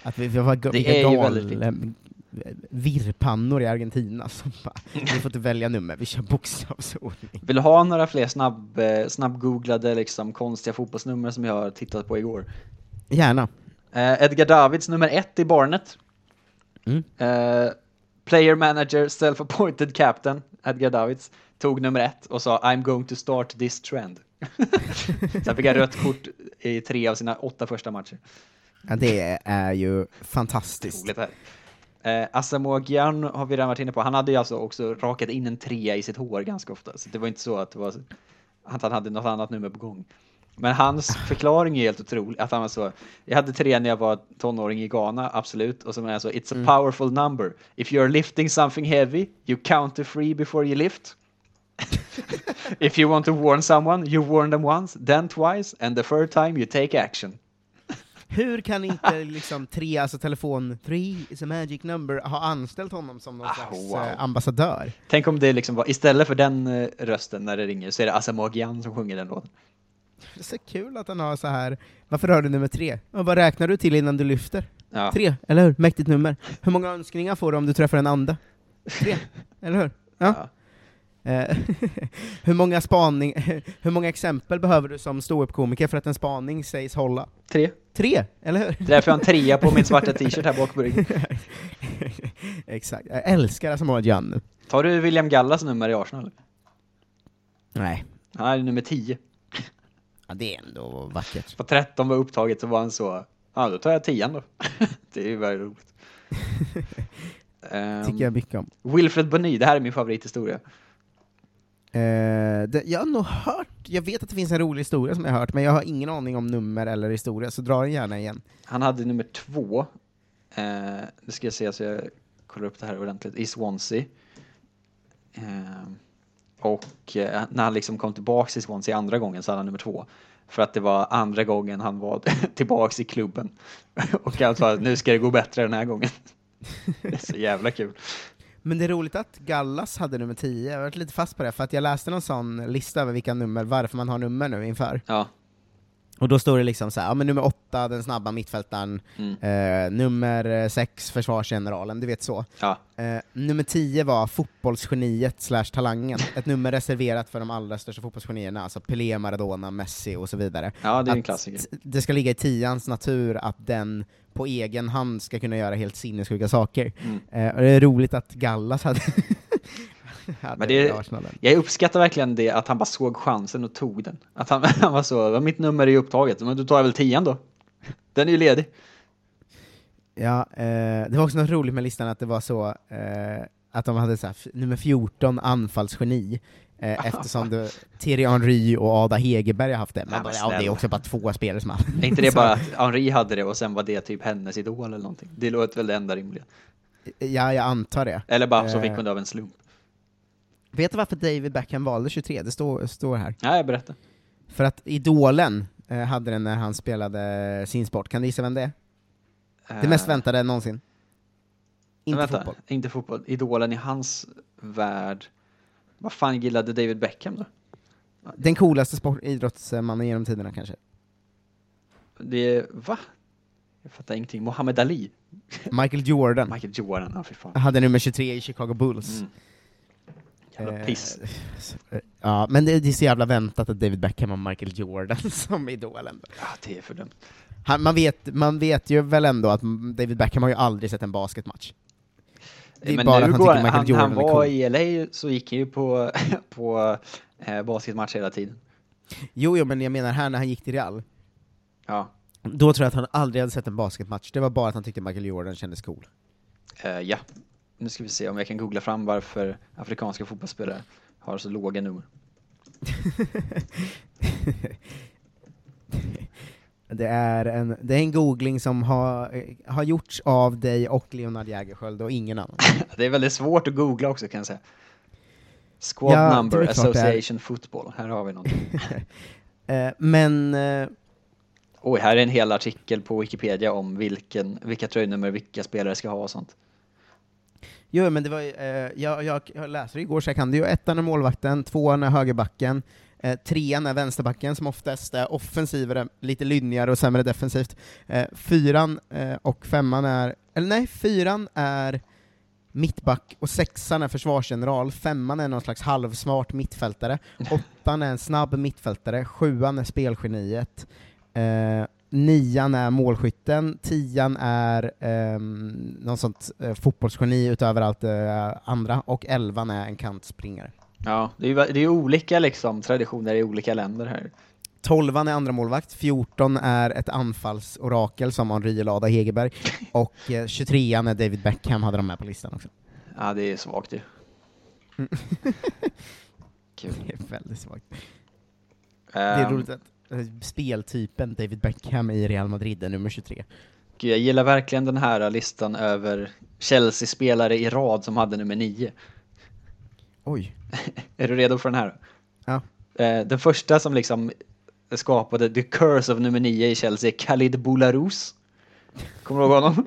att 0.02 0.18
vi, 0.18 0.28
vi 0.28 0.38
var 0.38 0.56
Det 0.56 0.70
vilka 0.70 1.02
gal, 1.02 1.62
eh, 1.62 1.72
virrpannor 2.70 3.62
i 3.62 3.66
Argentina 3.66 4.28
som 4.28 4.52
bara, 4.64 4.74
vi 4.92 5.06
får 5.06 5.28
inte 5.28 5.38
välja 5.38 5.68
nummer, 5.68 5.96
vi 5.96 6.06
kör 6.06 6.22
bokstavsordning. 6.22 7.40
Vill 7.42 7.56
du 7.56 7.62
ha 7.62 7.85
några 7.85 8.06
fler 8.06 8.26
snabb, 8.26 8.78
eh, 8.78 9.06
snabbgooglade 9.09 9.94
liksom 9.94 10.33
konstiga 10.33 10.74
fotbollsnummer 10.74 11.30
som 11.30 11.44
jag 11.44 11.54
har 11.54 11.70
tittat 11.70 12.09
på 12.09 12.18
igår? 12.18 12.44
Gärna. 13.09 13.48
Eh, 13.92 14.22
Edgar 14.22 14.46
Davids 14.46 14.88
nummer 14.88 15.09
ett 15.09 15.38
i 15.38 15.44
Barnet. 15.44 15.98
Mm. 16.85 17.04
Eh, 17.18 17.72
player 18.24 18.54
manager, 18.54 19.09
self-appointed 19.09 19.94
captain, 19.94 20.42
Edgar 20.64 20.90
Davids, 20.90 21.30
tog 21.59 21.80
nummer 21.80 22.00
ett 22.00 22.26
och 22.26 22.42
sa 22.42 22.59
I'm 22.59 22.83
going 22.83 23.04
to 23.04 23.16
start 23.16 23.59
this 23.59 23.80
trend. 23.80 24.20
Sen 25.44 25.56
fick 25.56 25.66
han 25.66 25.74
rött 25.74 25.96
kort 25.96 26.28
i 26.59 26.80
tre 26.80 27.09
av 27.09 27.14
sina 27.14 27.35
åtta 27.35 27.66
första 27.66 27.90
matcher. 27.90 28.18
Ja, 28.88 28.96
det 28.96 29.38
är 29.44 29.72
ju 29.72 30.06
fantastiskt. 30.20 31.08
Eh, 32.02 32.26
Asamoah 32.32 32.82
Gyan 32.86 33.24
har 33.24 33.46
vi 33.46 33.56
redan 33.56 33.68
varit 33.68 33.78
inne 33.78 33.92
på. 33.92 34.00
Han 34.00 34.14
hade 34.14 34.32
ju 34.32 34.38
alltså 34.38 34.56
också 34.56 34.94
rakat 34.94 35.28
in 35.28 35.46
en 35.46 35.56
trea 35.56 35.96
i 35.96 36.02
sitt 36.02 36.16
hår 36.16 36.40
ganska 36.42 36.72
ofta. 36.72 36.98
Så 36.98 37.08
det 37.12 37.18
var 37.18 37.28
inte 37.28 37.40
så 37.40 37.56
att, 37.56 37.76
var, 37.76 37.94
att 38.64 38.82
han 38.82 38.92
hade 38.92 39.10
något 39.10 39.24
annat 39.24 39.50
nummer 39.50 39.68
på 39.68 39.78
gång. 39.78 40.04
Men 40.56 40.74
hans 40.74 41.16
förklaring 41.28 41.78
är 41.78 41.82
helt 41.82 42.00
otrolig. 42.00 42.40
Att 42.40 42.50
han 42.50 42.60
var 42.60 42.68
så, 42.68 42.92
jag 43.24 43.36
hade 43.36 43.52
tre 43.52 43.78
när 43.78 43.88
jag 43.90 43.96
var 43.96 44.18
tonåring 44.38 44.82
i 44.82 44.88
Ghana, 44.88 45.30
absolut. 45.32 45.82
Och 45.82 45.94
så 45.94 46.00
var 46.00 46.10
jag 46.12 46.22
så, 46.22 46.30
it's 46.30 46.52
a 46.52 46.56
Mm. 46.56 46.66
powerful 46.66 47.12
number. 47.12 47.52
If 47.76 47.92
you're 47.92 48.08
lifting 48.08 48.50
something 48.50 48.84
heavy, 48.84 49.26
you 49.46 49.58
count 49.64 49.94
to 49.96 50.04
three 50.04 50.34
before 50.34 50.66
you 50.66 50.74
lift. 50.74 51.16
If 52.78 52.98
you 52.98 53.10
want 53.10 53.24
to 53.26 53.32
warn 53.32 53.62
someone, 53.62 54.06
you 54.10 54.24
warn 54.24 54.50
them 54.50 54.64
once, 54.64 54.98
then 55.06 55.28
twice, 55.28 55.76
and 55.80 55.96
the 55.96 56.02
third 56.02 56.30
time 56.30 56.56
you 56.56 56.66
take 56.66 56.98
action. 56.98 57.38
Hur 58.32 58.60
kan 58.60 58.84
inte 58.84 59.24
liksom 59.24 59.66
tre, 59.66 59.98
alltså 59.98 60.18
telefon, 60.18 60.78
three 60.84 61.16
is 61.28 61.42
a 61.42 61.46
magic 61.46 61.82
number, 61.82 62.20
ha 62.20 62.40
anställt 62.40 62.92
honom 62.92 63.20
som 63.20 63.38
någon 63.38 63.54
slags 63.54 63.70
Ah, 63.72 63.74
wow. 63.76 63.96
eh, 64.06 64.20
ambassadör? 64.22 64.92
Tänk 65.08 65.26
om 65.28 65.38
det 65.38 65.52
liksom 65.52 65.74
var, 65.74 65.90
istället 65.90 66.26
för 66.28 66.34
den 66.34 66.66
eh, 66.66 66.88
rösten 66.98 67.44
när 67.44 67.56
det 67.56 67.66
ringer, 67.66 67.90
så 67.90 68.02
är 68.02 68.06
det 68.06 68.14
Asamoah 68.14 68.56
Gyan 68.56 68.82
som 68.82 68.94
sjunger 68.94 69.16
den 69.16 69.28
låten. 69.28 69.50
Det 70.34 70.40
är 70.40 70.44
så 70.44 70.58
kul 70.58 70.96
att 70.96 71.08
han 71.08 71.20
har 71.20 71.36
så 71.36 71.48
här. 71.48 71.78
varför 72.08 72.28
har 72.28 72.42
du 72.42 72.48
nummer 72.48 72.68
tre? 72.68 72.98
Och 73.10 73.24
vad 73.26 73.38
räknar 73.38 73.68
du 73.68 73.76
till 73.76 73.94
innan 73.94 74.16
du 74.16 74.24
lyfter? 74.24 74.64
Ja. 74.90 75.12
Tre, 75.12 75.34
eller 75.48 75.64
hur? 75.64 75.74
Mäktigt 75.78 76.08
nummer. 76.08 76.36
Hur 76.62 76.72
många 76.72 76.88
önskningar 76.88 77.34
får 77.34 77.52
du 77.52 77.58
om 77.58 77.66
du 77.66 77.72
träffar 77.72 77.98
en 77.98 78.06
ande? 78.06 78.36
Tre, 79.00 79.16
eller 79.60 79.78
hur? 79.78 79.90
Ja. 80.18 80.26
Eh, 80.28 80.34
hur, 82.42 82.54
många 82.54 82.80
spaning, 82.80 83.35
hur 83.80 83.90
många 83.90 84.09
exempel 84.09 84.61
behöver 84.61 84.88
du 84.88 84.98
som 84.98 85.22
ståuppkomiker 85.22 85.87
för 85.87 85.96
att 85.98 86.06
en 86.06 86.14
spaning 86.14 86.64
sägs 86.64 86.94
hålla? 86.94 87.28
Tre. 87.50 87.70
Tre, 87.92 88.24
eller 88.42 88.61
hur? 88.61 88.66
Det 88.66 88.85
är 88.85 88.88
därför 88.88 89.11
jag 89.11 89.14
har 89.14 89.20
en 89.20 89.24
trea 89.24 89.59
på 89.59 89.70
min 89.70 89.85
svarta 89.85 90.12
t-shirt 90.18 90.44
här 90.44 90.54
bak 90.56 90.74
på 90.74 90.83
ryggen. 90.83 91.04
Exakt, 92.66 93.06
jag 93.11 93.22
älskar 93.24 93.72
Asamoah 93.72 94.02
Gyan 94.02 94.24
nu. 94.24 94.40
Tar 94.68 94.83
du 94.83 95.00
William 95.00 95.28
Gallas 95.28 95.64
nummer 95.64 95.88
i 95.88 95.94
Arsenal? 95.94 96.30
Nej. 97.72 98.04
Han 98.35 98.48
är 98.48 98.62
nummer 98.62 98.80
10. 98.80 99.18
Ja, 100.28 100.35
det 100.35 100.56
är 100.56 100.62
ändå 100.66 101.11
vackert. 101.14 101.56
På 101.56 101.64
13 101.64 102.09
var 102.09 102.16
upptaget 102.16 102.61
så 102.61 102.66
var 102.66 102.78
han 102.78 102.90
så, 102.90 103.24
ja 103.54 103.68
då 103.68 103.78
tar 103.78 103.92
jag 103.92 104.04
10 104.04 104.28
då. 104.28 104.42
det 105.12 105.20
är 105.20 105.28
ju 105.28 105.37
väldigt 105.37 105.66
roligt. 105.66 105.94
Ehm, 107.70 108.06
Tycker 108.06 108.24
jag 108.24 108.33
mycket 108.33 108.54
om. 108.54 108.70
Wilfred 108.83 109.28
Bonny, 109.28 109.59
det 109.59 109.66
här 109.66 109.76
är 109.76 109.80
min 109.80 109.92
favorithistoria. 109.92 110.61
Eh, 111.92 112.68
det, 112.68 112.83
jag 112.87 112.98
har 112.98 113.07
nog 113.07 113.24
hört, 113.24 113.68
jag 113.87 114.03
vet 114.03 114.22
att 114.22 114.29
det 114.29 114.35
finns 114.35 114.53
en 114.53 114.59
rolig 114.59 114.81
historia 114.81 115.14
som 115.14 115.24
jag 115.24 115.33
har 115.33 115.38
hört, 115.38 115.55
men 115.55 115.62
jag 115.62 115.72
har 115.72 115.83
ingen 115.83 116.09
aning 116.09 116.37
om 116.37 116.46
nummer 116.46 116.87
eller 116.87 117.11
historia, 117.11 117.50
så 117.50 117.62
dra 117.62 117.81
den 117.81 117.92
gärna 117.92 118.18
igen. 118.18 118.42
Han 118.64 118.83
hade 118.83 119.05
nummer 119.05 119.26
två. 119.33 119.87
Eh, 120.55 120.64
nu 121.20 121.33
ska 121.33 121.46
jag 121.46 121.55
se 121.55 121.72
så 121.72 121.83
jag 121.83 122.00
kollar 122.46 122.66
upp 122.66 122.79
det 122.79 122.87
här 122.87 123.00
ordentligt. 123.00 123.35
I 123.35 123.46
Swansea. 123.46 124.05
Eh, 125.33 125.90
och 126.61 127.16
eh, 127.16 127.42
när 127.50 127.64
han 127.64 127.74
liksom 127.74 127.98
kom 127.98 128.12
tillbaks 128.12 128.53
till 128.53 128.62
Swansea 128.62 128.96
andra 128.96 129.18
gången 129.18 129.42
så 129.42 129.53
hade 129.53 129.59
han 129.59 129.66
nummer 129.66 129.79
två. 129.79 130.07
För 130.48 130.62
att 130.62 130.74
det 130.74 130.81
var 130.81 131.07
andra 131.11 131.44
gången 131.44 131.81
han 131.81 131.98
var 131.98 132.22
tillbaks 132.55 133.00
i 133.00 133.05
klubben. 133.05 133.50
och 134.22 134.40
han 134.40 134.57
sa 134.57 134.72
att 134.72 134.81
nu 134.81 134.96
ska 134.96 135.12
det 135.12 135.18
gå 135.18 135.31
bättre 135.31 135.62
den 135.62 135.72
här 135.72 135.85
gången. 135.85 136.11
det 137.03 137.14
är 137.14 137.33
så 137.33 137.37
jävla 137.37 137.70
kul. 137.70 137.92
Men 138.62 138.78
det 138.78 138.84
är 138.84 138.88
roligt 138.88 139.14
att 139.14 139.38
Gallas 139.38 139.98
hade 139.98 140.18
nummer 140.18 140.34
10, 140.34 140.70
jag 140.70 140.78
har 140.78 140.82
varit 140.82 140.96
lite 140.96 141.12
fast 141.12 141.36
på 141.36 141.42
det, 141.42 141.52
för 141.52 141.64
att 141.64 141.72
jag 141.72 141.82
läste 141.82 142.10
någon 142.10 142.22
sån 142.22 142.72
lista 142.72 143.00
över 143.00 143.12
vilka 143.12 143.34
nummer, 143.34 143.64
varför 143.64 143.96
man 143.96 144.08
har 144.08 144.18
nummer 144.18 144.48
nu 144.48 144.66
inför. 144.66 145.00
Ja. 145.06 145.28
Och 146.18 146.28
då 146.28 146.38
står 146.38 146.58
det 146.58 146.64
liksom 146.64 146.90
så 146.90 147.00
här, 147.00 147.08
ja 147.08 147.14
men 147.14 147.26
nummer 147.26 147.44
8, 147.44 147.88
den 147.88 148.02
snabba 148.02 148.32
mittfältaren, 148.32 149.00
Mm. 149.16 149.32
eh, 149.40 149.90
nummer 149.98 150.68
6, 150.68 151.10
försvarsgeneralen, 151.10 152.00
du 152.00 152.06
vet 152.06 152.22
så. 152.22 152.44
Ja. 152.60 152.78
Eh, 152.96 153.20
nummer 153.32 153.62
10 153.62 154.04
var 154.04 154.26
fotbollsgeniet 154.26 155.40
slash 155.42 155.64
talangen, 155.64 156.18
ett 156.36 156.46
nummer 156.46 156.72
reserverat 156.72 157.30
för 157.30 157.40
de 157.40 157.50
allra 157.50 157.78
största 157.78 158.02
fotbollsgenierna, 158.02 158.62
alltså 158.62 158.80
Pelé, 158.80 159.18
Maradona, 159.18 159.70
Messi 159.70 160.16
och 160.16 160.28
så 160.30 160.36
vidare. 160.36 160.72
Ja, 160.82 161.02
det 161.02 161.10
är 161.10 161.16
en 161.16 161.22
klassiker. 161.22 161.60
Det 161.82 162.02
ska 162.02 162.12
ligga 162.12 162.30
i 162.30 162.34
tians 162.34 162.88
natur 162.88 163.36
att 163.42 163.56
den 163.66 164.04
på 164.32 164.46
egen 164.46 164.88
hand 164.88 165.22
ska 165.22 165.38
kunna 165.40 165.56
göra 165.56 165.74
helt 165.74 165.96
sinnessjuka 165.96 166.48
saker. 166.48 166.92
Mm. 167.04 167.20
Eh, 167.48 167.54
och 167.54 167.60
det 167.60 167.68
är 167.70 167.80
roligt 167.80 168.14
att 168.14 168.30
Gallas 168.34 168.82
hade 168.82 169.00
Men 170.56 170.68
det, 170.68 170.92
jag 171.40 171.54
uppskattar 171.54 172.00
verkligen 172.00 172.34
det 172.34 172.50
att 172.50 172.68
han 172.68 172.78
bara 172.78 172.84
såg 172.84 173.16
chansen 173.16 173.64
och 173.64 173.74
tog 173.74 174.04
den. 174.04 174.16
Att 174.34 174.50
han, 174.50 174.64
han 174.80 174.92
var 174.92 175.02
så, 175.02 175.30
"Ja, 175.34 175.40
mitt 175.40 175.58
nummer 175.58 175.86
är 175.86 175.90
ju 175.90 175.96
upptaget, 175.96 176.40
men 176.40 176.56
då 176.56 176.64
tar 176.64 176.76
jag 176.76 176.82
väl 176.82 176.92
tian 176.92 177.24
då. 177.24 177.36
Den 178.12 178.28
är 178.28 178.32
ju 178.32 178.38
ledig. 178.38 178.68
Ja, 180.14 180.46
eh, 180.56 181.10
det 181.10 181.16
var 181.16 181.24
också 181.24 181.38
något 181.38 181.50
roligt 181.50 181.74
med 181.74 181.82
listan 181.84 182.08
att 182.08 182.18
det 182.18 182.26
var 182.26 182.40
så 182.40 182.66
eh, 182.68 183.44
att 183.72 183.84
de 183.84 183.96
hade 183.96 184.16
så 184.16 184.26
här, 184.26 184.36
nummer 184.54 184.76
14, 184.76 185.38
anfallsgeni, 185.38 186.40
eh, 186.78 187.06
eftersom 187.06 187.50
det, 187.50 187.70
Thierry 187.98 188.26
Henry 188.26 188.76
och 188.76 188.90
Ada 188.90 189.16
Hegerberg 189.16 189.72
har 189.72 189.78
haft 189.78 189.94
det. 189.94 190.04
Men 190.10 190.22
bara, 190.22 190.34
ja, 190.34 190.48
det 190.58 190.66
är 190.66 190.70
också 190.70 190.88
bara 190.88 191.00
två 191.00 191.32
spelare 191.32 191.60
som 191.60 191.70
har 191.70 191.80
Är 192.02 192.06
inte 192.06 192.22
det 192.22 192.34
bara 192.34 192.52
att 192.52 192.60
Henri 192.76 193.10
hade 193.10 193.34
det 193.36 193.44
och 193.44 193.56
sen 193.56 193.74
var 193.74 193.82
det 193.82 194.00
typ 194.00 194.22
hennes 194.22 194.58
idol 194.58 194.86
eller 194.86 194.98
någonting? 194.98 195.28
Det 195.36 195.50
låter 195.50 195.76
väl 195.76 195.86
det 195.86 195.94
enda 195.94 196.16
rimliga. 196.16 196.42
Ja, 197.18 197.54
jag 197.54 197.64
antar 197.64 198.04
det. 198.04 198.22
Eller 198.28 198.46
bara 198.46 198.68
så 198.68 198.76
Eh, 198.76 198.82
fick 198.82 198.92
hon 198.92 199.04
det 199.04 199.10
av 199.10 199.18
en 199.18 199.26
slump. 199.26 199.54
Vet 200.70 200.90
du 200.90 200.96
varför 200.96 201.16
David 201.16 201.52
Beckham 201.52 201.85
valde 201.85 202.11
23? 202.11 202.42
Det 202.42 202.50
står, 202.50 202.87
står 202.87 203.16
här. 203.16 203.35
Ja, 203.42 203.56
jag 203.56 203.66
berättar. 203.66 203.96
För 204.48 204.64
att 204.64 204.80
Idolen 204.85 205.66
eh, 205.88 205.98
hade 205.98 206.30
den 206.30 206.44
när 206.44 206.56
han 206.56 206.74
spelade 206.74 207.64
sin 207.68 207.87
sport. 207.87 208.09
Kan 208.09 208.22
du 208.22 208.28
gissa 208.28 208.42
vem 208.42 208.54
det 208.54 208.62
är? 208.62 208.72
Det 209.83 209.88
mest 209.88 210.04
Eh, 210.04 210.09
väntade 210.09 210.42
någonsin. 210.42 210.80
Inte 212.04 212.18
vänta, 212.18 212.37
fotboll. 212.38 212.54
Inte 212.68 212.88
fotboll. 212.88 213.24
Idolen 213.26 213.72
i 213.72 213.76
hans 213.76 214.26
värld. 214.61 215.24
Vad 215.98 216.12
fan 216.12 216.40
gillade 216.40 216.72
David 216.72 216.98
Beckham 216.98 217.37
då? 217.37 217.44
Den 218.37 218.54
coolaste 218.54 218.96
sport, 218.96 219.18
idrottsmannen 219.22 220.06
genom 220.06 220.24
tiderna 220.24 220.52
kanske. 220.52 220.74
Det, 222.18 222.66
va? 222.70 222.98
Jag 223.83 223.92
fattar 223.92 224.14
ingenting. 224.14 224.44
Muhammad 224.44 224.78
Ali? 224.78 225.11
Michael 225.72 226.09
Jordan. 226.09 226.50
Michael 226.52 226.72
Jordan, 226.76 227.12
ja 227.14 227.22
fy 227.24 227.35
fan. 227.35 227.56
hade 227.56 227.80
nummer 227.80 227.98
23 227.98 228.35
i 228.35 228.40
Chicago 228.40 228.74
Bulls. 228.74 229.18
Mm. 229.20 229.30
Jävla 230.60 230.78
Eh, 230.80 230.86
piss. 230.86 231.18
Ja, 232.20 232.46
men 232.50 232.64
det, 232.64 232.80
det 232.80 232.88
är 232.88 232.92
så 232.92 233.04
jävla 233.04 233.26
väntat 233.26 233.68
att 233.70 233.80
David 233.80 234.00
Beckham 234.00 234.30
har 234.30 234.36
Michael 234.36 234.72
Jordan 234.78 235.16
som 235.30 235.68
idolen. 235.68 236.20
Ja, 236.40 236.46
det 236.66 236.78
är 236.78 236.82
för 236.82 236.94
dumt. 236.94 237.10
Han, 237.66 237.82
man, 237.82 237.94
vet, 237.94 238.34
man 238.34 238.58
vet 238.58 238.90
ju 238.90 239.00
väl 239.02 239.24
ändå 239.24 239.48
att 239.48 239.60
David 239.94 240.16
Beckham 240.16 240.42
har 240.42 240.50
ju 240.50 240.56
aldrig 240.56 240.90
sett 240.90 241.02
en 241.02 241.12
basketmatch. 241.12 241.72
Det 242.82 242.92
är 242.92 242.96
Men 242.96 243.06
bara 243.06 243.18
nu 243.18 243.24
att 243.24 243.30
han 243.30 243.38
går 243.40 243.46
tycker 243.54 243.62
Michael 243.62 243.76
han, 243.78 243.86
Jordan 243.86 244.02
han 244.04 244.14
var 244.14 244.32
cool. 244.32 244.46
i 244.46 244.68
LA 245.02 245.06
så 245.12 245.30
gick 245.30 245.52
han 245.52 245.58
ju 245.58 245.66
på, 245.66 246.11
på 246.50 246.96
eh, 247.38 247.62
basketmatcher 247.62 248.14
hela 248.14 248.30
tiden. 248.30 248.58
Jo, 249.32 249.56
jo, 249.58 249.64
men 249.64 249.80
jag 249.80 249.92
menar 249.92 250.12
här 250.12 250.30
när 250.30 250.38
han 250.38 250.48
gick 250.48 250.64
till 250.64 250.72
Real, 250.72 251.02
Ja. 251.86 252.11
då 252.42 252.72
tror 252.72 252.84
jag 252.84 252.88
att 252.88 252.94
han 252.94 253.06
aldrig 253.11 253.42
hade 253.42 253.50
sett 253.50 253.66
en 253.66 253.76
basketmatch, 253.76 254.30
det 254.32 254.40
var 254.40 254.50
bara 254.50 254.68
att 254.68 254.74
han 254.74 254.82
tyckte 254.84 255.00
Michael 255.00 255.24
Jordan 255.24 255.54
kändes 255.54 255.82
cool. 255.82 256.06
Eh, 256.82 257.00
ja. 257.00 257.16
Nu 257.81 257.89
ska 257.89 258.03
vi 258.03 258.09
se 258.09 258.28
om 258.28 258.39
jag 258.39 258.47
kan 258.47 258.57
googla 258.57 258.81
fram 258.81 259.05
varför 259.05 259.59
afrikanska 259.74 260.24
fotbollsspelare 260.26 260.83
har 261.18 261.39
så 261.39 261.49
låga 261.49 261.81
nummer. 261.81 262.03
Det 266.93 267.07
är 267.07 267.45
en, 267.45 267.76
det 267.83 267.95
är 267.95 267.99
en 267.99 268.12
googling 268.12 268.61
som 268.61 268.83
har, 268.83 269.45
har 269.66 269.83
gjorts 269.83 270.22
av 270.24 270.61
dig 270.61 270.89
och 270.89 271.14
Leonard 271.14 271.49
Jägerskiöld 271.49 272.03
och 272.03 272.11
ingen 272.11 272.39
annan. 272.39 272.57
Det 272.97 273.05
är 273.05 273.11
väldigt 273.11 273.33
svårt 273.33 273.68
att 273.68 273.74
googla 273.74 274.09
också 274.09 274.28
kan 274.28 274.39
jag 274.39 274.47
säga. 274.47 274.59
Squad 275.81 276.12
Ja, 276.12 276.37
Number. 276.37 276.68
Association 276.68 277.39
Football, 277.39 277.93
här 277.97 278.09
har 278.09 278.24
vi 278.24 278.33
någonting. 278.33 278.81
Eh, 279.66 279.93
men 279.99 280.55
eh, 280.55 280.89
Oj, 281.81 282.01
här 282.01 282.16
är 282.16 282.22
en 282.22 282.28
hel 282.28 282.53
artikel 282.53 283.03
på 283.03 283.20
Wikipedia 283.20 283.72
om 283.72 283.97
vilken, 283.97 284.59
vilka 284.62 284.89
tröjnummer 284.89 285.31
vilka 285.31 285.62
spelare 285.62 285.95
ska 285.95 286.09
ha 286.09 286.16
och 286.16 286.31
sånt. 286.31 286.57
Jo, 287.91 288.11
men 288.11 288.22
det 288.22 288.30
var 288.30 288.41
eh, 288.41 288.91
jag, 288.97 289.24
jag, 289.24 289.43
jag 289.55 289.70
läste 289.70 289.99
det 289.99 290.03
igår 290.03 290.20
så 290.20 290.30
jag 290.30 290.36
kan 290.36 290.51
det 290.51 290.57
ju. 290.57 290.64
Ettan 290.64 290.99
är 290.99 291.03
målvakten, 291.03 291.64
tvåan 291.64 292.03
är 292.03 292.11
högerbacken, 292.11 292.82
eh, 293.18 293.38
trean 293.38 293.86
är 293.86 293.95
vänsterbacken 293.95 294.57
som 294.57 294.66
oftast 294.66 295.14
är 295.14 295.32
offensivare, 295.32 296.09
lite 296.20 296.45
lynnigare 296.45 296.91
och 296.91 296.99
sämre 296.99 297.22
defensivt. 297.22 297.76
Eh, 298.07 298.26
fyran 298.32 299.01
eh, 299.11 299.36
och 299.43 299.66
femman 299.66 300.05
är, 300.05 300.34
eller 300.55 300.68
nej, 300.68 300.86
fyran 300.86 301.49
är 301.55 302.01
mittback 302.72 303.36
och 303.38 303.51
sexan 303.51 304.03
är 304.03 304.09
försvarsgeneral, 304.09 304.93
femman 304.93 305.41
är 305.41 305.49
någon 305.49 305.61
slags 305.61 305.82
halvsmart 305.82 306.53
mittfältare, 306.53 307.18
åttan 307.51 308.03
är 308.03 308.11
en 308.11 308.18
snabb 308.18 308.59
mittfältare, 308.59 309.24
sjuan 309.24 309.78
är 309.78 309.84
spelgeniet, 309.84 310.86
eh, 311.34 311.84
nian 312.11 312.74
är 312.74 312.90
målskytten, 312.90 313.78
tian 313.82 314.36
är 314.40 314.92
ehm, 315.00 315.68
någon 316.00 316.16
sånt 316.16 316.50
eh, 316.58 316.74
fotbollsgeni 316.74 317.46
utöver 317.46 317.82
allt 317.82 318.04
eh, 318.04 318.52
andra, 318.64 319.00
och 319.00 319.26
elvan 319.26 319.70
är 319.70 319.86
en 319.86 319.96
kantspringare. 319.96 320.72
Ja, 320.98 321.30
det 321.36 321.50
är 321.50 321.72
det 321.72 321.80
är 321.80 321.88
olika 321.88 322.38
liksom 322.38 322.82
traditioner 322.82 323.34
i 323.34 323.42
olika 323.42 323.74
länder 323.74 324.06
här. 324.06 324.30
Tolvan 324.82 325.28
är 325.28 325.32
andra 325.32 325.52
målvakt, 325.52 325.92
14 325.92 326.56
är 326.56 326.90
ett 326.90 327.08
anfallsorakel 327.08 328.32
som 328.32 328.50
Henri 328.50 328.84
Lada 328.84 329.06
Hegerberg, 329.06 329.50
och 329.92 330.14
eh, 330.30 330.44
23an 330.44 331.11
är 331.11 331.14
David 331.14 331.42
Beckham, 331.42 331.82
hade 331.82 331.96
de 331.96 332.06
med 332.06 332.18
på 332.18 332.24
listan 332.24 332.52
också. 332.54 332.68
Ja, 333.18 333.34
det 333.34 333.42
är 333.42 333.56
svagt 333.56 333.92
ju. 333.92 334.00
Mm. 334.98 335.08
Kul. 336.74 336.92
Det 337.06 337.12
är 337.12 337.18
väldigt 337.28 337.58
svagt. 337.58 337.84
Det 339.12 339.18
är 339.18 339.50
roligt 339.50 339.68
att 339.68 339.80
eh, 339.80 339.99
speltypen 340.40 341.34
David 341.34 341.58
Beckham 341.58 342.11
i 342.11 342.28
Real 342.28 342.48
Madrid 342.48 342.82
är 342.82 342.88
nummer 342.88 343.11
23. 343.11 343.44
Gud, 343.98 344.11
jag 344.11 344.18
gillar 344.18 344.44
verkligen 344.44 344.84
den 344.84 344.96
här 344.96 345.30
listan 345.30 345.76
över 345.76 346.30
Chelsea-spelare 346.58 347.58
i 347.58 347.70
rad 347.70 348.04
som 348.04 348.16
hade 348.16 348.36
nummer 348.36 348.56
nio. 348.56 348.92
Oj. 350.24 350.56
Är 351.16 351.28
du 351.28 351.36
redo 351.36 351.58
för 351.58 351.70
den 351.70 351.80
här? 351.80 351.94
Ja. 352.44 352.54
Eh, 353.04 353.26
Den 353.26 353.38
första 353.38 353.80
som 353.80 353.94
liksom 353.94 354.32
skapade 354.90 355.50
the 355.50 355.62
curse 355.62 356.12
of 356.12 356.18
nummer 356.18 356.40
nio 356.40 356.66
i 356.66 356.74
Chelsea 356.74 357.11
är 357.11 357.18
Khalid 357.18 357.61
Boularus. 357.61 358.34
Kommer 359.22 359.40
du 359.40 359.46
ihåg 359.46 359.62
honom? 359.62 359.86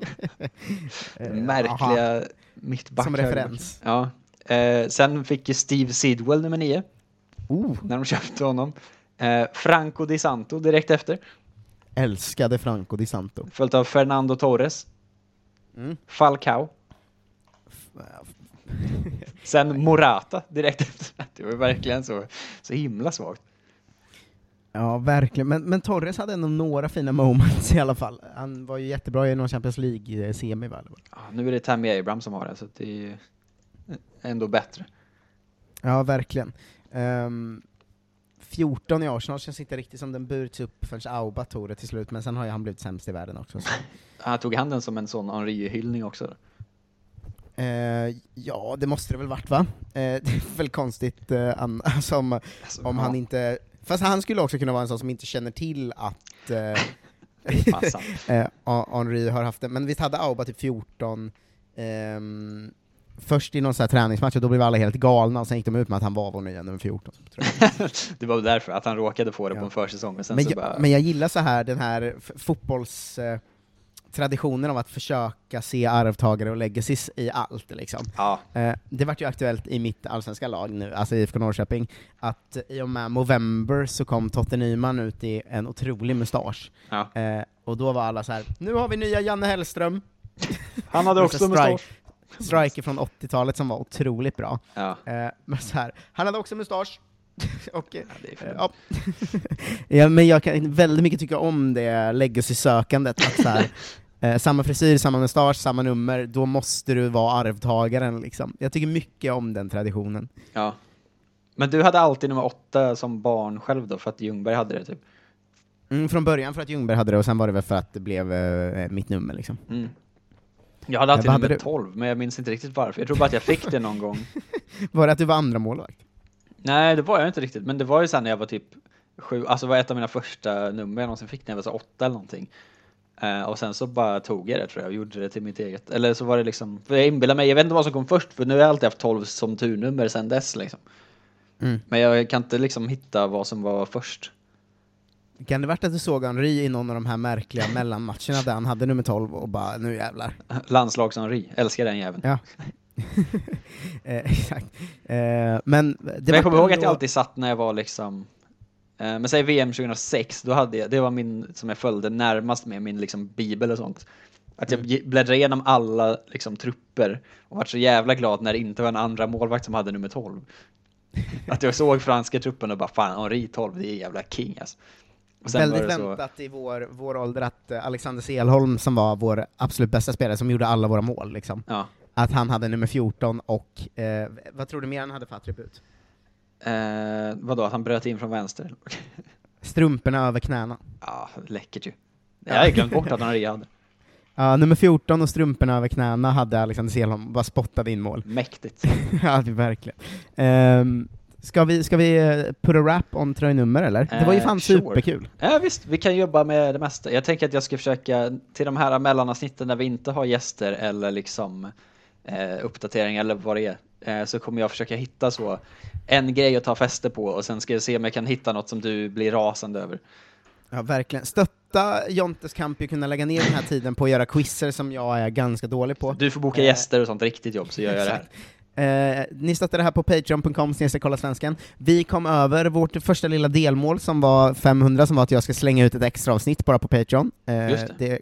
Märkliga 1.45 2.15
aha. 2.17 2.25
mittback. 2.53 3.05
Som 3.05 3.17
referens. 3.17 3.81
Ja. 3.83 4.09
Eh, 4.55 4.87
sen 4.87 5.25
fick 5.25 5.49
ju 5.49 5.53
Steve 5.53 5.93
Sidwell 5.93 6.41
nummer 6.41 6.57
nio. 6.57 6.83
Oh. 7.47 7.77
När 7.83 7.95
de 7.95 8.05
köpte 8.05 8.43
honom. 8.45 8.73
Eh, 9.23 9.47
Franco 9.53 10.05
Di 10.05 10.19
Santo 10.19 10.59
direkt 10.59 10.91
efter. 10.91 11.17
Älskade 11.95 12.57
Franco 12.57 12.95
Di 12.95 13.05
Santo. 13.05 13.47
Följt 13.51 13.73
av 13.73 13.83
Fernando 13.83 14.35
Torres. 14.35 14.87
Mm. 15.77 15.97
Falcao. 16.07 16.69
Sen 19.43 19.83
Morata 19.83 20.41
direkt 20.49 20.81
efter. 20.81 21.25
Det 21.35 21.43
var 21.43 21.51
verkligen 21.51 22.03
så, 22.03 22.23
så 22.61 22.73
himla 22.73 23.11
svagt. 23.11 23.41
Ja, 24.71 24.97
verkligen. 24.97 25.47
Men, 25.47 25.63
men 25.63 25.81
Torres 25.81 26.17
hade 26.17 26.33
ändå 26.33 26.47
några 26.47 26.89
fina 26.89 27.11
moments 27.11 27.73
i 27.73 27.79
alla 27.79 27.95
fall. 27.95 28.21
Han 28.35 28.65
var 28.65 28.77
ju 28.77 28.85
jättebra 28.87 29.29
i 29.29 29.35
någon 29.35 29.49
Champions 29.49 29.77
League-semi, 29.77 30.67
väl? 30.67 30.85
Ja, 31.11 31.17
nu 31.31 31.47
är 31.47 31.51
det 31.51 31.59
Tammy 31.59 31.99
Abraham 31.99 32.21
som 32.21 32.33
har 32.33 32.47
det, 32.47 32.55
så 32.55 32.67
det 32.77 33.05
är 33.05 33.17
ändå 34.21 34.47
bättre. 34.47 34.85
Ja, 35.81 36.03
verkligen. 36.03 36.53
Ehm, 36.91 37.61
14 38.55 39.03
i 39.03 39.07
Arsenal 39.07 39.39
känns 39.39 39.59
inte 39.59 39.77
riktigt 39.77 39.99
som 39.99 40.11
den 40.11 40.27
burits 40.27 40.59
upp 40.59 40.85
förrän 40.85 41.13
Auba 41.13 41.45
tog 41.45 41.69
det 41.69 41.75
till 41.75 41.87
slut, 41.87 42.11
men 42.11 42.23
sen 42.23 42.37
har 42.37 42.45
ju 42.45 42.51
han 42.51 42.63
blivit 42.63 42.79
sämst 42.79 43.07
i 43.07 43.11
världen 43.11 43.37
också. 43.37 43.61
Så. 43.61 43.69
Han 44.17 44.39
tog 44.39 44.55
han 44.55 44.69
den 44.69 44.81
som 44.81 44.97
en 44.97 45.07
sån 45.07 45.29
Henri-hyllning 45.29 46.03
också? 46.03 46.35
Eh, 47.55 48.15
ja, 48.33 48.75
det 48.77 48.87
måste 48.87 49.13
det 49.13 49.17
väl 49.17 49.27
varit 49.27 49.49
va? 49.49 49.59
Eh, 49.59 49.83
det 49.93 50.27
är 50.27 50.57
väl 50.57 50.69
konstigt 50.69 51.31
eh, 51.31 51.63
an- 51.63 51.81
alltså, 51.85 52.17
om, 52.17 52.33
om 52.83 52.97
ja. 52.97 53.03
han 53.03 53.15
inte... 53.15 53.57
Fast 53.81 54.03
han 54.03 54.21
skulle 54.21 54.41
också 54.41 54.59
kunna 54.59 54.71
vara 54.71 54.81
en 54.81 54.87
sån 54.87 54.99
som 54.99 55.09
inte 55.09 55.25
känner 55.25 55.51
till 55.51 55.93
att 55.95 56.49
eh, 56.49 56.71
eh, 58.27 58.47
Henri 58.65 59.29
har 59.29 59.43
haft 59.43 59.61
det. 59.61 59.69
Men 59.69 59.85
visst 59.85 59.99
hade 59.99 60.17
Auba 60.17 60.45
typ 60.45 60.59
14 60.59 61.31
ehm, 61.75 62.73
först 63.17 63.55
i 63.55 63.61
någon 63.61 63.73
sån 63.73 63.83
här 63.83 63.87
träningsmatch, 63.87 64.35
och 64.35 64.41
då 64.41 64.49
blev 64.49 64.61
alla 64.61 64.77
helt 64.77 64.95
galna, 64.95 65.39
och 65.39 65.47
sen 65.47 65.57
gick 65.57 65.65
de 65.65 65.75
ut 65.75 65.89
med 65.89 65.97
att 65.97 66.03
han 66.03 66.13
var 66.13 66.31
vår 66.31 66.41
nya 66.41 66.63
nummer 66.63 66.79
14. 66.79 67.13
Tror 67.33 67.47
jag. 67.59 67.89
det 68.19 68.25
var 68.25 68.41
därför, 68.41 68.71
att 68.71 68.85
han 68.85 68.95
råkade 68.95 69.31
få 69.31 69.49
det 69.49 69.55
på 69.55 69.65
en 69.65 69.71
försäsong, 69.71 70.15
men 70.15 70.23
sen 70.23 70.35
men, 70.35 70.45
så 70.45 70.51
jag, 70.51 70.57
bara... 70.57 70.79
men 70.79 70.91
jag 70.91 71.01
gillar 71.01 71.27
så 71.27 71.39
här 71.39 71.63
den 71.63 71.79
här 71.79 72.15
fotbolls... 72.37 73.19
Eh, 73.19 73.39
traditionen 74.13 74.69
av 74.69 74.77
att 74.77 74.89
försöka 74.89 75.61
se 75.61 75.85
arvtagare 75.85 76.51
och 76.51 76.57
legacies 76.57 77.09
i 77.15 77.31
allt 77.31 77.71
liksom. 77.71 78.05
Ja. 78.17 78.39
Eh, 78.53 78.73
det 78.89 79.05
vart 79.05 79.21
ju 79.21 79.25
aktuellt 79.25 79.67
i 79.67 79.79
mitt 79.79 80.05
allsvenska 80.05 80.47
lag 80.47 80.71
nu, 80.71 80.93
alltså 80.93 81.15
IFK 81.15 81.39
Norrköping, 81.39 81.87
att 82.19 82.57
i 82.69 82.81
och 82.81 82.89
med 82.89 83.11
Movember 83.11 83.85
så 83.85 84.05
kom 84.05 84.29
Totte 84.29 84.57
Nyman 84.57 84.99
ut 84.99 85.23
i 85.23 85.41
en 85.49 85.67
otrolig 85.67 86.15
mustasch. 86.15 86.71
Ja. 86.89 87.21
Eh, 87.21 87.43
och 87.65 87.77
då 87.77 87.91
var 87.91 88.03
alla 88.03 88.23
så 88.23 88.31
här: 88.31 88.43
nu 88.57 88.73
har 88.73 88.87
vi 88.87 88.97
nya 88.97 89.21
Janne 89.21 89.47
Hellström! 89.47 90.01
Han 90.87 91.07
hade 91.07 91.19
Och 91.19 91.25
också 91.25 91.37
så 91.37 91.47
mustasch. 91.47 91.89
Striker 92.39 92.81
från 92.81 92.99
80-talet 92.99 93.57
som 93.57 93.67
var 93.67 93.77
otroligt 93.77 94.37
bra. 94.37 94.59
Ja. 94.73 94.97
Eh, 95.05 95.29
men 95.45 95.59
så 95.59 95.73
här, 95.73 95.91
han 96.13 96.25
hade 96.25 96.37
också 96.37 96.55
mustasch. 96.55 96.99
och, 97.73 97.95
eh, 97.95 98.01
är 98.31 98.35
för 98.35 98.55
ja. 98.57 98.71
ja, 99.87 100.09
men 100.09 100.27
jag 100.27 100.43
kan 100.43 100.71
väldigt 100.71 101.03
mycket 101.03 101.19
tycka 101.19 101.37
om 101.37 101.73
det 101.73 102.11
legacy-sökandet, 102.11 103.17
att 103.17 103.41
så 103.41 103.49
här, 103.49 103.65
eh, 104.19 104.37
samma 104.37 104.63
frisyr, 104.63 104.97
samma 104.97 105.19
mustasch, 105.19 105.57
samma 105.57 105.81
nummer, 105.81 106.25
då 106.25 106.45
måste 106.45 106.93
du 106.93 107.09
vara 107.09 107.33
arvtagaren 107.33 108.21
liksom. 108.21 108.57
Jag 108.59 108.71
tycker 108.71 108.87
mycket 108.87 109.33
om 109.33 109.53
den 109.53 109.69
traditionen. 109.69 110.29
Ja. 110.53 110.73
Men 111.55 111.69
du 111.69 111.83
hade 111.83 111.99
alltid 111.99 112.29
nummer 112.29 112.45
åtta 112.45 112.95
som 112.95 113.21
barn 113.21 113.59
själv 113.59 113.87
då, 113.87 113.97
för 113.97 114.09
att 114.09 114.21
Ljungberg 114.21 114.55
hade 114.55 114.79
det 114.79 114.85
typ? 114.85 114.99
Mm, 115.89 116.09
från 116.09 116.23
början 116.23 116.53
för 116.53 116.61
att 116.61 116.69
Ljungberg 116.69 116.97
hade 116.97 117.11
det, 117.11 117.17
och 117.17 117.25
sen 117.25 117.37
var 117.37 117.47
det 117.47 117.53
väl 117.53 117.63
för 117.63 117.75
att 117.75 117.93
det 117.93 117.99
blev 117.99 118.33
eh, 118.33 118.91
mitt 118.91 119.09
nummer 119.09 119.33
liksom. 119.33 119.57
Mm. 119.69 119.89
Jag 120.87 120.99
hade 120.99 121.13
alltid 121.13 121.31
nummer 121.31 121.49
du? 121.49 121.57
12, 121.57 121.95
men 121.95 122.07
jag 122.07 122.17
minns 122.17 122.39
inte 122.39 122.51
riktigt 122.51 122.75
varför. 122.75 123.01
Jag 123.01 123.07
tror 123.07 123.17
bara 123.17 123.25
att 123.25 123.33
jag 123.33 123.43
fick 123.43 123.71
det 123.71 123.79
någon 123.79 123.99
gång. 123.99 124.17
Var 124.91 125.07
det 125.07 125.13
att 125.13 125.19
du 125.19 125.25
var 125.25 125.35
andra 125.35 125.59
målvakt? 125.59 125.99
Nej, 126.57 126.95
det 126.95 127.01
var 127.01 127.19
jag 127.19 127.27
inte 127.27 127.41
riktigt, 127.41 127.63
men 127.63 127.77
det 127.77 127.83
var 127.83 128.01
ju 128.01 128.07
sen 128.07 128.23
när 128.23 128.29
jag 128.29 128.37
var 128.37 128.45
typ 128.45 128.63
sju, 129.17 129.45
alltså 129.47 129.67
var 129.67 129.77
ett 129.77 129.91
av 129.91 129.97
mina 129.97 130.07
första 130.07 130.69
nummer 130.69 131.01
jag 131.01 131.07
någonsin 131.07 131.27
fick 131.27 131.47
när 131.47 131.51
jag 131.51 131.55
var 131.55 131.63
så 131.63 131.71
åtta 131.71 132.05
eller 132.05 132.13
någonting. 132.13 132.49
Eh, 133.21 133.41
och 133.41 133.59
sen 133.59 133.73
så 133.73 133.87
bara 133.87 134.19
tog 134.19 134.49
jag 134.49 134.59
det 134.59 134.67
tror 134.67 134.81
jag 134.83 134.87
och 134.87 134.93
gjorde 134.93 135.19
det 135.19 135.29
till 135.29 135.41
mitt 135.41 135.59
eget. 135.59 135.89
Eller 135.89 136.13
så 136.13 136.25
var 136.25 136.37
det 136.37 136.43
liksom, 136.43 136.81
för 136.85 136.95
jag 136.95 137.07
inbillar 137.07 137.35
mig, 137.35 137.47
jag 137.47 137.55
vet 137.55 137.63
inte 137.63 137.73
vad 137.73 137.83
som 137.83 137.93
kom 137.93 138.07
först, 138.07 138.33
för 138.33 138.45
nu 138.45 138.53
har 138.53 138.61
jag 138.61 138.69
alltid 138.69 138.83
haft 138.83 138.97
12 138.97 139.23
som 139.23 139.57
turnummer 139.57 140.07
sen 140.07 140.29
dess 140.29 140.55
liksom. 140.55 140.79
Mm. 141.61 141.79
Men 141.87 141.99
jag 141.99 142.29
kan 142.29 142.43
inte 142.43 142.57
liksom 142.57 142.87
hitta 142.87 143.27
vad 143.27 143.47
som 143.47 143.61
var 143.61 143.85
först. 143.85 144.31
Kan 145.47 145.61
det 145.61 145.67
varit 145.67 145.83
att 145.83 145.93
du 145.93 145.99
såg 145.99 146.25
Henri 146.25 146.63
i 146.63 146.69
någon 146.69 146.89
av 146.89 146.93
de 146.93 147.05
här 147.05 147.17
märkliga 147.17 147.67
mellanmatcherna 147.73 148.41
där 148.45 148.53
han 148.53 148.65
hade 148.65 148.85
nummer 148.85 149.03
12 149.03 149.35
och 149.35 149.49
bara, 149.49 149.77
nu 149.77 149.95
jävlar. 149.95 150.33
Landslags-Henri, 150.67 151.49
älskar 151.55 151.85
den 151.85 151.97
jäveln. 151.97 152.21
Ja. 152.25 152.39
eh, 154.03 154.17
exakt. 154.31 154.65
Eh, 155.05 155.15
men 155.65 155.97
det 156.01 156.21
Men 156.21 156.35
jag 156.35 156.43
kommer 156.43 156.57
ihåg 156.57 156.73
att 156.73 156.81
jag 156.81 156.89
alltid 156.89 157.09
satt 157.09 157.37
när 157.37 157.49
jag 157.49 157.55
var 157.55 157.73
liksom 157.73 158.25
eh, 158.97 159.05
men 159.05 159.29
säg 159.29 159.43
VM 159.43 159.71
2006, 159.73 160.41
då 160.41 160.53
hade 160.53 160.77
jag, 160.77 160.89
det 160.89 160.99
var 160.99 161.11
min, 161.11 161.47
som 161.53 161.69
jag 161.69 161.77
följde 161.77 162.09
närmast 162.09 162.65
med 162.65 162.81
min 162.81 162.97
liksom 162.97 163.27
bibel 163.27 163.71
och 163.71 163.77
sånt. 163.77 164.05
Att 164.55 164.71
jag 164.71 164.85
ge- 164.85 165.01
bläddrade 165.05 165.37
igenom 165.37 165.61
alla 165.65 166.17
liksom 166.27 166.55
trupper 166.57 167.21
och 167.49 167.57
var 167.57 167.65
så 167.65 167.77
jävla 167.77 168.15
glad 168.15 168.41
när 168.41 168.53
det 168.53 168.59
inte 168.59 168.81
var 168.81 168.89
en 168.89 168.95
andra 168.95 169.27
målvakt 169.27 169.65
som 169.65 169.73
hade 169.73 169.91
nummer 169.91 170.09
12. 170.09 170.41
Att 171.47 171.63
jag 171.63 171.75
såg 171.75 172.01
franska 172.01 172.39
truppen 172.39 172.71
och 172.71 172.77
bara 172.77 172.89
fan, 172.89 173.21
Henri 173.21 173.47
12, 173.47 173.79
det 173.79 173.87
är 173.87 173.95
jävla 173.95 174.23
king 174.23 174.57
alltså. 174.59 174.77
Väldigt 175.53 175.87
det 175.87 175.91
så- 175.93 176.07
väntat 176.07 176.39
i 176.39 176.47
vår, 176.47 176.87
vår 176.91 177.17
ålder 177.17 177.41
att 177.41 177.71
eh, 177.71 177.85
Alexander 177.85 178.21
Selholm, 178.21 178.77
som 178.77 178.95
var 178.95 179.15
vår 179.15 179.45
absolut 179.57 179.91
bästa 179.91 180.13
spelare, 180.13 180.37
som 180.37 180.51
gjorde 180.51 180.67
alla 180.67 180.87
våra 180.87 181.01
mål, 181.01 181.33
liksom, 181.33 181.63
Ja. 181.67 181.87
att 182.13 182.31
han 182.31 182.49
hade 182.49 182.67
nummer 182.67 182.87
14 182.87 183.39
och, 183.39 183.99
eh, 183.99 184.29
vad 184.53 184.67
tror 184.67 184.81
du 184.81 184.87
mer 184.87 184.99
han 184.99 185.11
hade 185.11 185.25
för 185.25 185.35
attribut? 185.35 185.81
Eh, 186.65 187.35
vadå, 187.35 187.63
att 187.63 187.71
han 187.71 187.83
bröt 187.83 188.05
in 188.05 188.19
från 188.19 188.29
vänster? 188.29 188.73
Strumporna 189.61 190.27
över 190.27 190.39
knäna. 190.39 190.77
Ja, 191.01 191.29
läckert 191.47 191.87
ju. 191.87 191.91
Jag 192.45 192.55
hade 192.55 192.71
glömt 192.71 192.93
bort 192.93 193.11
att 193.11 193.19
Henri 193.19 193.45
hade. 193.45 193.65
Ja, 194.35 194.57
nummer 194.57 194.75
14 194.75 195.21
och 195.21 195.29
strumporna 195.29 195.77
över 195.77 195.87
knäna 195.87 196.31
hade 196.31 196.61
Alexander 196.61 196.91
Selholm, 196.93 197.33
bara 197.33 197.43
spottade 197.43 197.91
in 197.91 198.01
mål. 198.01 198.23
Mäktigt. 198.25 198.83
ja, 199.23 199.43
verkligen. 199.45 199.97
Um, 200.81 201.07
ska 201.43 201.65
vi, 201.65 201.83
ska 201.83 201.97
vi 201.97 202.17
eh, 202.17 202.43
put 202.61 202.75
a 202.75 202.79
rap 202.79 203.05
on 203.15 203.33
tröjnummer 203.33 203.83
eller? 203.83 204.07
det 204.19 204.25
var 204.25 204.33
ju 204.33 204.39
Eh, 204.39 204.45
fan 204.45 204.59
sure. 204.59 204.79
superkul. 204.79 205.27
Ja 205.39 205.59
visst, 205.63 205.85
vi 205.85 205.97
kan 205.97 206.15
jobba 206.15 206.43
med 206.43 206.75
det 206.75 206.79
mesta. 206.79 207.11
Jag 207.11 207.23
tänker 207.23 207.45
att 207.45 207.53
jag 207.53 207.63
ska 207.63 207.77
försöka 207.77 208.31
till 208.53 208.65
de 208.65 208.77
här 208.77 208.99
mellanavsnitten 208.99 209.67
där 209.67 209.75
vi 209.75 209.85
inte 209.85 210.11
har 210.11 210.25
gäster 210.25 210.71
eller 210.71 211.11
liksom 211.11 211.71
eh, 212.23 212.65
uppdateringar 212.65 213.19
eller 213.21 213.35
vad 213.35 213.55
det 213.55 213.77
är. 214.01 214.19
eh, 214.21 214.25
så 214.25 214.39
kommer 214.39 214.61
jag 214.61 214.71
försöka 214.71 214.95
hitta 214.95 215.31
så 215.31 215.59
en 216.07 216.33
grej 216.33 216.55
att 216.55 216.63
ta 216.63 216.75
fäste 216.75 217.09
på 217.09 217.25
och 217.25 217.45
sen 217.45 217.61
ska 217.61 217.73
jag 217.73 217.81
se 217.81 217.97
om 217.97 218.03
jag 218.03 218.13
kan 218.13 218.25
hitta 218.25 218.53
något 218.53 218.69
som 218.69 218.81
du 218.81 219.09
blir 219.09 219.31
rasande 219.31 219.79
över. 219.79 219.99
Ja, 220.69 220.81
verkligen. 220.81 221.25
Stötta 221.25 222.09
Jontes 222.09 222.53
kamp 222.53 222.81
ju 222.81 222.87
kunna 222.87 223.07
lägga 223.07 223.25
ner 223.25 223.41
den 223.43 223.53
här 223.53 223.63
tiden 223.63 223.95
på 223.95 224.03
att 224.03 224.09
göra 224.09 224.25
quizzer 224.25 224.71
som 224.71 224.91
jag 224.91 225.19
är 225.19 225.29
ganska 225.29 225.67
dålig 225.67 225.99
på. 225.99 226.13
Du 226.13 226.31
får 226.31 226.41
boka 226.41 226.61
gäster 226.63 226.99
och 227.01 227.07
sånt 227.07 227.21
riktigt 227.21 227.55
jobb 227.55 227.71
så 227.71 227.81
gör 227.81 227.95
jag 227.95 228.07
det 228.07 228.11
här. 228.11 228.27
Eh, 228.75 229.25
ni 229.31 229.55
stöttar 229.55 229.77
det 229.77 229.83
här 229.83 229.91
på 229.91 230.03
patreon.com 230.03 230.73
kolla 231.01 231.17
svenskan. 231.17 231.55
Vi 231.77 232.03
kom 232.03 232.25
över 232.25 232.65
vårt 232.65 233.03
första 233.03 233.27
lilla 233.27 233.47
delmål 233.47 233.99
som 233.99 234.21
var 234.21 234.53
500, 234.53 235.07
som 235.07 235.15
var 235.15 235.23
att 235.23 235.31
jag 235.31 235.43
ska 235.43 235.53
slänga 235.53 235.85
ut 235.85 235.95
ett 235.95 236.03
extra 236.03 236.33
avsnitt 236.33 236.65
bara 236.65 236.79
på 236.79 236.87
Patreon. 236.87 237.31
Eh, 237.45 237.69
Just 237.69 237.87
det. 237.87 237.93
det. 237.97 238.19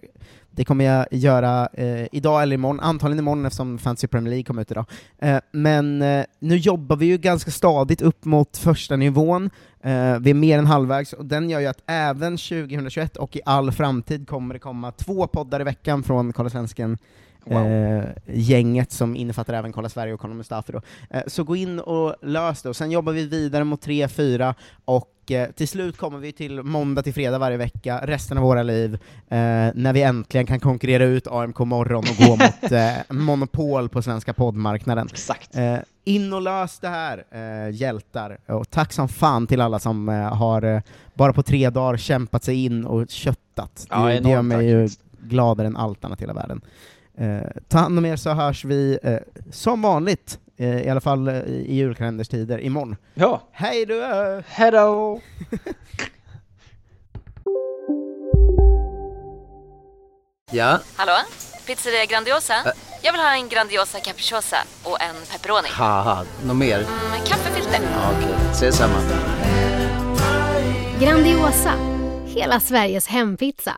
det 0.52 0.66
kommer 0.66 0.86
jag 0.86 1.06
göra 1.12 1.70
eh, 1.74 2.08
idag 2.12 2.44
eller 2.44 2.54
imorgon, 2.54 2.80
antagligen 2.80 3.20
imorgon 3.20 3.46
eftersom 3.46 3.78
Fantasy 3.78 4.08
Premier 4.08 4.30
League 4.30 4.44
kommer 4.44 4.62
ut 4.62 4.72
idag. 4.72 4.86
Eh, 5.20 5.40
men 5.52 6.02
eh, 6.02 6.26
nu 6.40 6.58
jobbar 6.58 6.96
vi 6.96 7.06
ju 7.06 7.18
ganska 7.18 7.52
stadigt 7.52 8.02
upp 8.02 8.26
mot 8.26 8.58
första 8.58 8.96
nivån, 8.96 9.50
eh, 9.84 10.20
vi 10.20 10.30
är 10.30 10.34
mer 10.34 10.58
än 10.58 10.66
halvvägs, 10.66 11.14
och 11.14 11.26
den 11.26 11.50
gör 11.50 11.60
ju 11.60 11.68
att 11.68 11.84
även 11.86 12.38
2021 12.38 13.18
och 13.18 13.36
i 13.36 13.42
all 13.46 13.72
framtid 13.72 14.28
kommer 14.28 14.54
det 14.54 14.60
komma 14.60 14.92
två 14.92 15.28
poddar 15.28 15.62
i 15.62 15.64
veckan 15.64 16.04
från 16.04 16.34
Kolla 16.34 16.50
Svensken 16.50 16.98
eh, 17.46 18.04
gänget 18.26 18.92
som 18.92 19.16
innefattar 19.16 19.54
även 19.54 19.72
Kolla 19.72 19.90
Sverige 19.90 20.14
och 20.14 20.20
Kolla 20.20 20.34
Mustafi 20.34 20.72
då. 20.72 20.82
Eh, 21.10 21.22
så 21.28 21.44
gå 21.44 21.56
in 21.56 21.80
och 21.80 22.16
lös 22.22 22.62
det, 22.62 22.70
och 22.70 22.76
sen 22.76 22.92
jobbar 22.92 23.14
vi 23.14 23.26
vidare 23.28 23.64
mot 23.64 23.86
3-4, 23.86 24.54
och 24.86 25.32
eh, 25.32 25.52
till 25.52 25.68
slut 25.68 25.98
kommer 25.98 26.18
vi 26.18 26.32
till 26.32 26.64
måndag 26.64 27.04
till 27.04 27.14
fredag 27.14 27.38
varje 27.38 27.58
vecka, 27.58 28.00
resten 28.04 28.38
av 28.38 28.44
våra 28.44 28.64
liv, 28.64 29.00
när 29.74 29.94
vi 29.94 30.02
äntligen 30.02 30.46
kan 30.46 30.60
konkurrera 30.60 31.04
ut 31.04 31.28
AMK 31.28 31.60
morgon 31.60 32.04
och 32.10 32.28
gå 32.28 32.36
mot 32.36 33.10
monopol 33.10 33.90
på 33.90 34.02
svenska 34.02 34.34
poddmarknaden. 34.34 35.08
Exakt. 35.12 35.56
In 36.04 36.34
och 36.34 36.42
lös 36.42 36.80
det 36.80 36.88
här, 36.88 37.26
hjältar. 37.70 38.38
Och 38.46 38.70
tack 38.70 38.94
som 38.94 39.08
fan 39.08 39.48
till 39.48 39.62
alla 39.62 39.80
som 39.80 40.08
har 40.08 40.82
bara 41.14 41.34
på 41.34 41.44
tre 41.44 41.70
dagar 41.70 41.98
kämpat 41.98 42.44
sig 42.44 42.66
in 42.66 42.86
och 42.86 43.10
köttat. 43.10 43.88
Ja, 43.90 44.06
det, 44.06 44.20
det 44.20 44.30
gör 44.30 44.42
mig 44.42 44.58
tack. 44.58 44.64
ju 44.64 44.90
gladare 45.28 45.68
än 45.68 45.78
allt 45.78 46.06
annat 46.06 46.22
i 46.22 46.24
hela 46.24 46.34
världen. 46.34 46.62
Eh, 47.18 47.42
ta 47.68 47.78
hand 47.78 47.98
om 47.98 48.06
er 48.06 48.16
så 48.16 48.34
hörs 48.34 48.66
vi 48.66 49.00
eh, 49.04 49.18
som 49.52 49.82
vanligt, 49.82 50.40
eh, 50.58 50.82
i 50.82 50.90
alla 50.90 51.02
fall 51.02 51.28
eh, 51.28 51.36
i 51.44 51.76
julkalenderstider, 51.76 52.60
imorgon. 52.60 52.96
Ja. 53.14 53.42
Hej 53.52 53.86
då! 53.86 54.02
Hej 54.48 54.72
då! 54.72 55.22
Ja, 60.54 60.80
Hallå? 60.96 61.12
Pizzeria 61.68 62.06
Grandiosa? 62.06 62.54
Jag 63.02 63.12
vill 63.12 63.22
ha 63.22 63.34
en 63.36 63.50
Grandiosa 63.50 64.00
capriciosa 64.00 64.58
och 64.84 65.02
en 65.02 65.16
pepperoni. 65.32 65.68
något 66.46 66.56
mer? 66.58 66.78
Med 67.12 67.28
kaffefilter. 67.28 67.80
Ja, 67.94 68.12
Okej, 68.18 68.36
ses 68.52 68.76
samma. 68.78 68.96
Grandiosa, 71.00 71.74
hela 72.26 72.60
Sveriges 72.60 73.08
hempizza. 73.08 73.78